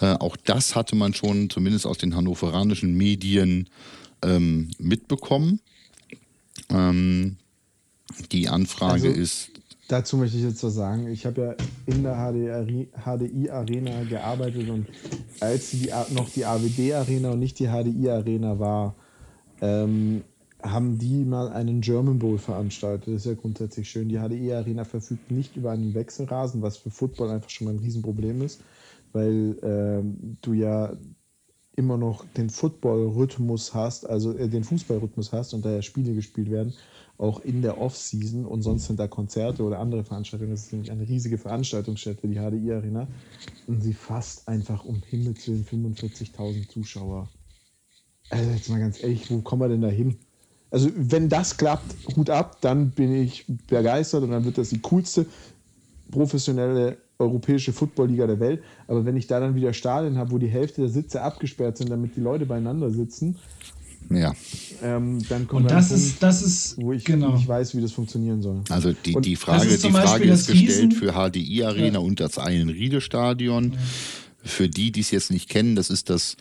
Äh, 0.00 0.14
auch 0.14 0.36
das 0.36 0.74
hatte 0.74 0.96
man 0.96 1.14
schon 1.14 1.50
zumindest 1.50 1.86
aus 1.86 1.98
den 1.98 2.16
hannoveranischen 2.16 2.96
Medien 2.96 3.68
ähm, 4.22 4.70
mitbekommen. 4.78 5.60
Ähm, 6.70 7.36
die 8.32 8.48
Anfrage 8.48 9.08
also, 9.08 9.08
ist. 9.08 9.50
Dazu 9.88 10.16
möchte 10.16 10.36
ich 10.36 10.44
jetzt 10.44 10.62
was 10.64 10.74
sagen. 10.74 11.08
Ich 11.08 11.26
habe 11.26 11.40
ja 11.42 11.54
in 11.86 12.02
der 12.02 12.16
HDI-Arena 12.16 14.04
gearbeitet 14.04 14.68
und 14.70 14.86
als 15.40 15.70
die, 15.70 15.90
noch 16.10 16.30
die 16.30 16.44
AWD-Arena 16.44 17.30
und 17.30 17.38
nicht 17.38 17.58
die 17.58 17.66
HDI-Arena 17.66 18.58
war, 18.58 18.94
ähm, 19.60 20.24
haben 20.64 20.98
die 20.98 21.24
mal 21.24 21.50
einen 21.52 21.80
German 21.82 22.18
Bowl 22.18 22.38
veranstaltet. 22.38 23.08
Das 23.08 23.26
ist 23.26 23.26
ja 23.26 23.34
grundsätzlich 23.34 23.90
schön. 23.90 24.08
Die 24.08 24.18
HDI 24.18 24.52
Arena 24.54 24.84
verfügt 24.84 25.30
nicht 25.30 25.56
über 25.56 25.70
einen 25.70 25.94
Wechselrasen, 25.94 26.62
was 26.62 26.78
für 26.78 26.90
Football 26.90 27.30
einfach 27.30 27.50
schon 27.50 27.66
mal 27.66 27.74
ein 27.74 27.80
Riesenproblem 27.80 28.42
ist, 28.42 28.62
weil 29.12 29.58
äh, 29.62 30.36
du 30.40 30.52
ja 30.54 30.96
immer 31.76 31.98
noch 31.98 32.24
den 32.36 32.50
Football-Rhythmus 32.50 33.74
hast, 33.74 34.08
also 34.08 34.32
äh, 34.36 34.48
den 34.48 34.64
Fußball-Rhythmus 34.64 35.32
hast 35.32 35.54
und 35.54 35.64
da 35.64 35.72
ja 35.72 35.82
Spiele 35.82 36.14
gespielt 36.14 36.50
werden, 36.50 36.72
auch 37.18 37.40
in 37.40 37.62
der 37.62 37.78
Off-Season 37.78 38.46
und 38.46 38.62
sonst 38.62 38.86
sind 38.86 38.98
da 38.98 39.08
Konzerte 39.08 39.62
oder 39.62 39.80
andere 39.80 40.04
Veranstaltungen. 40.04 40.52
Das 40.52 40.64
ist 40.64 40.72
nämlich 40.72 40.90
eine 40.90 41.06
riesige 41.06 41.36
Veranstaltungsstätte, 41.36 42.26
die 42.26 42.36
HDI 42.36 42.72
Arena. 42.72 43.08
Und 43.66 43.82
sie 43.82 43.92
fasst 43.92 44.48
einfach 44.48 44.84
um 44.84 45.02
Himmels 45.02 45.46
Willen 45.46 45.64
45.000 45.64 46.68
Zuschauer. 46.68 47.28
Also 48.30 48.50
jetzt 48.50 48.70
mal 48.70 48.80
ganz 48.80 49.02
ehrlich, 49.02 49.30
wo 49.30 49.40
kommen 49.42 49.62
wir 49.62 49.68
denn 49.68 49.82
da 49.82 49.88
hin? 49.88 50.18
Also 50.74 50.90
wenn 50.96 51.28
das 51.28 51.56
klappt, 51.56 51.94
Hut 52.16 52.30
ab, 52.30 52.58
dann 52.60 52.90
bin 52.90 53.14
ich 53.14 53.44
begeistert 53.68 54.24
und 54.24 54.32
dann 54.32 54.44
wird 54.44 54.58
das 54.58 54.70
die 54.70 54.80
coolste 54.80 55.24
professionelle 56.10 56.96
europäische 57.20 57.72
Footballliga 57.72 58.26
der 58.26 58.40
Welt. 58.40 58.60
Aber 58.88 59.04
wenn 59.04 59.16
ich 59.16 59.28
da 59.28 59.38
dann 59.38 59.54
wieder 59.54 59.72
Stadien 59.72 60.18
habe, 60.18 60.32
wo 60.32 60.38
die 60.38 60.48
Hälfte 60.48 60.80
der 60.80 60.90
Sitze 60.90 61.22
abgesperrt 61.22 61.78
sind, 61.78 61.90
damit 61.90 62.16
die 62.16 62.20
Leute 62.20 62.44
beieinander 62.44 62.90
sitzen, 62.90 63.36
ja. 64.10 64.34
Ähm, 64.82 65.20
dann 65.28 65.46
kommt 65.46 65.62
und 65.62 65.70
das 65.70 65.90
Punkt, 65.90 66.02
ist, 66.02 66.22
das 66.24 66.42
ist, 66.42 66.76
wo 66.76 66.92
ich 66.92 67.04
genau. 67.04 67.36
nicht 67.36 67.46
weiß, 67.46 67.76
wie 67.76 67.80
das 67.80 67.92
funktionieren 67.92 68.42
soll. 68.42 68.62
Also 68.68 68.92
die, 68.92 69.14
die 69.20 69.36
Frage, 69.36 69.68
ist, 69.68 69.84
die 69.84 69.92
Frage 69.92 70.24
ist 70.24 70.48
gestellt 70.48 70.94
für 70.94 71.12
HDI 71.12 71.62
Arena 71.62 71.94
ja. 71.94 71.98
und 72.00 72.18
das 72.18 72.36
Eilenriede-Stadion. 72.36 73.74
Ja. 73.74 73.78
Für 74.42 74.68
die, 74.68 74.90
die 74.90 75.00
es 75.00 75.12
jetzt 75.12 75.30
nicht 75.30 75.48
kennen, 75.48 75.76
das 75.76 75.88
ist 75.88 76.10
das 76.10 76.36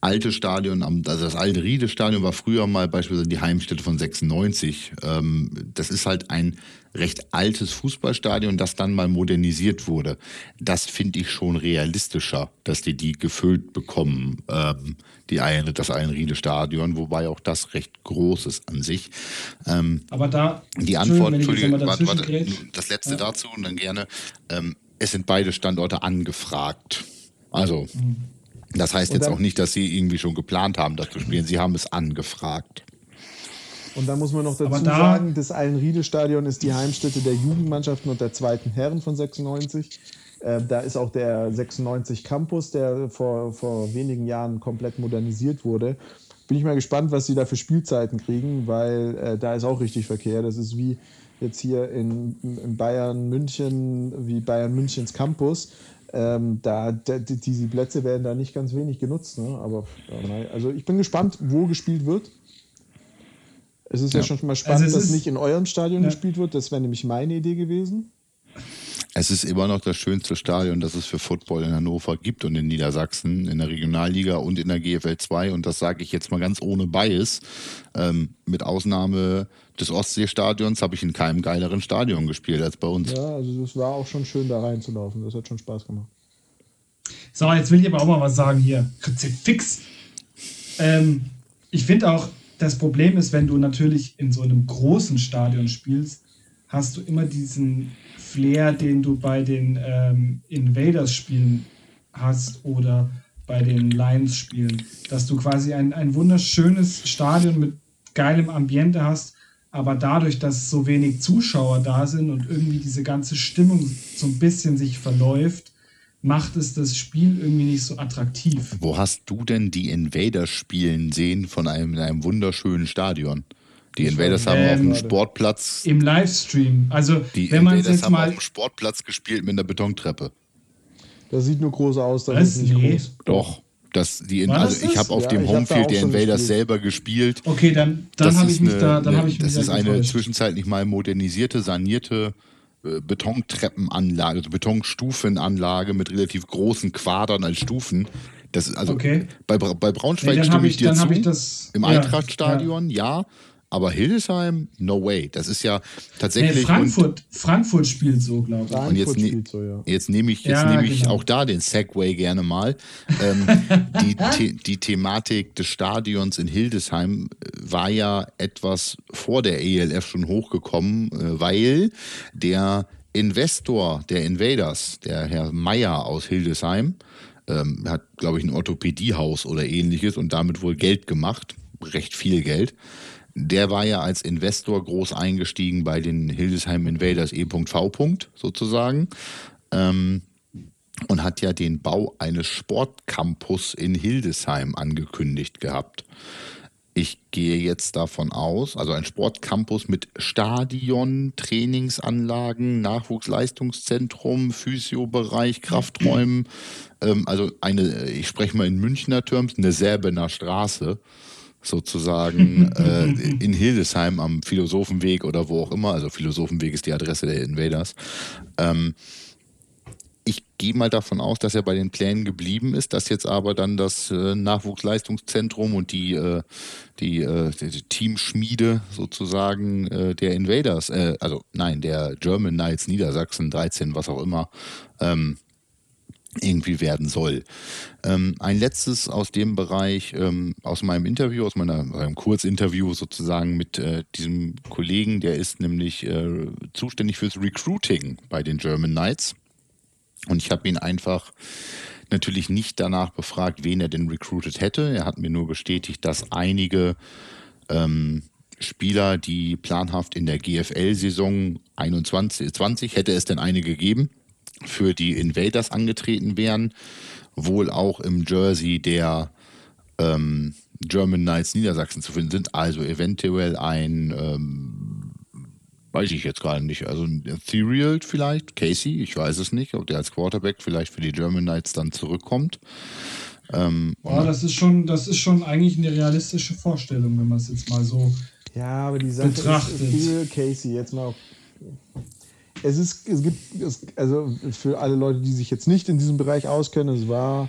alte 0.00 0.32
Stadion, 0.32 0.82
also 0.82 1.24
das 1.24 1.36
alte 1.36 1.62
Riede-Stadion 1.62 2.22
war 2.22 2.32
früher 2.32 2.66
mal 2.66 2.88
beispielsweise 2.88 3.28
die 3.28 3.40
Heimstätte 3.40 3.82
von 3.82 3.98
96. 3.98 4.92
Ähm, 5.02 5.50
das 5.74 5.90
ist 5.90 6.06
halt 6.06 6.30
ein 6.30 6.56
recht 6.94 7.32
altes 7.32 7.72
Fußballstadion, 7.72 8.56
das 8.56 8.74
dann 8.74 8.94
mal 8.94 9.08
modernisiert 9.08 9.86
wurde. 9.86 10.16
Das 10.58 10.86
finde 10.86 11.20
ich 11.20 11.30
schon 11.30 11.56
realistischer, 11.56 12.50
dass 12.64 12.82
die 12.82 12.96
die 12.96 13.12
gefüllt 13.12 13.72
bekommen, 13.72 14.42
ähm, 14.48 14.96
die 15.28 15.40
eine, 15.40 15.72
das 15.72 15.90
Eilenriede-Stadion, 15.90 16.96
wobei 16.96 17.28
auch 17.28 17.38
das 17.38 17.74
recht 17.74 18.02
groß 18.02 18.46
ist 18.46 18.68
an 18.68 18.82
sich. 18.82 19.10
Ähm, 19.66 20.02
Aber 20.10 20.28
da, 20.28 20.62
die 20.76 20.96
Antwort, 20.96 21.34
Entschuldigung, 21.34 21.80
warte, 21.80 22.06
warte, 22.06 22.46
das 22.72 22.88
letzte 22.88 23.12
ja. 23.12 23.16
dazu 23.16 23.48
und 23.54 23.62
dann 23.62 23.76
gerne. 23.76 24.08
es 24.98 25.12
sind 25.12 25.26
beide 25.26 25.52
Standorte 25.52 26.02
angefragt. 26.02 27.04
Also 27.52 27.86
mhm. 27.92 28.16
Das 28.74 28.94
heißt 28.94 29.12
jetzt 29.12 29.28
auch 29.28 29.38
nicht, 29.38 29.58
dass 29.58 29.72
sie 29.72 29.96
irgendwie 29.96 30.18
schon 30.18 30.34
geplant 30.34 30.78
haben, 30.78 30.96
das 30.96 31.10
zu 31.10 31.18
spielen. 31.18 31.44
Sie 31.44 31.58
haben 31.58 31.74
es 31.74 31.92
angefragt. 31.92 32.84
Und 33.96 34.08
da 34.08 34.14
muss 34.14 34.32
man 34.32 34.44
noch 34.44 34.56
dazu 34.56 34.84
da 34.84 34.96
sagen, 34.96 35.34
das 35.34 35.50
Allenriede-Stadion 35.50 36.46
ist 36.46 36.62
die 36.62 36.72
Heimstätte 36.72 37.20
der 37.20 37.34
Jugendmannschaften 37.34 38.10
und 38.10 38.20
der 38.20 38.32
zweiten 38.32 38.70
Herren 38.70 39.02
von 39.02 39.16
96. 39.16 39.98
Äh, 40.40 40.60
da 40.66 40.80
ist 40.80 40.96
auch 40.96 41.10
der 41.10 41.52
96 41.52 42.22
Campus, 42.22 42.70
der 42.70 43.10
vor, 43.10 43.52
vor 43.52 43.92
wenigen 43.92 44.26
Jahren 44.26 44.60
komplett 44.60 44.98
modernisiert 44.98 45.64
wurde. 45.64 45.96
Bin 46.46 46.56
ich 46.56 46.64
mal 46.64 46.74
gespannt, 46.74 47.10
was 47.10 47.26
sie 47.26 47.34
da 47.34 47.44
für 47.46 47.56
Spielzeiten 47.56 48.18
kriegen, 48.18 48.66
weil 48.66 49.16
äh, 49.18 49.38
da 49.38 49.54
ist 49.54 49.64
auch 49.64 49.80
richtig 49.80 50.06
Verkehr. 50.06 50.42
Das 50.42 50.56
ist 50.56 50.76
wie 50.76 50.96
jetzt 51.40 51.60
hier 51.60 51.90
in, 51.90 52.36
in 52.42 52.76
Bayern 52.76 53.28
München, 53.28 54.26
wie 54.26 54.40
Bayern 54.40 54.74
Münchens 54.74 55.12
Campus. 55.12 55.72
Ähm, 56.12 56.60
da, 56.62 56.92
da, 56.92 57.18
diese 57.18 57.68
Plätze 57.68 58.02
werden 58.04 58.24
da 58.24 58.34
nicht 58.34 58.54
ganz 58.54 58.74
wenig 58.74 58.98
genutzt. 58.98 59.38
Ne? 59.38 59.58
Aber 59.58 59.86
also 60.52 60.70
ich 60.70 60.84
bin 60.84 60.98
gespannt, 60.98 61.38
wo 61.40 61.66
gespielt 61.66 62.06
wird. 62.06 62.30
Es 63.84 64.00
ist 64.02 64.14
ja, 64.14 64.20
ja 64.20 64.26
schon 64.26 64.38
mal 64.46 64.56
spannend, 64.56 64.84
also 64.84 64.98
dass 64.98 65.10
nicht 65.10 65.26
in 65.26 65.36
eurem 65.36 65.66
Stadion 65.66 66.02
ja. 66.02 66.08
gespielt 66.08 66.36
wird. 66.36 66.54
Das 66.54 66.70
wäre 66.70 66.80
nämlich 66.80 67.04
meine 67.04 67.34
Idee 67.34 67.54
gewesen. 67.54 68.12
Es 69.12 69.32
ist 69.32 69.42
immer 69.42 69.66
noch 69.66 69.80
das 69.80 69.96
schönste 69.96 70.36
Stadion, 70.36 70.78
das 70.78 70.94
es 70.94 71.04
für 71.04 71.18
Football 71.18 71.64
in 71.64 71.72
Hannover 71.72 72.16
gibt 72.16 72.44
und 72.44 72.54
in 72.54 72.68
Niedersachsen, 72.68 73.48
in 73.48 73.58
der 73.58 73.68
Regionalliga 73.68 74.36
und 74.36 74.56
in 74.58 74.68
der 74.68 74.78
GFL 74.78 75.16
2. 75.16 75.52
Und 75.52 75.66
das 75.66 75.80
sage 75.80 76.04
ich 76.04 76.12
jetzt 76.12 76.30
mal 76.30 76.38
ganz 76.38 76.62
ohne 76.62 76.86
Bias. 76.86 77.40
Ähm, 77.94 78.30
mit 78.46 78.62
Ausnahme 78.62 79.48
des 79.80 79.90
Ostseestadions 79.90 80.80
habe 80.80 80.94
ich 80.94 81.02
in 81.02 81.12
keinem 81.12 81.42
geileren 81.42 81.80
Stadion 81.80 82.28
gespielt 82.28 82.62
als 82.62 82.76
bei 82.76 82.86
uns. 82.86 83.10
Ja, 83.10 83.34
also 83.34 83.64
es 83.64 83.74
war 83.74 83.88
auch 83.88 84.06
schon 84.06 84.24
schön, 84.24 84.48
da 84.48 84.60
reinzulaufen. 84.60 85.24
Das 85.24 85.34
hat 85.34 85.48
schon 85.48 85.58
Spaß 85.58 85.86
gemacht. 85.86 86.06
So, 87.32 87.52
jetzt 87.52 87.72
will 87.72 87.80
ich 87.80 87.86
aber 87.88 88.00
auch 88.00 88.06
mal 88.06 88.20
was 88.20 88.36
sagen 88.36 88.60
hier. 88.60 88.88
Kruzifix. 89.00 89.80
Ähm, 90.78 91.22
ich 91.72 91.84
finde 91.84 92.12
auch, 92.12 92.28
das 92.58 92.78
Problem 92.78 93.16
ist, 93.16 93.32
wenn 93.32 93.48
du 93.48 93.56
natürlich 93.56 94.14
in 94.18 94.30
so 94.30 94.42
einem 94.42 94.66
großen 94.66 95.18
Stadion 95.18 95.66
spielst, 95.66 96.22
hast 96.68 96.96
du 96.96 97.00
immer 97.00 97.24
diesen 97.24 97.90
Flair, 98.30 98.72
den 98.72 99.02
du 99.02 99.16
bei 99.16 99.42
den 99.42 99.78
ähm, 99.84 100.42
Invaders-Spielen 100.48 101.66
hast 102.12 102.64
oder 102.64 103.10
bei 103.46 103.62
den 103.62 103.90
Lions 103.90 104.36
spielen. 104.36 104.82
Dass 105.08 105.26
du 105.26 105.36
quasi 105.36 105.74
ein, 105.74 105.92
ein 105.92 106.14
wunderschönes 106.14 107.08
Stadion 107.08 107.58
mit 107.58 107.74
geilem 108.14 108.48
Ambiente 108.48 109.02
hast, 109.02 109.34
aber 109.72 109.94
dadurch, 109.94 110.38
dass 110.38 110.70
so 110.70 110.86
wenig 110.86 111.20
Zuschauer 111.20 111.80
da 111.80 112.06
sind 112.06 112.30
und 112.30 112.48
irgendwie 112.48 112.78
diese 112.78 113.02
ganze 113.02 113.36
Stimmung 113.36 113.88
so 114.16 114.26
ein 114.26 114.38
bisschen 114.38 114.76
sich 114.76 114.98
verläuft, 114.98 115.72
macht 116.22 116.56
es 116.56 116.74
das 116.74 116.96
Spiel 116.96 117.40
irgendwie 117.40 117.64
nicht 117.64 117.84
so 117.84 117.96
attraktiv. 117.98 118.76
Wo 118.80 118.96
hast 118.96 119.22
du 119.26 119.44
denn 119.44 119.70
die 119.70 119.90
Invaders 119.90 120.50
spielen 120.50 121.12
sehen 121.12 121.46
von 121.46 121.66
einem, 121.66 121.96
einem 121.98 122.24
wunderschönen 122.24 122.86
Stadion? 122.86 123.44
Die 123.98 124.06
Invaders 124.06 124.46
haben 124.46 124.68
auf 124.68 124.76
dem 124.76 124.94
Sportplatz. 124.94 125.82
Im 125.84 126.00
Livestream. 126.00 126.86
Also, 126.90 127.20
die 127.34 127.50
wenn 127.50 127.64
man 127.64 127.76
jetzt 127.76 128.02
haben 128.02 128.12
mal 128.12 128.28
auf 128.28 128.34
dem 128.34 128.40
Sportplatz 128.40 129.02
gespielt 129.04 129.44
mit 129.44 129.50
einer 129.50 129.64
Betontreppe. 129.64 130.30
Das 131.30 131.44
sieht 131.44 131.60
nur 131.60 131.70
groß 131.70 131.98
aus, 131.98 132.24
das 132.24 132.56
ist 132.56 132.62
nicht 132.62 132.74
nee. 132.74 132.90
groß. 132.92 133.16
Doch. 133.24 133.62
Das, 133.92 134.20
die, 134.20 134.48
also 134.48 134.86
ich 134.86 134.96
habe 134.96 135.10
auf 135.10 135.24
ja, 135.24 135.30
dem 135.30 135.48
Homefield 135.48 135.90
der 135.90 136.02
Invaders 136.02 136.46
selber 136.46 136.78
gespielt. 136.78 137.42
Okay, 137.44 137.72
dann, 137.72 138.06
dann 138.16 138.36
habe 138.36 138.48
ich 138.48 138.60
mich 138.60 138.70
eine, 138.70 138.78
da, 138.78 139.00
dann 139.00 139.16
habe 139.16 139.28
ich 139.28 139.38
Das 139.38 139.56
ist 139.56 139.68
eine 139.68 139.90
getäuscht. 139.90 140.10
zwischenzeitlich 140.10 140.64
mal 140.64 140.84
modernisierte, 140.84 141.60
sanierte 141.60 142.34
äh, 142.84 143.00
Betontreppenanlage, 143.00 144.38
also 144.38 144.50
Betonstufenanlage 144.50 145.92
mit 145.92 146.12
relativ 146.12 146.46
großen 146.46 146.92
Quadern 146.92 147.42
als 147.42 147.58
Stufen. 147.58 148.06
Das, 148.52 148.72
also 148.74 148.92
okay. 148.92 149.26
bei, 149.46 149.58
bei 149.58 149.92
Braunschweig 149.92 150.36
nee, 150.36 150.44
stimme 150.44 150.68
ich, 150.68 150.76
dir 150.76 150.94
zu. 150.94 151.10
Ich 151.10 151.22
das, 151.22 151.70
Im 151.72 151.82
ja, 151.82 151.88
Eintrachtstadion, 151.88 152.90
ja. 152.90 153.20
ja. 153.20 153.26
Aber 153.72 153.92
Hildesheim, 153.92 154.66
no 154.78 155.00
way. 155.02 155.28
Das 155.30 155.46
ist 155.46 155.62
ja 155.62 155.80
tatsächlich. 156.18 156.56
Nee, 156.56 156.62
Frankfurt, 156.62 157.22
Frankfurt 157.30 157.86
spielt 157.86 158.20
so, 158.20 158.42
glaube 158.42 158.66
ich. 158.68 158.76
Und 158.76 158.96
jetzt, 158.96 159.16
ne 159.16 159.44
so, 159.48 159.62
ja. 159.62 159.82
jetzt 159.86 160.10
nehme 160.10 160.32
ich, 160.32 160.42
jetzt 160.42 160.62
ja, 160.62 160.74
nehme 160.74 160.86
ich 160.88 161.02
genau. 161.02 161.14
auch 161.14 161.22
da 161.22 161.44
den 161.44 161.60
Segway 161.60 162.16
gerne 162.16 162.42
mal. 162.42 162.76
Ähm, 163.22 163.46
die, 164.02 164.16
The 164.36 164.56
die 164.56 164.76
Thematik 164.78 165.54
des 165.54 165.68
Stadions 165.68 166.38
in 166.38 166.48
Hildesheim 166.48 167.30
äh, 167.44 167.48
war 167.60 167.88
ja 167.88 168.26
etwas 168.38 168.96
vor 169.12 169.42
der 169.42 169.62
ELF 169.62 170.04
schon 170.04 170.26
hochgekommen, 170.26 171.12
äh, 171.12 171.38
weil 171.38 171.90
der 172.32 172.88
Investor 173.12 174.02
der 174.08 174.24
Invaders, 174.24 174.98
der 174.98 175.26
Herr 175.26 175.52
Meyer 175.52 176.06
aus 176.06 176.26
Hildesheim, 176.26 176.96
ähm, 177.46 177.84
hat, 177.86 178.02
glaube 178.16 178.38
ich, 178.38 178.44
ein 178.44 178.50
Orthopädiehaus 178.50 179.46
oder 179.46 179.64
ähnliches 179.64 180.16
und 180.16 180.32
damit 180.32 180.60
wohl 180.60 180.74
Geld 180.74 181.06
gemacht. 181.06 181.54
Recht 181.82 182.16
viel 182.16 182.42
Geld 182.42 182.74
der 183.46 183.70
war 183.70 183.84
ja 183.84 184.00
als 184.00 184.22
Investor 184.22 184.84
groß 184.84 185.12
eingestiegen 185.12 185.84
bei 185.84 186.00
den 186.00 186.28
Hildesheim 186.28 186.86
Invaders 186.86 187.32
E.V. 187.32 187.64
sozusagen. 188.34 189.08
Ähm, 189.72 190.22
und 191.08 191.22
hat 191.22 191.40
ja 191.40 191.52
den 191.52 191.80
Bau 191.80 192.14
eines 192.18 192.46
Sportcampus 192.46 193.74
in 193.74 193.94
Hildesheim 193.94 194.74
angekündigt 194.74 195.60
gehabt. 195.60 196.04
Ich 196.92 197.18
gehe 197.30 197.56
jetzt 197.56 197.94
davon 197.94 198.32
aus, 198.32 198.76
also 198.76 198.92
ein 198.92 199.04
Sportcampus 199.04 199.88
mit 199.88 200.08
Stadion, 200.16 201.32
Trainingsanlagen, 201.36 202.80
Nachwuchsleistungszentrum, 202.80 204.52
Physiobereich, 204.52 205.62
Krafträumen, 205.62 206.48
ähm, 207.00 207.26
also 207.26 207.52
eine, 207.60 208.10
ich 208.10 208.26
spreche 208.26 208.56
mal 208.56 208.66
in 208.66 208.78
Münchner 208.78 209.24
Terms, 209.24 209.54
eine 209.56 209.72
Säbener 209.72 210.28
Straße 210.28 210.98
sozusagen 211.62 212.72
äh, 212.72 213.04
in 213.44 213.52
Hildesheim 213.52 214.20
am 214.20 214.42
Philosophenweg 214.42 215.24
oder 215.24 215.48
wo 215.48 215.62
auch 215.62 215.72
immer, 215.72 215.92
also 215.92 216.08
Philosophenweg 216.08 216.74
ist 216.74 216.86
die 216.86 216.92
Adresse 216.92 217.26
der 217.26 217.42
Invaders. 217.42 217.94
Ähm, 218.58 218.94
ich 220.24 220.44
gehe 220.58 220.74
mal 220.74 220.90
davon 220.90 221.20
aus, 221.20 221.38
dass 221.38 221.54
er 221.54 221.62
bei 221.62 221.74
den 221.74 221.90
Plänen 221.90 222.24
geblieben 222.24 222.74
ist, 222.74 222.92
dass 222.92 223.08
jetzt 223.08 223.26
aber 223.26 223.54
dann 223.54 223.76
das 223.76 224.10
äh, 224.10 224.34
Nachwuchsleistungszentrum 224.34 225.74
und 225.74 225.92
die, 225.92 226.14
äh, 226.14 226.42
die, 227.00 227.22
äh, 227.22 227.50
die, 227.50 227.82
Teamschmiede 227.82 228.82
sozusagen 228.90 229.86
äh, 229.88 230.14
der 230.14 230.34
Invaders, 230.34 230.90
äh, 230.90 231.16
also 231.20 231.42
nein, 231.52 231.80
der 231.80 232.14
German 232.20 232.54
Knights 232.54 232.86
Niedersachsen 232.86 233.50
13, 233.50 233.94
was 233.94 234.08
auch 234.08 234.22
immer, 234.22 234.50
ähm, 235.00 235.38
irgendwie 236.40 236.80
werden 236.80 237.08
soll. 237.08 237.42
Ähm, 238.04 238.36
ein 238.38 238.58
letztes 238.58 239.08
aus 239.08 239.32
dem 239.32 239.56
Bereich, 239.56 240.12
ähm, 240.14 240.54
aus 240.62 240.82
meinem 240.82 241.06
Interview, 241.06 241.44
aus 241.44 241.56
meiner, 241.56 241.82
meinem 241.82 242.14
Kurzinterview 242.14 242.94
sozusagen 242.94 243.56
mit 243.56 243.78
äh, 243.78 244.04
diesem 244.14 244.54
Kollegen, 244.68 245.20
der 245.20 245.34
ist 245.34 245.60
nämlich 245.60 246.06
äh, 246.06 246.46
zuständig 246.72 247.16
fürs 247.16 247.36
Recruiting 247.36 248.18
bei 248.28 248.42
den 248.42 248.58
German 248.58 248.92
Knights. 248.92 249.34
Und 250.28 250.42
ich 250.42 250.50
habe 250.50 250.68
ihn 250.68 250.76
einfach 250.76 251.32
natürlich 252.10 252.48
nicht 252.48 252.78
danach 252.78 253.10
befragt, 253.10 253.64
wen 253.64 253.80
er 253.80 253.88
denn 253.88 254.08
recruited 254.08 254.60
hätte. 254.60 254.94
Er 254.94 255.06
hat 255.06 255.18
mir 255.18 255.30
nur 255.30 255.48
bestätigt, 255.48 256.04
dass 256.04 256.30
einige 256.30 256.96
ähm, 257.68 258.22
Spieler, 258.60 259.16
die 259.16 259.56
planhaft 259.56 260.14
in 260.14 260.26
der 260.26 260.38
GFL-Saison 260.38 261.58
21, 261.76 262.52
20 262.52 262.96
hätte 262.96 263.12
es 263.12 263.24
denn 263.24 263.38
eine 263.38 263.62
gegeben, 263.62 264.10
für 264.64 264.94
die 264.94 265.12
Invaders 265.12 265.70
angetreten 265.70 266.36
wären, 266.36 266.74
wohl 267.36 267.70
auch 267.70 268.00
im 268.00 268.24
Jersey 268.26 268.78
der 268.78 269.30
ähm, 269.98 270.54
German 270.80 271.22
Knights 271.22 271.54
Niedersachsen 271.54 272.02
zu 272.02 272.12
finden 272.12 272.30
sind. 272.30 272.54
Also 272.54 272.82
eventuell 272.82 273.56
ein, 273.56 274.14
ähm, 274.16 275.12
weiß 275.92 276.10
ich 276.12 276.24
jetzt 276.24 276.40
gerade 276.40 276.64
nicht, 276.64 276.86
also 276.86 277.04
ein 277.04 277.24
Ethereal 277.26 278.00
vielleicht, 278.02 278.56
Casey, 278.56 279.02
ich 279.02 279.16
weiß 279.16 279.38
es 279.38 279.52
nicht, 279.52 279.74
ob 279.74 279.86
der 279.86 279.98
als 279.98 280.12
Quarterback 280.12 280.56
vielleicht 280.60 280.92
für 280.92 281.00
die 281.00 281.12
German 281.12 281.44
Knights 281.44 281.72
dann 281.72 281.92
zurückkommt. 281.92 282.58
Ähm, 283.52 283.94
Boah, 284.02 284.24
das 284.24 284.44
ist 284.44 284.54
schon, 284.54 284.86
das 284.86 285.08
ist 285.08 285.18
schon 285.18 285.42
eigentlich 285.42 285.76
eine 285.76 285.90
realistische 285.90 286.54
Vorstellung, 286.54 287.18
wenn 287.18 287.28
man 287.28 287.38
es 287.38 287.48
jetzt 287.48 287.68
mal 287.68 287.84
so 287.84 288.14
ja, 288.54 288.88
aber 288.88 288.98
die 288.98 289.10
Sache 289.10 289.28
betrachtet. 289.28 289.80
Ist, 289.80 290.32
Casey, 290.32 290.74
jetzt 290.74 290.92
mal 290.92 291.14
es 292.62 292.78
ist, 292.78 293.08
es 293.08 293.22
gibt, 293.22 293.62
es, 293.62 293.86
also 293.96 294.32
für 294.50 294.78
alle 294.78 294.94
Leute, 294.94 295.20
die 295.20 295.32
sich 295.32 295.50
jetzt 295.50 295.68
nicht 295.68 295.88
in 295.88 295.98
diesem 295.98 296.16
Bereich 296.16 296.48
auskennen, 296.48 296.94
es 296.94 297.08
war 297.08 297.48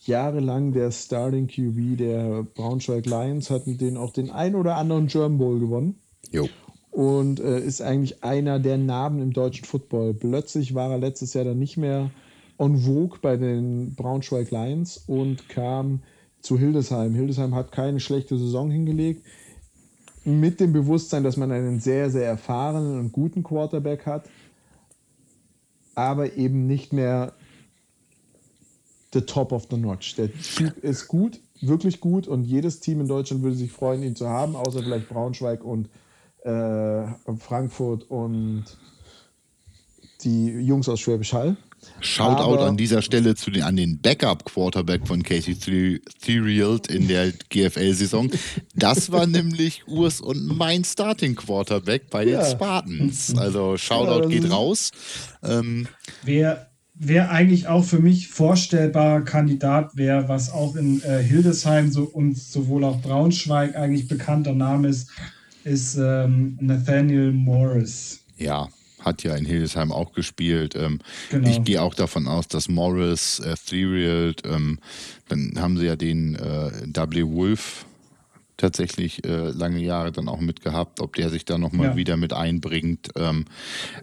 jahrelang 0.00 0.72
der 0.72 0.90
Starting 0.90 1.46
QB 1.46 1.98
der 1.98 2.42
Braunschweig 2.42 3.06
Lions, 3.06 3.50
hat 3.50 3.66
mit 3.66 3.80
denen 3.80 3.96
auch 3.96 4.12
den 4.12 4.30
ein 4.30 4.54
oder 4.54 4.76
anderen 4.76 5.06
German 5.06 5.38
Bowl 5.38 5.58
gewonnen. 5.58 5.98
Jo. 6.30 6.48
Und 6.90 7.40
äh, 7.40 7.60
ist 7.60 7.82
eigentlich 7.82 8.22
einer 8.22 8.60
der 8.60 8.78
Namen 8.78 9.20
im 9.20 9.32
deutschen 9.32 9.64
Football. 9.64 10.14
Plötzlich 10.14 10.74
war 10.74 10.90
er 10.90 10.98
letztes 10.98 11.34
Jahr 11.34 11.44
dann 11.44 11.58
nicht 11.58 11.76
mehr 11.76 12.10
on 12.58 12.78
vogue 12.78 13.18
bei 13.20 13.36
den 13.36 13.94
Braunschweig 13.96 14.50
Lions 14.50 15.02
und 15.06 15.48
kam 15.48 16.02
zu 16.40 16.58
Hildesheim. 16.58 17.14
Hildesheim 17.14 17.54
hat 17.54 17.72
keine 17.72 17.98
schlechte 17.98 18.38
Saison 18.38 18.70
hingelegt 18.70 19.24
mit 20.24 20.60
dem 20.60 20.72
Bewusstsein, 20.72 21.22
dass 21.22 21.36
man 21.36 21.52
einen 21.52 21.80
sehr, 21.80 22.10
sehr 22.10 22.26
erfahrenen 22.26 22.98
und 22.98 23.12
guten 23.12 23.42
Quarterback 23.42 24.06
hat, 24.06 24.28
aber 25.94 26.34
eben 26.34 26.66
nicht 26.66 26.92
mehr 26.92 27.34
the 29.12 29.20
top 29.20 29.52
of 29.52 29.66
the 29.70 29.76
notch. 29.76 30.16
Der 30.16 30.32
Typ 30.32 30.78
ist 30.78 31.08
gut, 31.08 31.40
wirklich 31.60 32.00
gut 32.00 32.26
und 32.26 32.44
jedes 32.44 32.80
Team 32.80 33.00
in 33.00 33.08
Deutschland 33.08 33.42
würde 33.42 33.56
sich 33.56 33.70
freuen, 33.70 34.02
ihn 34.02 34.16
zu 34.16 34.28
haben, 34.28 34.56
außer 34.56 34.82
vielleicht 34.82 35.08
Braunschweig 35.08 35.62
und 35.64 35.88
äh, 36.42 37.06
Frankfurt 37.38 38.10
und 38.10 38.64
die 40.22 40.46
Jungs 40.46 40.88
aus 40.88 41.00
Schwäbisch 41.00 41.32
Hall. 41.32 41.56
Shoutout 42.00 42.62
an 42.62 42.76
dieser 42.76 43.02
Stelle 43.02 43.34
zu 43.34 43.50
den, 43.50 43.62
an 43.62 43.76
den 43.76 44.00
Backup-Quarterback 44.00 45.06
von 45.06 45.22
Casey 45.22 45.56
Theriot 46.20 46.88
in 46.88 47.08
der 47.08 47.32
GFL-Saison. 47.50 48.30
Das 48.74 49.10
war 49.10 49.26
nämlich 49.26 49.86
Urs 49.86 50.20
und 50.20 50.46
mein 50.56 50.84
Starting-Quarterback 50.84 52.10
bei 52.10 52.24
den 52.24 52.34
ja. 52.34 52.44
Spartans. 52.44 53.34
Also 53.36 53.76
Shoutout 53.76 54.30
ja, 54.30 54.40
geht 54.40 54.50
raus. 54.50 54.90
Ähm, 55.42 55.88
wer, 56.22 56.70
wer 56.94 57.30
eigentlich 57.30 57.68
auch 57.68 57.84
für 57.84 57.98
mich 57.98 58.28
vorstellbarer 58.28 59.22
Kandidat 59.22 59.96
wäre, 59.96 60.28
was 60.28 60.52
auch 60.52 60.76
in 60.76 61.02
äh, 61.02 61.22
Hildesheim 61.22 61.90
so, 61.90 62.04
und 62.04 62.36
sowohl 62.36 62.84
auch 62.84 63.00
Braunschweig 63.00 63.76
eigentlich 63.76 64.08
bekannter 64.08 64.54
Name 64.54 64.88
ist, 64.88 65.10
ist 65.64 65.96
ähm, 65.96 66.58
Nathaniel 66.60 67.32
Morris. 67.32 68.20
Ja, 68.36 68.68
hat 69.04 69.22
ja 69.22 69.34
in 69.34 69.44
Hildesheim 69.44 69.92
auch 69.92 70.12
gespielt. 70.12 70.74
Ähm, 70.76 71.00
genau. 71.30 71.48
Ich 71.48 71.62
gehe 71.64 71.82
auch 71.82 71.94
davon 71.94 72.26
aus, 72.26 72.48
dass 72.48 72.68
Morris, 72.68 73.42
Theriot, 73.66 74.42
ähm, 74.44 74.78
dann 75.28 75.54
haben 75.58 75.76
sie 75.76 75.86
ja 75.86 75.96
den 75.96 76.34
äh, 76.36 76.70
W. 76.92 77.24
Wolf 77.24 77.86
tatsächlich 78.56 79.24
äh, 79.24 79.50
lange 79.50 79.80
Jahre 79.80 80.12
dann 80.12 80.28
auch 80.28 80.40
mitgehabt, 80.40 81.00
ob 81.00 81.16
der 81.16 81.30
sich 81.30 81.44
da 81.44 81.58
nochmal 81.58 81.88
ja. 81.88 81.96
wieder 81.96 82.16
mit 82.16 82.32
einbringt. 82.32 83.08
Ähm, 83.16 83.46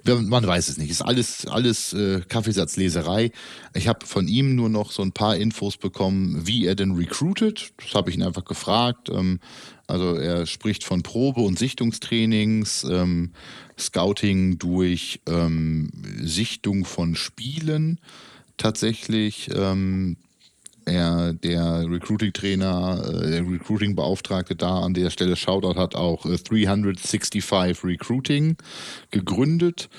man 0.06 0.46
weiß 0.46 0.70
es 0.70 0.78
nicht. 0.78 0.92
Ist 0.92 1.02
alles, 1.02 1.46
alles 1.48 1.94
äh, 1.94 2.22
Kaffeesatzleserei. 2.28 3.32
Ich 3.74 3.88
habe 3.88 4.06
von 4.06 4.28
ihm 4.28 4.56
nur 4.56 4.70
noch 4.70 4.92
so 4.92 5.02
ein 5.02 5.14
paar 5.14 5.38
Infos 5.38 5.78
bekommen, 5.78 6.46
wie 6.46 6.66
er 6.66 6.76
denn 6.76 6.92
recruited. 6.92 7.72
Das 7.78 7.94
habe 7.94 8.10
ich 8.10 8.18
ihn 8.18 8.24
einfach 8.24 8.46
gefragt. 8.46 9.10
Ähm, 9.10 9.40
also 9.88 10.16
er 10.16 10.46
spricht 10.46 10.84
von 10.84 11.02
Probe- 11.02 11.42
und 11.42 11.58
Sichtungstrainings, 11.58 12.86
ähm, 12.90 13.32
Scouting 13.82 14.58
durch 14.58 15.22
ähm, 15.28 15.90
Sichtung 16.22 16.86
von 16.86 17.16
Spielen 17.16 18.00
tatsächlich. 18.58 19.50
Ähm, 19.54 20.18
er, 20.86 21.34
der 21.34 21.86
Recruiting-Trainer, 21.90 23.04
äh, 23.06 23.30
der 23.32 23.48
Recruiting-Beauftragte 23.48 24.56
da 24.56 24.80
an 24.80 24.94
der 24.94 25.10
Stelle 25.10 25.36
Shoutout 25.36 25.80
hat 25.80 25.96
auch 25.96 26.24
365 26.24 27.52
äh, 27.52 27.56
Recruiting 27.84 28.58
gegründet, 29.12 29.90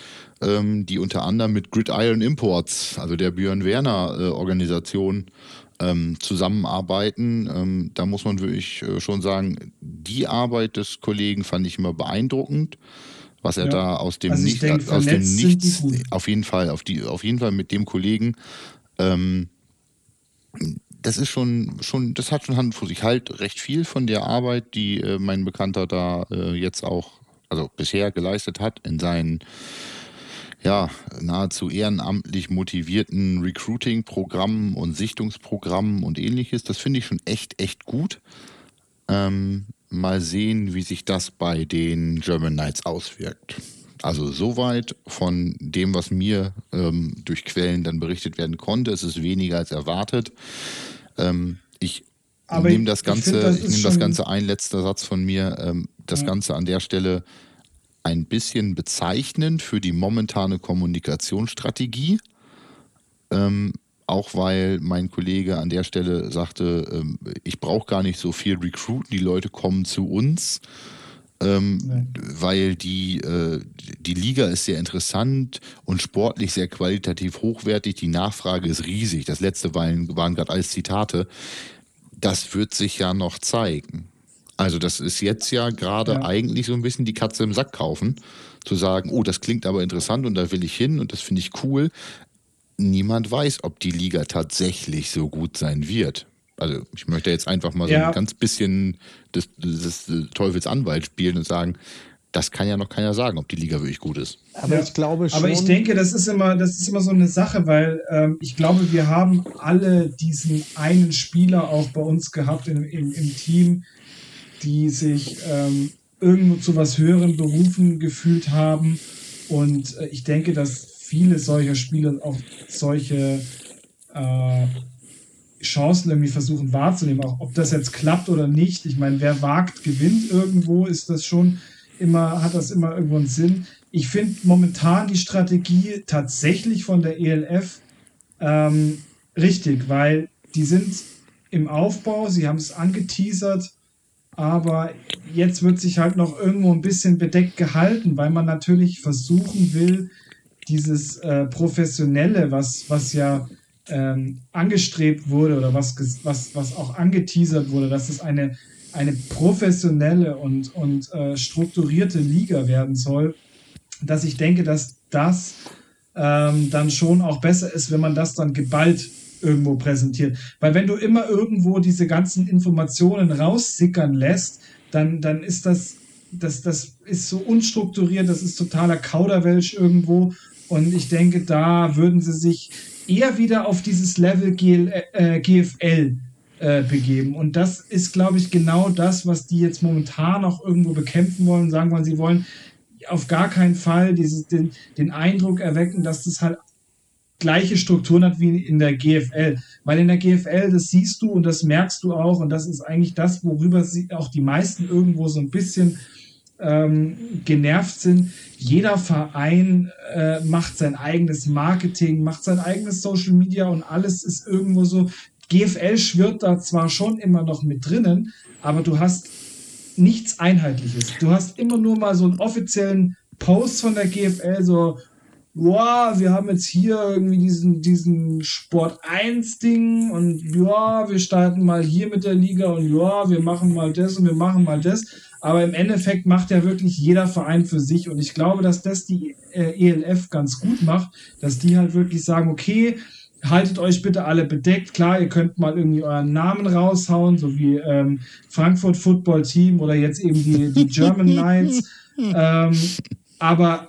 ähm, 0.40 0.86
die 0.86 0.98
unter 0.98 1.22
anderem 1.22 1.52
mit 1.52 1.70
Gridiron 1.70 2.20
Imports, 2.20 2.98
also 2.98 3.16
der 3.16 3.30
Björn 3.30 3.64
Werner 3.64 4.16
äh, 4.18 4.24
Organisation, 4.28 5.26
ähm, 5.78 6.16
zusammenarbeiten. 6.20 7.48
Ähm, 7.52 7.90
da 7.94 8.06
muss 8.06 8.24
man 8.24 8.40
wirklich 8.40 8.84
schon 8.98 9.22
sagen, 9.22 9.72
die 9.80 10.26
Arbeit 10.26 10.76
des 10.76 11.00
Kollegen 11.00 11.44
fand 11.44 11.66
ich 11.66 11.78
immer 11.78 11.92
beeindruckend 11.94 12.76
was 13.42 13.56
er 13.56 13.64
ja. 13.64 13.70
da 13.70 13.96
aus 13.96 14.18
dem, 14.18 14.32
also 14.32 14.44
Nicht, 14.44 14.62
denk, 14.62 14.88
aus 14.88 15.04
dem 15.04 15.20
Nichts, 15.20 15.82
auf 16.10 16.28
jeden 16.28 16.44
Fall, 16.44 16.70
auf, 16.70 16.82
die, 16.82 17.02
auf 17.02 17.24
jeden 17.24 17.38
Fall 17.38 17.50
mit 17.50 17.70
dem 17.70 17.84
Kollegen 17.84 18.36
ähm, 18.98 19.48
das 21.02 21.18
ist 21.18 21.28
schon, 21.28 21.78
schon, 21.80 22.14
das 22.14 22.30
hat 22.32 22.44
schon 22.44 22.56
Hand 22.56 22.74
vor 22.74 22.88
sich. 22.88 23.02
Halt 23.02 23.40
recht 23.40 23.60
viel 23.60 23.84
von 23.84 24.06
der 24.06 24.22
Arbeit, 24.22 24.74
die 24.74 25.00
äh, 25.00 25.18
mein 25.18 25.44
Bekannter 25.44 25.86
da 25.86 26.24
äh, 26.30 26.52
jetzt 26.52 26.84
auch, 26.84 27.12
also 27.48 27.68
bisher 27.76 28.12
geleistet 28.12 28.60
hat 28.60 28.80
in 28.86 28.98
seinen 28.98 29.40
ja, 30.62 30.88
nahezu 31.20 31.68
ehrenamtlich 31.68 32.48
motivierten 32.48 33.42
Recruiting-Programmen 33.42 34.74
und 34.74 34.96
Sichtungsprogrammen 34.96 36.04
und 36.04 36.20
ähnliches. 36.20 36.62
Das 36.62 36.78
finde 36.78 37.00
ich 37.00 37.06
schon 37.06 37.20
echt, 37.24 37.60
echt 37.60 37.84
gut. 37.84 38.20
Ähm, 39.08 39.66
mal 39.92 40.20
sehen, 40.20 40.74
wie 40.74 40.82
sich 40.82 41.04
das 41.04 41.30
bei 41.30 41.64
den 41.64 42.20
German 42.20 42.54
Knights 42.54 42.84
auswirkt. 42.86 43.56
Also 44.02 44.32
soweit 44.32 44.96
von 45.06 45.54
dem, 45.60 45.94
was 45.94 46.10
mir 46.10 46.52
ähm, 46.72 47.14
durch 47.24 47.44
Quellen 47.44 47.84
dann 47.84 48.00
berichtet 48.00 48.36
werden 48.36 48.56
konnte. 48.56 48.90
Es 48.90 49.04
ist 49.04 49.22
weniger 49.22 49.58
als 49.58 49.70
erwartet. 49.70 50.32
Ähm, 51.16 51.58
ich 51.78 52.04
nehme 52.50 52.84
das 52.84 53.04
Ganze, 53.04 53.36
ich, 53.36 53.42
das 53.42 53.58
ich 53.58 53.70
nehme 53.70 53.82
das 53.82 53.98
Ganze 53.98 54.26
ein 54.26 54.44
letzter 54.44 54.82
Satz 54.82 55.04
von 55.04 55.24
mir, 55.24 55.56
ähm, 55.60 55.88
das 56.04 56.22
ja. 56.22 56.26
Ganze 56.26 56.54
an 56.54 56.64
der 56.64 56.80
Stelle 56.80 57.22
ein 58.02 58.26
bisschen 58.26 58.74
bezeichnend 58.74 59.62
für 59.62 59.80
die 59.80 59.92
momentane 59.92 60.58
Kommunikationsstrategie. 60.58 62.18
Ähm, 63.30 63.72
auch 64.06 64.34
weil 64.34 64.78
mein 64.80 65.10
Kollege 65.10 65.58
an 65.58 65.70
der 65.70 65.84
Stelle 65.84 66.30
sagte, 66.30 66.88
ähm, 66.92 67.18
ich 67.44 67.60
brauche 67.60 67.86
gar 67.86 68.02
nicht 68.02 68.18
so 68.18 68.32
viel 68.32 68.58
Recruiten, 68.58 69.10
die 69.10 69.18
Leute 69.18 69.48
kommen 69.48 69.84
zu 69.84 70.08
uns 70.08 70.60
ähm, 71.42 72.08
weil 72.14 72.76
die, 72.76 73.18
äh, 73.18 73.60
die 74.00 74.14
Liga 74.14 74.46
ist 74.46 74.64
sehr 74.64 74.78
interessant 74.78 75.60
und 75.84 76.00
sportlich 76.00 76.52
sehr 76.52 76.68
qualitativ 76.68 77.42
hochwertig. 77.42 77.96
Die 77.96 78.08
Nachfrage 78.08 78.68
ist 78.68 78.86
riesig. 78.86 79.24
Das 79.24 79.40
letzte 79.40 79.74
waren, 79.74 80.14
waren 80.16 80.34
gerade 80.34 80.52
alles 80.52 80.70
Zitate. 80.70 81.26
Das 82.18 82.54
wird 82.54 82.74
sich 82.74 82.98
ja 82.98 83.12
noch 83.14 83.38
zeigen. 83.38 84.08
Also 84.56 84.78
das 84.78 85.00
ist 85.00 85.20
jetzt 85.20 85.50
ja 85.50 85.70
gerade 85.70 86.12
ja. 86.12 86.22
eigentlich 86.22 86.66
so 86.66 86.74
ein 86.74 86.82
bisschen 86.82 87.04
die 87.04 87.14
Katze 87.14 87.42
im 87.42 87.52
Sack 87.52 87.72
kaufen, 87.72 88.16
zu 88.64 88.76
sagen, 88.76 89.10
oh, 89.10 89.24
das 89.24 89.40
klingt 89.40 89.66
aber 89.66 89.82
interessant 89.82 90.24
und 90.24 90.34
da 90.34 90.52
will 90.52 90.62
ich 90.62 90.76
hin 90.76 91.00
und 91.00 91.12
das 91.12 91.20
finde 91.20 91.40
ich 91.40 91.50
cool. 91.64 91.90
Niemand 92.76 93.30
weiß, 93.30 93.64
ob 93.64 93.80
die 93.80 93.90
Liga 93.90 94.24
tatsächlich 94.24 95.10
so 95.10 95.28
gut 95.28 95.56
sein 95.56 95.88
wird 95.88 96.26
also 96.62 96.82
ich 96.94 97.08
möchte 97.08 97.30
jetzt 97.30 97.48
einfach 97.48 97.74
mal 97.74 97.88
so 97.88 97.94
ja. 97.94 98.08
ein 98.08 98.14
ganz 98.14 98.34
bisschen 98.34 98.96
des, 99.34 99.48
des, 99.56 100.06
des 100.06 100.30
Teufels 100.30 100.66
Anwalt 100.66 101.06
spielen 101.06 101.36
und 101.36 101.46
sagen, 101.46 101.74
das 102.30 102.50
kann 102.50 102.66
ja 102.66 102.78
noch 102.78 102.88
keiner 102.88 103.12
sagen, 103.12 103.36
ob 103.36 103.46
die 103.48 103.56
Liga 103.56 103.78
wirklich 103.80 103.98
gut 103.98 104.16
ist. 104.16 104.38
Aber 104.54 104.76
ja, 104.76 104.82
ich 104.82 104.94
glaube 104.94 105.28
schon. 105.28 105.38
Aber 105.38 105.50
ich 105.50 105.64
denke, 105.64 105.94
das 105.94 106.14
ist 106.14 106.28
immer, 106.28 106.56
das 106.56 106.80
ist 106.80 106.88
immer 106.88 107.02
so 107.02 107.10
eine 107.10 107.28
Sache, 107.28 107.66
weil 107.66 108.00
ähm, 108.08 108.38
ich 108.40 108.56
glaube, 108.56 108.90
wir 108.90 109.06
haben 109.06 109.44
alle 109.58 110.08
diesen 110.08 110.64
einen 110.76 111.12
Spieler 111.12 111.68
auch 111.68 111.90
bei 111.90 112.00
uns 112.00 112.32
gehabt 112.32 112.68
in, 112.68 112.84
in, 112.84 113.12
im 113.12 113.36
Team, 113.36 113.84
die 114.62 114.88
sich 114.88 115.36
ähm, 115.46 115.92
irgendwo 116.20 116.56
zu 116.56 116.74
was 116.74 116.96
höheren 116.96 117.36
Berufen 117.36 118.00
gefühlt 118.00 118.48
haben. 118.48 118.98
Und 119.50 119.98
äh, 119.98 120.06
ich 120.06 120.24
denke, 120.24 120.54
dass 120.54 120.91
viele 121.12 121.38
solcher 121.38 121.74
Spieler 121.74 122.14
auch 122.22 122.38
solche 122.68 123.38
äh, 124.14 124.66
Chancen 125.62 126.08
irgendwie 126.08 126.30
versuchen 126.30 126.72
wahrzunehmen, 126.72 127.22
auch 127.22 127.38
ob 127.38 127.52
das 127.52 127.70
jetzt 127.70 127.92
klappt 127.92 128.30
oder 128.30 128.48
nicht. 128.48 128.86
Ich 128.86 128.96
meine, 128.96 129.20
wer 129.20 129.42
wagt, 129.42 129.84
gewinnt 129.84 130.30
irgendwo, 130.30 130.86
ist 130.86 131.10
das 131.10 131.26
schon 131.26 131.58
immer, 131.98 132.42
hat 132.42 132.54
das 132.54 132.70
immer 132.70 132.94
irgendwo 132.96 133.16
einen 133.16 133.26
Sinn. 133.26 133.66
Ich 133.90 134.08
finde 134.08 134.36
momentan 134.44 135.06
die 135.06 135.18
Strategie 135.18 136.02
tatsächlich 136.06 136.84
von 136.84 137.02
der 137.02 137.20
ELF 137.20 137.82
ähm, 138.40 138.96
richtig, 139.36 139.90
weil 139.90 140.30
die 140.54 140.64
sind 140.64 140.94
im 141.50 141.68
Aufbau, 141.68 142.30
sie 142.30 142.48
haben 142.48 142.56
es 142.56 142.72
angeteasert, 142.72 143.70
aber 144.30 144.92
jetzt 145.34 145.62
wird 145.62 145.78
sich 145.78 145.98
halt 145.98 146.16
noch 146.16 146.40
irgendwo 146.40 146.72
ein 146.72 146.80
bisschen 146.80 147.18
bedeckt 147.18 147.58
gehalten, 147.58 148.16
weil 148.16 148.30
man 148.30 148.46
natürlich 148.46 149.02
versuchen 149.02 149.74
will, 149.74 150.10
dieses 150.68 151.18
äh, 151.18 151.46
Professionelle, 151.46 152.50
was, 152.50 152.84
was 152.88 153.12
ja 153.12 153.48
ähm, 153.88 154.38
angestrebt 154.52 155.28
wurde 155.28 155.58
oder 155.58 155.74
was, 155.74 155.96
was, 156.22 156.54
was 156.54 156.76
auch 156.76 156.96
angeteasert 156.96 157.70
wurde, 157.70 157.88
dass 157.88 158.08
es 158.08 158.20
eine, 158.20 158.56
eine 158.92 159.12
professionelle 159.12 160.36
und, 160.36 160.74
und 160.74 161.12
äh, 161.12 161.36
strukturierte 161.36 162.18
Liga 162.18 162.66
werden 162.68 162.94
soll, 162.94 163.34
dass 164.00 164.24
ich 164.24 164.36
denke, 164.36 164.62
dass 164.62 164.96
das 165.10 165.54
ähm, 166.14 166.70
dann 166.70 166.90
schon 166.90 167.22
auch 167.22 167.40
besser 167.40 167.72
ist, 167.72 167.90
wenn 167.90 168.00
man 168.00 168.14
das 168.14 168.34
dann 168.34 168.52
geballt 168.52 169.10
irgendwo 169.40 169.76
präsentiert. 169.76 170.38
Weil 170.60 170.74
wenn 170.74 170.86
du 170.86 170.94
immer 170.94 171.28
irgendwo 171.28 171.80
diese 171.80 172.06
ganzen 172.06 172.46
Informationen 172.48 173.32
raussickern 173.32 174.14
lässt, 174.14 174.60
dann, 174.90 175.20
dann 175.20 175.42
ist 175.42 175.66
das, 175.66 175.96
das, 176.30 176.62
das 176.62 176.96
ist 177.04 177.28
so 177.28 177.38
unstrukturiert, 177.38 178.28
das 178.28 178.42
ist 178.42 178.56
totaler 178.56 178.96
Kauderwelsch 178.96 179.74
irgendwo. 179.74 180.32
Und 180.72 180.94
ich 180.94 181.10
denke, 181.10 181.42
da 181.42 181.96
würden 181.96 182.22
sie 182.22 182.32
sich 182.32 182.70
eher 183.06 183.36
wieder 183.36 183.68
auf 183.68 183.82
dieses 183.82 184.16
Level 184.16 184.52
GL, 184.52 184.90
äh, 185.12 185.38
GFL 185.38 186.16
äh, 186.60 186.82
begeben. 186.82 187.34
Und 187.34 187.56
das 187.56 187.80
ist, 187.80 188.14
glaube 188.14 188.38
ich, 188.38 188.50
genau 188.50 188.88
das, 188.88 189.26
was 189.26 189.46
die 189.46 189.58
jetzt 189.58 189.82
momentan 189.82 190.46
auch 190.46 190.64
irgendwo 190.64 190.94
bekämpfen 190.94 191.44
wollen. 191.44 191.70
Sagen 191.70 191.90
wollen, 191.90 192.06
sie 192.06 192.16
wollen 192.16 192.46
auf 193.06 193.28
gar 193.28 193.50
keinen 193.50 193.74
Fall 193.74 194.14
dieses, 194.14 194.46
den, 194.46 194.70
den 194.96 195.10
Eindruck 195.10 195.60
erwecken, 195.60 196.02
dass 196.02 196.24
das 196.24 196.40
halt 196.40 196.56
gleiche 197.38 197.76
Strukturen 197.76 198.24
hat 198.24 198.40
wie 198.40 198.56
in 198.56 198.78
der 198.78 198.96
GFL. 198.96 199.58
Weil 199.84 199.98
in 199.98 200.08
der 200.08 200.16
GFL, 200.16 200.70
das 200.70 200.84
siehst 200.84 201.20
du 201.20 201.32
und 201.32 201.42
das 201.42 201.64
merkst 201.64 202.02
du 202.02 202.14
auch 202.14 202.40
und 202.40 202.48
das 202.48 202.66
ist 202.66 202.80
eigentlich 202.80 203.12
das, 203.12 203.44
worüber 203.44 203.84
sie 203.84 204.08
auch 204.10 204.30
die 204.30 204.40
meisten 204.40 204.88
irgendwo 204.88 205.28
so 205.28 205.38
ein 205.38 205.50
bisschen 205.50 205.98
ähm, 206.62 207.16
genervt 207.44 208.00
sind. 208.00 208.32
Jeder 208.56 208.96
Verein 208.96 209.90
äh, 210.14 210.40
macht 210.44 210.78
sein 210.78 210.94
eigenes 210.94 211.46
Marketing, 211.46 212.22
macht 212.22 212.44
sein 212.44 212.60
eigenes 212.60 213.02
Social 213.02 213.32
Media 213.32 213.66
und 213.68 213.82
alles 213.82 214.24
ist 214.24 214.46
irgendwo 214.46 214.84
so. 214.84 215.10
GFL 215.48 215.98
schwirrt 215.98 216.42
da 216.42 216.58
zwar 216.58 216.88
schon 216.88 217.18
immer 217.18 217.42
noch 217.42 217.62
mit 217.62 217.86
drinnen, 217.88 218.32
aber 218.62 218.80
du 218.82 218.98
hast 218.98 219.28
nichts 219.96 220.38
Einheitliches. 220.38 221.18
Du 221.20 221.30
hast 221.30 221.58
immer 221.58 221.76
nur 221.76 221.98
mal 221.98 222.14
so 222.14 222.24
einen 222.24 222.40
offiziellen 222.40 223.16
Post 223.38 223.82
von 223.82 223.94
der 223.94 224.06
GFL, 224.06 224.62
so, 224.62 224.98
ja, 225.54 226.18
wir 226.18 226.32
haben 226.32 226.48
jetzt 226.48 226.66
hier 226.66 226.96
irgendwie 226.96 227.38
diesen, 227.38 227.82
diesen 227.82 228.42
Sport 228.42 229.00
1 229.02 229.58
Ding 229.58 230.10
und 230.10 230.40
ja, 230.54 231.08
wir 231.08 231.18
starten 231.18 231.64
mal 231.64 231.82
hier 231.82 232.08
mit 232.08 232.24
der 232.24 232.34
Liga 232.34 232.70
und 232.70 232.88
ja, 232.88 233.28
wir 233.28 233.40
machen 233.42 233.74
mal 233.74 233.92
das 233.92 234.16
und 234.16 234.24
wir 234.24 234.34
machen 234.34 234.64
mal 234.64 234.80
das. 234.80 235.04
Aber 235.42 235.64
im 235.64 235.74
Endeffekt 235.74 236.24
macht 236.24 236.52
ja 236.52 236.62
wirklich 236.62 236.96
jeder 236.96 237.26
Verein 237.26 237.66
für 237.66 237.80
sich. 237.80 238.08
Und 238.08 238.18
ich 238.18 238.32
glaube, 238.32 238.62
dass 238.62 238.80
das 238.80 239.06
die 239.06 239.34
äh, 239.50 239.90
ELF 239.90 240.30
ganz 240.30 240.60
gut 240.60 240.82
macht, 240.82 241.12
dass 241.40 241.58
die 241.58 241.76
halt 241.76 241.94
wirklich 241.94 242.24
sagen, 242.24 242.48
okay, 242.48 242.96
haltet 243.44 243.80
euch 243.80 244.02
bitte 244.02 244.24
alle 244.24 244.44
bedeckt. 244.44 244.94
Klar, 244.94 245.20
ihr 245.20 245.28
könnt 245.28 245.58
mal 245.58 245.76
irgendwie 245.76 246.04
euren 246.04 246.32
Namen 246.32 246.68
raushauen, 246.68 247.38
so 247.38 247.56
wie 247.58 247.76
ähm, 247.76 248.20
Frankfurt 248.48 248.96
Football 248.96 249.42
Team 249.42 249.80
oder 249.80 249.94
jetzt 249.94 250.20
eben 250.20 250.42
die, 250.44 250.72
die 250.72 250.86
German 250.86 251.26
Knights. 251.32 251.90
ähm, 252.16 252.78
aber 253.40 253.88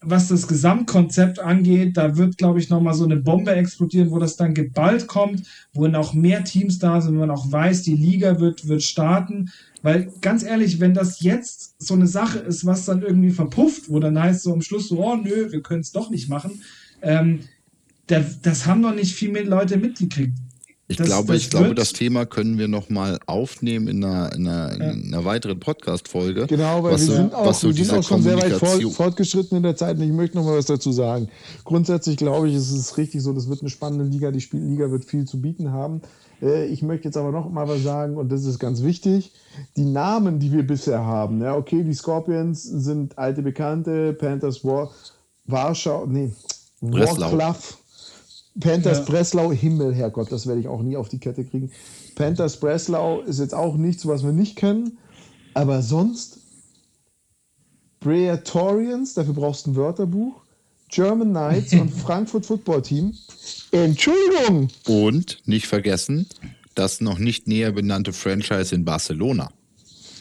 was 0.00 0.28
das 0.28 0.46
Gesamtkonzept 0.46 1.40
angeht, 1.40 1.96
da 1.96 2.16
wird, 2.16 2.38
glaube 2.38 2.60
ich, 2.60 2.70
nochmal 2.70 2.94
so 2.94 3.04
eine 3.04 3.16
Bombe 3.16 3.54
explodieren, 3.54 4.10
wo 4.10 4.18
das 4.18 4.36
dann 4.36 4.54
geballt 4.54 5.08
kommt, 5.08 5.42
wo 5.72 5.88
noch 5.88 6.14
mehr 6.14 6.44
Teams 6.44 6.78
da 6.78 7.00
sind, 7.00 7.16
wo 7.16 7.20
man 7.20 7.30
auch 7.30 7.50
weiß, 7.50 7.82
die 7.82 7.96
Liga 7.96 8.38
wird, 8.38 8.68
wird 8.68 8.82
starten. 8.82 9.50
Weil 9.82 10.12
ganz 10.20 10.42
ehrlich, 10.42 10.80
wenn 10.80 10.94
das 10.94 11.20
jetzt 11.20 11.74
so 11.78 11.94
eine 11.94 12.06
Sache 12.06 12.40
ist, 12.40 12.66
was 12.66 12.84
dann 12.84 13.02
irgendwie 13.02 13.30
verpufft, 13.30 13.88
wo 13.88 14.00
dann 14.00 14.20
heißt 14.20 14.42
so 14.42 14.52
am 14.52 14.62
Schluss 14.62 14.88
so, 14.88 14.98
oh 14.98 15.16
nö, 15.16 15.52
wir 15.52 15.62
können 15.62 15.80
es 15.80 15.92
doch 15.92 16.10
nicht 16.10 16.28
machen, 16.28 16.62
ähm, 17.02 17.40
das, 18.06 18.40
das 18.40 18.66
haben 18.66 18.80
noch 18.80 18.94
nicht 18.94 19.14
viel 19.14 19.30
mehr 19.30 19.44
Leute 19.44 19.76
mitgekriegt. 19.76 20.36
Ich, 20.90 20.96
das, 20.96 21.06
glaube, 21.06 21.34
das 21.34 21.42
ich 21.42 21.50
glaube, 21.50 21.74
das 21.74 21.92
Thema 21.92 22.24
können 22.24 22.56
wir 22.56 22.66
nochmal 22.66 23.18
aufnehmen 23.26 23.88
in 23.88 24.02
einer, 24.02 24.32
in 24.32 24.48
einer, 24.48 24.72
in 24.72 25.12
einer 25.12 25.24
weiteren 25.26 25.60
Podcast-Folge. 25.60 26.46
Genau, 26.46 26.82
weil 26.82 26.92
wir 26.92 26.98
so, 26.98 27.12
sind 27.12 27.34
auch, 27.34 27.52
so 27.52 27.68
wir 27.68 27.84
sind 27.84 27.98
auch 27.98 28.02
schon 28.02 28.22
sehr 28.22 28.40
weit 28.40 28.54
fort, 28.54 28.82
fortgeschritten 28.94 29.58
in 29.58 29.62
der 29.62 29.76
Zeit 29.76 29.98
und 29.98 30.02
ich 30.04 30.12
möchte 30.12 30.38
nochmal 30.38 30.56
was 30.56 30.64
dazu 30.64 30.90
sagen. 30.90 31.28
Grundsätzlich 31.64 32.16
glaube 32.16 32.48
ich, 32.48 32.54
es 32.54 32.70
ist 32.70 32.96
richtig 32.96 33.20
so, 33.20 33.34
das 33.34 33.50
wird 33.50 33.60
eine 33.60 33.68
spannende 33.68 34.06
Liga, 34.06 34.30
die 34.30 34.40
Spielliga 34.40 34.90
wird 34.90 35.04
viel 35.04 35.26
zu 35.26 35.42
bieten 35.42 35.72
haben. 35.72 36.00
Äh, 36.42 36.66
ich 36.66 36.82
möchte 36.82 37.08
jetzt 37.08 37.16
aber 37.16 37.32
noch 37.32 37.50
mal 37.50 37.68
was 37.68 37.82
sagen 37.82 38.16
und 38.16 38.30
das 38.30 38.44
ist 38.44 38.58
ganz 38.58 38.82
wichtig. 38.82 39.32
Die 39.76 39.84
Namen, 39.84 40.38
die 40.38 40.52
wir 40.52 40.66
bisher 40.66 41.04
haben, 41.04 41.40
ja, 41.42 41.56
okay, 41.56 41.82
die 41.82 41.94
Scorpions 41.94 42.62
sind 42.62 43.18
alte 43.18 43.42
Bekannte, 43.42 44.12
Panthers 44.12 44.64
War, 44.64 44.90
Warschau, 45.46 46.06
nee, 46.06 46.30
Warclaw, 46.80 47.56
Panthers 48.60 48.98
ja. 48.98 49.04
Breslau, 49.04 49.52
Himmel, 49.52 49.94
Herrgott, 49.94 50.30
das 50.32 50.46
werde 50.46 50.60
ich 50.60 50.68
auch 50.68 50.82
nie 50.82 50.96
auf 50.96 51.08
die 51.08 51.18
Kette 51.18 51.44
kriegen. 51.44 51.70
Panthers 52.14 52.58
Breslau 52.58 53.20
ist 53.20 53.38
jetzt 53.38 53.54
auch 53.54 53.76
nichts, 53.76 54.06
was 54.06 54.24
wir 54.24 54.32
nicht 54.32 54.56
kennen, 54.56 54.98
aber 55.54 55.82
sonst 55.82 56.38
Praetorians, 58.00 59.14
dafür 59.14 59.34
brauchst 59.34 59.66
du 59.66 59.70
ein 59.70 59.76
Wörterbuch, 59.76 60.42
German 60.88 61.30
Knights 61.30 61.72
und 61.72 61.90
Frankfurt 62.04 62.46
Football 62.46 62.82
Team. 62.82 63.14
Entschuldigung! 63.70 64.68
Und 64.86 65.38
nicht 65.46 65.66
vergessen, 65.66 66.26
das 66.74 67.00
noch 67.00 67.18
nicht 67.18 67.46
näher 67.46 67.72
benannte 67.72 68.12
Franchise 68.12 68.74
in 68.74 68.84
Barcelona. 68.84 69.50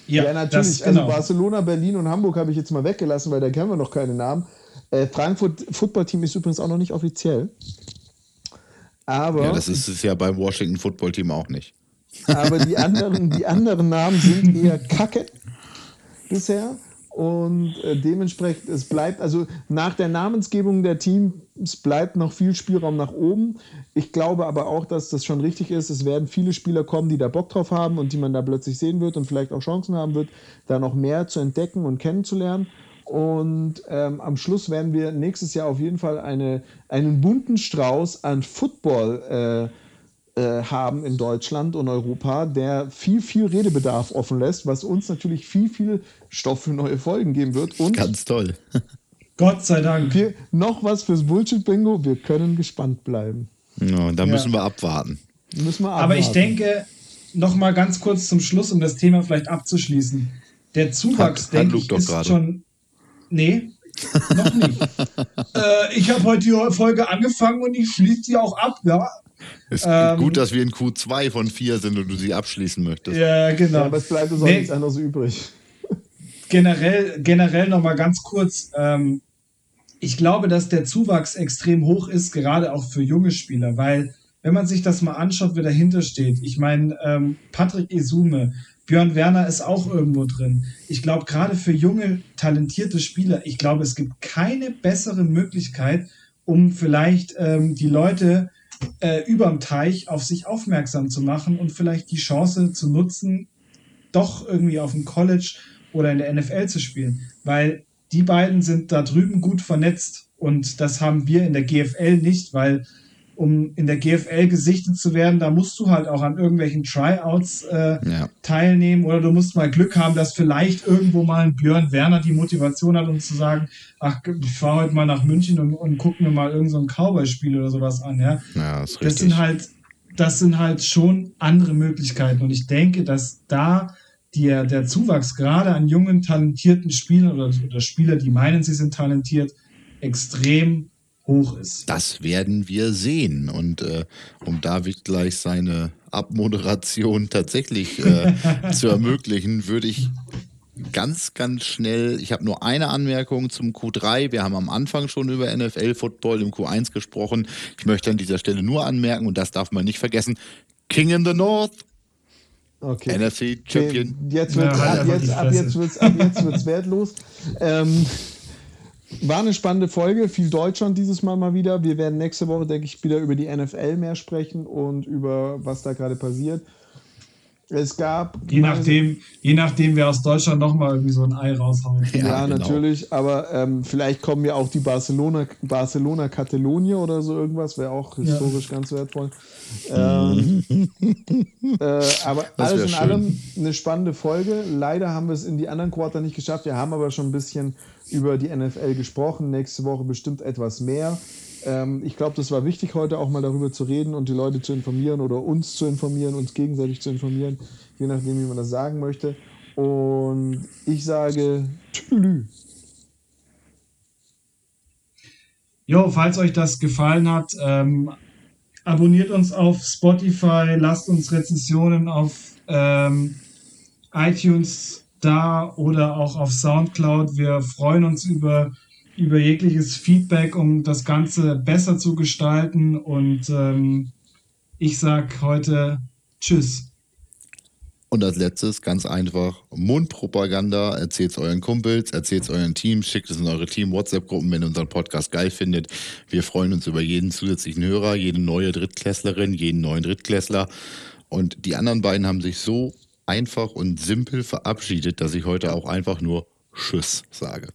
Ja, 0.07 0.26
ja 0.26 0.34
natürlich. 0.34 0.80
Das, 0.80 0.82
also 0.82 0.99
genau. 0.99 1.01
Also 1.01 1.15
Barcelona, 1.15 1.61
Berlin 1.61 1.95
und 1.97 2.07
Hamburg 2.07 2.38
habe 2.38 2.51
ich 2.51 2.57
jetzt 2.57 2.72
mal 2.72 2.84
weggelassen, 2.84 3.32
weil 3.32 3.39
da 3.39 3.49
kennen 3.49 3.70
wir 3.70 3.78
noch 3.78 3.91
keine 3.91 4.13
Namen. 4.13 4.45
Äh, 4.91 5.07
Frankfurt 5.07 5.65
Football 5.72 6.05
Team 6.05 6.24
ist 6.24 6.36
übrigens 6.36 6.59
auch 6.59 6.68
noch 6.68 6.78
nicht 6.78 6.91
offiziell. 6.91 7.49
Aber, 9.05 9.43
ja, 9.43 9.51
das 9.53 9.70
ist 9.70 9.88
es 9.88 10.01
ja 10.01 10.15
beim 10.15 10.38
Washington 10.38 10.78
Football 10.78 11.11
Team 11.11 11.32
auch 11.32 11.47
nicht. 11.47 11.74
Aber 12.28 12.59
die 12.59 12.78
anderen, 12.78 13.30
die 13.30 13.45
anderen 13.45 13.89
Namen 13.89 14.20
sind 14.20 14.55
eher 14.55 14.80
Kacke 14.80 15.26
bisher. 16.30 16.76
Und 17.18 17.74
äh, 17.84 17.95
dementsprechend, 17.95 18.70
es 18.70 18.86
bleibt, 18.86 19.22
also 19.22 19.47
nach 19.70 19.95
der 19.95 20.07
Namensgebung 20.07 20.84
der 20.84 20.99
Teams 20.99 21.76
bleibt 21.82 22.15
noch 22.15 22.32
viel 22.32 22.53
Spielraum 22.53 22.95
nach 22.95 23.11
oben. 23.11 23.57
Ich 23.95 24.11
glaube 24.11 24.45
aber 24.45 24.68
auch, 24.68 24.86
dass 24.86 25.09
das 25.09 25.26
schon 25.26 25.41
richtig 25.41 25.72
ist. 25.72 25.89
Es 25.89 26.05
werden 26.05 26.28
viele 26.28 26.53
Spieler 26.53 26.84
kommen, 26.84 27.09
die 27.09 27.18
da 27.18 27.28
Bock 27.28 27.49
drauf 27.49 27.72
haben 27.72 27.97
und 27.97 28.13
die 28.13 28.18
man 28.18 28.34
da 28.34 28.43
plötzlich 28.43 28.78
sehen 28.78 29.01
wird 29.01 29.18
und 29.18 29.26
vielleicht 29.26 29.51
auch 29.51 29.61
Chancen 29.61 29.95
haben 29.95 30.13
wird, 30.13 30.30
da 30.68 30.78
noch 30.78 30.93
mehr 30.93 31.28
zu 31.28 31.39
entdecken 31.39 31.86
und 31.86 31.97
kennenzulernen. 31.97 32.68
Und 33.05 33.82
ähm, 33.89 34.22
am 34.22 34.38
Schluss 34.38 34.70
werden 34.70 34.93
wir 34.93 35.11
nächstes 35.11 35.55
Jahr 35.55 35.70
auf 35.70 35.80
jeden 35.80 35.97
Fall 35.97 36.20
eine, 36.20 36.61
einen 36.88 37.20
bunten 37.20 37.57
Strauß 37.57 38.26
an 38.26 38.43
Football 38.43 39.72
äh, 39.72 39.86
äh, 40.38 40.63
haben 40.63 41.05
in 41.05 41.17
Deutschland 41.17 41.75
und 41.75 41.89
Europa, 41.89 42.45
der 42.45 42.89
viel, 42.91 43.21
viel 43.21 43.47
Redebedarf 43.47 44.11
offen 44.11 44.39
lässt, 44.39 44.65
was 44.65 44.83
uns 44.83 45.09
natürlich 45.09 45.47
viel, 45.47 45.69
viel 45.69 46.01
Stoff 46.29 46.63
für 46.63 46.73
neue 46.73 46.97
Folgen 46.97 47.33
geben 47.33 47.53
wird. 47.53 47.79
Und 47.79 47.97
Ganz 47.97 48.23
toll. 48.23 48.55
Gott 49.38 49.65
sei 49.65 49.81
Dank. 49.81 50.13
Wir, 50.13 50.33
noch 50.51 50.83
was 50.83 51.03
fürs 51.03 51.23
Bullshit-Bingo. 51.23 52.03
Wir 52.03 52.15
können 52.15 52.55
gespannt 52.55 53.03
bleiben. 53.03 53.49
Ja, 53.79 54.11
da 54.11 54.25
müssen 54.25 54.51
wir 54.51 54.63
abwarten. 54.63 55.19
Müssen 55.55 55.83
wir 55.83 55.89
abwarten. 55.89 56.03
Aber 56.03 56.17
ich 56.17 56.29
denke, 56.29 56.85
noch 57.33 57.55
mal 57.55 57.73
ganz 57.73 57.99
kurz 57.99 58.27
zum 58.27 58.39
Schluss, 58.39 58.71
um 58.71 58.79
das 58.79 58.95
Thema 58.95 59.21
vielleicht 59.21 59.47
abzuschließen. 59.47 60.27
Der 60.73 60.91
Zuwachs, 60.91 61.45
hat, 61.45 61.53
denke 61.53 61.77
ich, 61.77 61.91
ist 61.91 62.07
grade. 62.07 62.27
schon 62.27 62.63
Nee, 63.29 63.71
noch 64.35 64.53
nicht. 64.53 64.81
äh, 65.55 65.93
ich 65.95 66.09
habe 66.09 66.23
heute 66.23 66.45
die 66.45 66.73
Folge 66.73 67.09
angefangen 67.09 67.61
und 67.61 67.75
ich 67.75 67.89
schließe 67.89 68.23
sie 68.23 68.38
auch 68.38 68.57
ab, 68.57 68.79
ja. 68.83 69.07
Es 69.69 69.81
ist 69.81 69.88
ähm, 69.89 70.17
gut, 70.17 70.38
dass 70.38 70.53
wir 70.53 70.61
in 70.61 70.71
Q2 70.71 71.31
von 71.31 71.47
4 71.47 71.79
sind 71.79 71.97
und 71.97 72.09
du 72.09 72.15
sie 72.15 72.33
abschließen 72.33 72.83
möchtest. 72.83 73.17
Ja, 73.17 73.53
genau. 73.53 73.79
Ja, 73.79 73.85
aber 73.85 73.97
es 73.97 74.07
bleibt 74.07 74.31
uns 74.31 74.41
nee, 74.41 74.51
auch 74.51 74.57
nichts 74.57 74.71
anderes 74.71 74.97
übrig. 74.97 75.49
Generell, 76.49 77.21
generell 77.21 77.67
noch 77.67 77.83
mal 77.83 77.95
ganz 77.95 78.23
kurz. 78.23 78.71
Ähm, 78.75 79.21
ich 79.99 80.17
glaube, 80.17 80.47
dass 80.47 80.69
der 80.69 80.85
Zuwachs 80.85 81.35
extrem 81.35 81.85
hoch 81.85 82.07
ist, 82.07 82.31
gerade 82.31 82.73
auch 82.73 82.89
für 82.89 83.01
junge 83.01 83.31
Spieler, 83.31 83.77
weil 83.77 84.13
wenn 84.43 84.53
man 84.53 84.67
sich 84.67 84.81
das 84.81 85.01
mal 85.01 85.13
anschaut, 85.13 85.55
wer 85.55 85.63
dahinter 85.63 86.01
steht. 86.01 86.39
Ich 86.41 86.57
meine, 86.57 86.97
ähm, 87.03 87.38
Patrick 87.51 87.91
Esume, 87.91 88.53
Björn 88.85 89.15
Werner 89.15 89.47
ist 89.47 89.61
auch 89.61 89.93
irgendwo 89.93 90.25
drin. 90.25 90.65
Ich 90.88 91.01
glaube, 91.01 91.25
gerade 91.25 91.55
für 91.55 91.73
junge, 91.73 92.21
talentierte 92.38 92.99
Spieler, 92.99 93.45
ich 93.45 93.57
glaube, 93.57 93.83
es 93.83 93.95
gibt 93.95 94.21
keine 94.21 94.71
bessere 94.71 95.25
Möglichkeit, 95.25 96.07
um 96.45 96.71
vielleicht 96.71 97.35
ähm, 97.38 97.75
die 97.75 97.89
Leute 97.89 98.49
äh, 98.99 99.23
überm 99.25 99.59
Teich 99.59 100.09
auf 100.09 100.23
sich 100.23 100.45
aufmerksam 100.45 101.09
zu 101.09 101.21
machen 101.21 101.59
und 101.59 101.71
vielleicht 101.71 102.11
die 102.11 102.17
Chance 102.17 102.71
zu 102.71 102.89
nutzen, 102.89 103.47
doch 104.11 104.47
irgendwie 104.47 104.80
auf 104.80 104.91
dem 104.91 105.05
College 105.05 105.55
oder 105.93 106.11
in 106.11 106.17
der 106.19 106.34
NFL 106.34 106.67
zu 106.67 106.80
spielen. 106.80 107.21
Weil 107.43 107.86
die 108.11 108.23
beiden 108.23 108.61
sind 108.61 108.91
da 108.91 109.01
drüben 109.01 109.41
gut 109.41 109.61
vernetzt 109.61 110.30
und 110.38 110.80
das 110.80 111.01
haben 111.01 111.28
wir 111.28 111.45
in 111.45 111.53
der 111.53 111.63
GFL 111.63 112.17
nicht, 112.17 112.53
weil 112.53 112.86
um 113.38 113.73
in 113.75 113.85
der 113.85 113.97
GFL 113.97 114.47
gesichtet 114.47 114.97
zu 114.97 115.13
werden, 115.13 115.39
da 115.39 115.51
musst 115.51 115.79
du 115.79 115.89
halt 115.89 116.07
auch 116.07 116.23
an 116.23 116.38
irgendwelchen 116.38 116.83
Tryouts 116.83 117.63
äh, 117.63 117.99
ja. 118.03 118.29
teilnehmen 118.41 119.05
oder 119.05 119.21
du 119.21 119.31
musst 119.31 119.55
mal 119.55 119.69
Glück 119.69 119.95
haben, 119.95 120.15
dass 120.15 120.33
vielleicht 120.33 120.88
irgendwo 120.88 121.23
mal 121.23 121.43
ein 121.43 121.55
Björn 121.55 121.91
Werner 121.91 122.19
die 122.19 122.33
Motivation 122.33 122.97
hat, 122.97 123.07
um 123.07 123.19
zu 123.19 123.35
sagen, 123.35 123.67
ach, 123.99 124.21
ich 124.25 124.57
fahre 124.57 124.83
heute 124.83 124.95
mal 124.95 125.05
nach 125.05 125.23
München 125.23 125.59
und, 125.59 125.75
und 125.75 125.97
guck 125.97 126.19
mir 126.19 126.31
mal 126.31 126.49
irgendein 126.49 126.69
so 126.71 126.85
Cowboy-Spiel 126.88 127.57
oder 127.57 127.69
sowas 127.69 128.01
an. 128.01 128.19
Ja, 128.19 128.41
ja 128.55 128.81
das, 128.81 128.91
ist 128.91 129.03
das 129.03 129.15
sind 129.17 129.38
halt, 129.38 129.69
das 130.15 130.39
sind 130.39 130.57
halt 130.57 130.83
schon 130.83 131.33
andere 131.38 131.75
Möglichkeiten 131.75 132.41
und 132.41 132.49
ich 132.49 132.65
denke, 132.65 133.03
dass 133.03 133.45
da 133.47 133.95
der, 134.35 134.65
der 134.65 134.85
Zuwachs 134.85 135.35
gerade 135.35 135.73
an 135.73 135.88
jungen, 135.88 136.23
talentierten 136.23 136.89
Spielern 136.89 137.33
oder, 137.33 137.51
oder 137.65 137.81
Spieler, 137.81 138.15
die 138.15 138.31
meinen, 138.31 138.63
sie 138.63 138.73
sind 138.73 138.93
talentiert, 138.93 139.51
extrem 140.01 140.89
hoch 141.28 141.57
ist. 141.57 141.89
Das 141.89 142.23
werden 142.23 142.67
wir 142.67 142.93
sehen. 142.93 143.49
Und 143.49 143.82
äh, 143.82 144.05
um 144.45 144.61
David 144.61 145.03
gleich 145.03 145.38
seine 145.38 145.91
Abmoderation 146.11 147.30
tatsächlich 147.30 148.03
äh, 148.03 148.34
zu 148.71 148.88
ermöglichen, 148.88 149.67
würde 149.67 149.88
ich 149.88 150.09
ganz, 150.91 151.34
ganz 151.34 151.63
schnell, 151.65 152.19
ich 152.21 152.32
habe 152.32 152.45
nur 152.45 152.63
eine 152.63 152.89
Anmerkung 152.89 153.49
zum 153.49 153.71
Q3. 153.71 154.32
Wir 154.32 154.43
haben 154.43 154.55
am 154.55 154.69
Anfang 154.69 155.07
schon 155.07 155.30
über 155.30 155.55
NFL-Football 155.55 156.41
im 156.41 156.51
Q1 156.51 156.91
gesprochen. 156.91 157.47
Ich 157.80 157.86
möchte 157.86 158.11
an 158.11 158.17
dieser 158.17 158.38
Stelle 158.38 158.63
nur 158.63 158.86
anmerken, 158.86 159.28
und 159.28 159.38
das 159.38 159.51
darf 159.51 159.71
man 159.71 159.86
nicht 159.86 159.99
vergessen, 159.99 160.38
King 160.89 161.09
in 161.09 161.25
the 161.25 161.34
North. 161.34 161.73
Okay. 162.80 163.17
NFC 163.17 163.59
Champion. 163.67 164.15
Jetzt 164.30 164.55
wird's, 164.55 164.78
ja, 164.78 165.01
ab, 165.01 165.07
jetzt, 165.07 165.30
ab 165.32 165.51
jetzt 165.51 165.75
wird's, 165.75 165.97
ab 165.97 166.13
jetzt 166.17 166.45
wird's 166.45 166.65
wertlos. 166.65 167.15
Ähm, 167.59 168.05
war 169.21 169.39
eine 169.39 169.53
spannende 169.53 169.87
Folge, 169.87 170.27
viel 170.27 170.49
Deutschland 170.49 170.97
dieses 170.97 171.23
Mal 171.23 171.37
mal 171.37 171.53
wieder. 171.53 171.83
Wir 171.83 171.97
werden 171.97 172.17
nächste 172.17 172.47
Woche, 172.47 172.65
denke 172.65 172.85
ich, 172.85 173.03
wieder 173.03 173.17
über 173.17 173.35
die 173.35 173.47
NFL 173.47 173.97
mehr 173.97 174.15
sprechen 174.15 174.65
und 174.67 175.05
über 175.05 175.63
was 175.63 175.81
da 175.81 175.93
gerade 175.93 176.15
passiert. 176.15 176.61
Es 177.70 177.97
gab. 177.97 178.39
Je 178.49 178.61
nachdem, 178.61 179.18
je 179.41 179.53
nachdem, 179.53 179.97
wer 179.97 180.07
aus 180.07 180.22
Deutschland 180.22 180.59
nochmal 180.59 180.91
irgendwie 180.91 181.11
so 181.11 181.24
ein 181.24 181.34
Ei 181.34 181.53
raushaut. 181.53 182.01
Ja, 182.13 182.26
ja 182.26 182.45
genau. 182.45 182.57
natürlich, 182.57 183.11
aber 183.11 183.51
ähm, 183.51 183.84
vielleicht 183.84 184.22
kommen 184.22 184.45
ja 184.45 184.53
auch 184.53 184.70
die 184.70 184.80
Barcelona, 184.80 185.47
Barcelona 185.61 186.30
Catalonia 186.30 186.95
oder 186.95 187.22
so 187.22 187.34
irgendwas, 187.34 187.78
wäre 187.78 187.91
auch 187.91 188.15
historisch 188.15 188.70
ja. 188.70 188.76
ganz 188.76 188.93
wertvoll. 188.93 189.32
Ähm, 189.89 190.63
äh, 191.80 191.84
aber 192.24 192.45
das 192.55 192.72
alles 192.72 192.84
in 192.84 192.88
schön. 192.88 192.99
allem 192.99 193.39
eine 193.57 193.74
spannende 193.74 194.13
Folge. 194.13 194.63
Leider 194.70 195.09
haben 195.09 195.28
wir 195.28 195.34
es 195.34 195.43
in 195.43 195.57
die 195.57 195.68
anderen 195.68 195.91
Quarter 195.91 196.22
nicht 196.22 196.38
geschafft. 196.38 196.63
Wir 196.63 196.76
haben 196.76 196.93
aber 196.93 197.11
schon 197.11 197.28
ein 197.28 197.32
bisschen 197.34 197.76
über 198.09 198.38
die 198.38 198.47
NFL 198.47 198.95
gesprochen. 198.95 199.51
Nächste 199.51 199.84
Woche 199.84 200.05
bestimmt 200.05 200.41
etwas 200.41 200.80
mehr. 200.80 201.18
Ähm, 201.68 202.01
ich 202.05 202.15
glaube, 202.15 202.36
das 202.36 202.49
war 202.49 202.63
wichtig, 202.63 202.95
heute 202.95 203.18
auch 203.18 203.30
mal 203.30 203.41
darüber 203.41 203.72
zu 203.72 203.84
reden 203.84 204.15
und 204.15 204.30
die 204.30 204.34
Leute 204.34 204.61
zu 204.61 204.72
informieren 204.72 205.20
oder 205.20 205.43
uns 205.43 205.76
zu 205.76 205.86
informieren, 205.86 206.34
uns 206.34 206.53
gegenseitig 206.53 207.01
zu 207.01 207.09
informieren, 207.09 207.59
je 207.99 208.07
nachdem, 208.07 208.39
wie 208.39 208.47
man 208.47 208.55
das 208.55 208.70
sagen 208.70 208.99
möchte. 208.99 209.36
Und 209.76 210.65
ich 210.86 211.03
sage 211.03 211.65
Tschüss. 211.91 212.45
Jo, 215.86 216.09
falls 216.09 216.38
euch 216.38 216.53
das 216.53 216.80
gefallen 216.80 217.30
hat, 217.30 217.51
ähm, 217.61 218.11
abonniert 218.86 219.30
uns 219.30 219.51
auf 219.51 219.84
Spotify, 219.84 220.76
lasst 220.78 221.09
uns 221.09 221.32
Rezensionen 221.32 222.07
auf 222.07 222.53
ähm, 222.68 223.36
iTunes 224.13 225.05
da 225.20 225.74
oder 225.76 226.15
auch 226.15 226.38
auf 226.38 226.51
Soundcloud. 226.51 227.36
Wir 227.38 227.61
freuen 227.61 228.05
uns 228.05 228.26
über, 228.26 228.72
über 229.18 229.38
jegliches 229.39 229.95
Feedback, 229.95 230.55
um 230.55 230.84
das 230.84 231.03
Ganze 231.03 231.55
besser 231.55 231.97
zu 231.97 232.15
gestalten. 232.15 232.97
Und 232.97 233.49
ähm, 233.49 234.11
ich 234.78 234.99
sage 234.99 235.41
heute 235.41 235.99
Tschüss. 236.39 236.91
Und 238.09 238.24
als 238.24 238.38
letztes, 238.38 238.82
ganz 238.82 239.05
einfach, 239.05 239.63
Mundpropaganda. 239.76 240.97
Erzählt 240.97 241.32
es 241.32 241.38
euren 241.38 241.59
Kumpels, 241.59 242.11
erzählt 242.11 242.43
es 242.43 242.49
euren 242.49 242.74
Team, 242.74 243.03
schickt 243.03 243.30
es 243.30 243.38
in 243.38 243.47
eure 243.47 243.65
Team-WhatsApp-Gruppen, 243.65 244.49
wenn 244.49 244.63
ihr 244.63 244.68
unseren 244.68 244.88
Podcast 244.88 245.32
geil 245.32 245.51
findet. 245.51 245.88
Wir 246.30 246.41
freuen 246.41 246.72
uns 246.72 246.88
über 246.88 247.01
jeden 247.01 247.32
zusätzlichen 247.32 247.84
Hörer, 247.84 248.15
jede 248.15 248.39
neue 248.39 248.72
Drittklässlerin, 248.72 249.53
jeden 249.53 249.82
neuen 249.82 250.03
Drittklässler. 250.03 250.70
Und 251.28 251.65
die 251.65 251.76
anderen 251.76 252.01
beiden 252.01 252.26
haben 252.26 252.39
sich 252.39 252.59
so 252.59 252.93
einfach 253.26 253.72
und 253.72 253.99
simpel 253.99 254.43
verabschiedet, 254.43 255.20
dass 255.20 255.36
ich 255.36 255.43
heute 255.43 255.74
auch 255.74 255.86
einfach 255.86 256.22
nur 256.22 256.47
Tschüss 256.74 257.24
sage. 257.30 257.74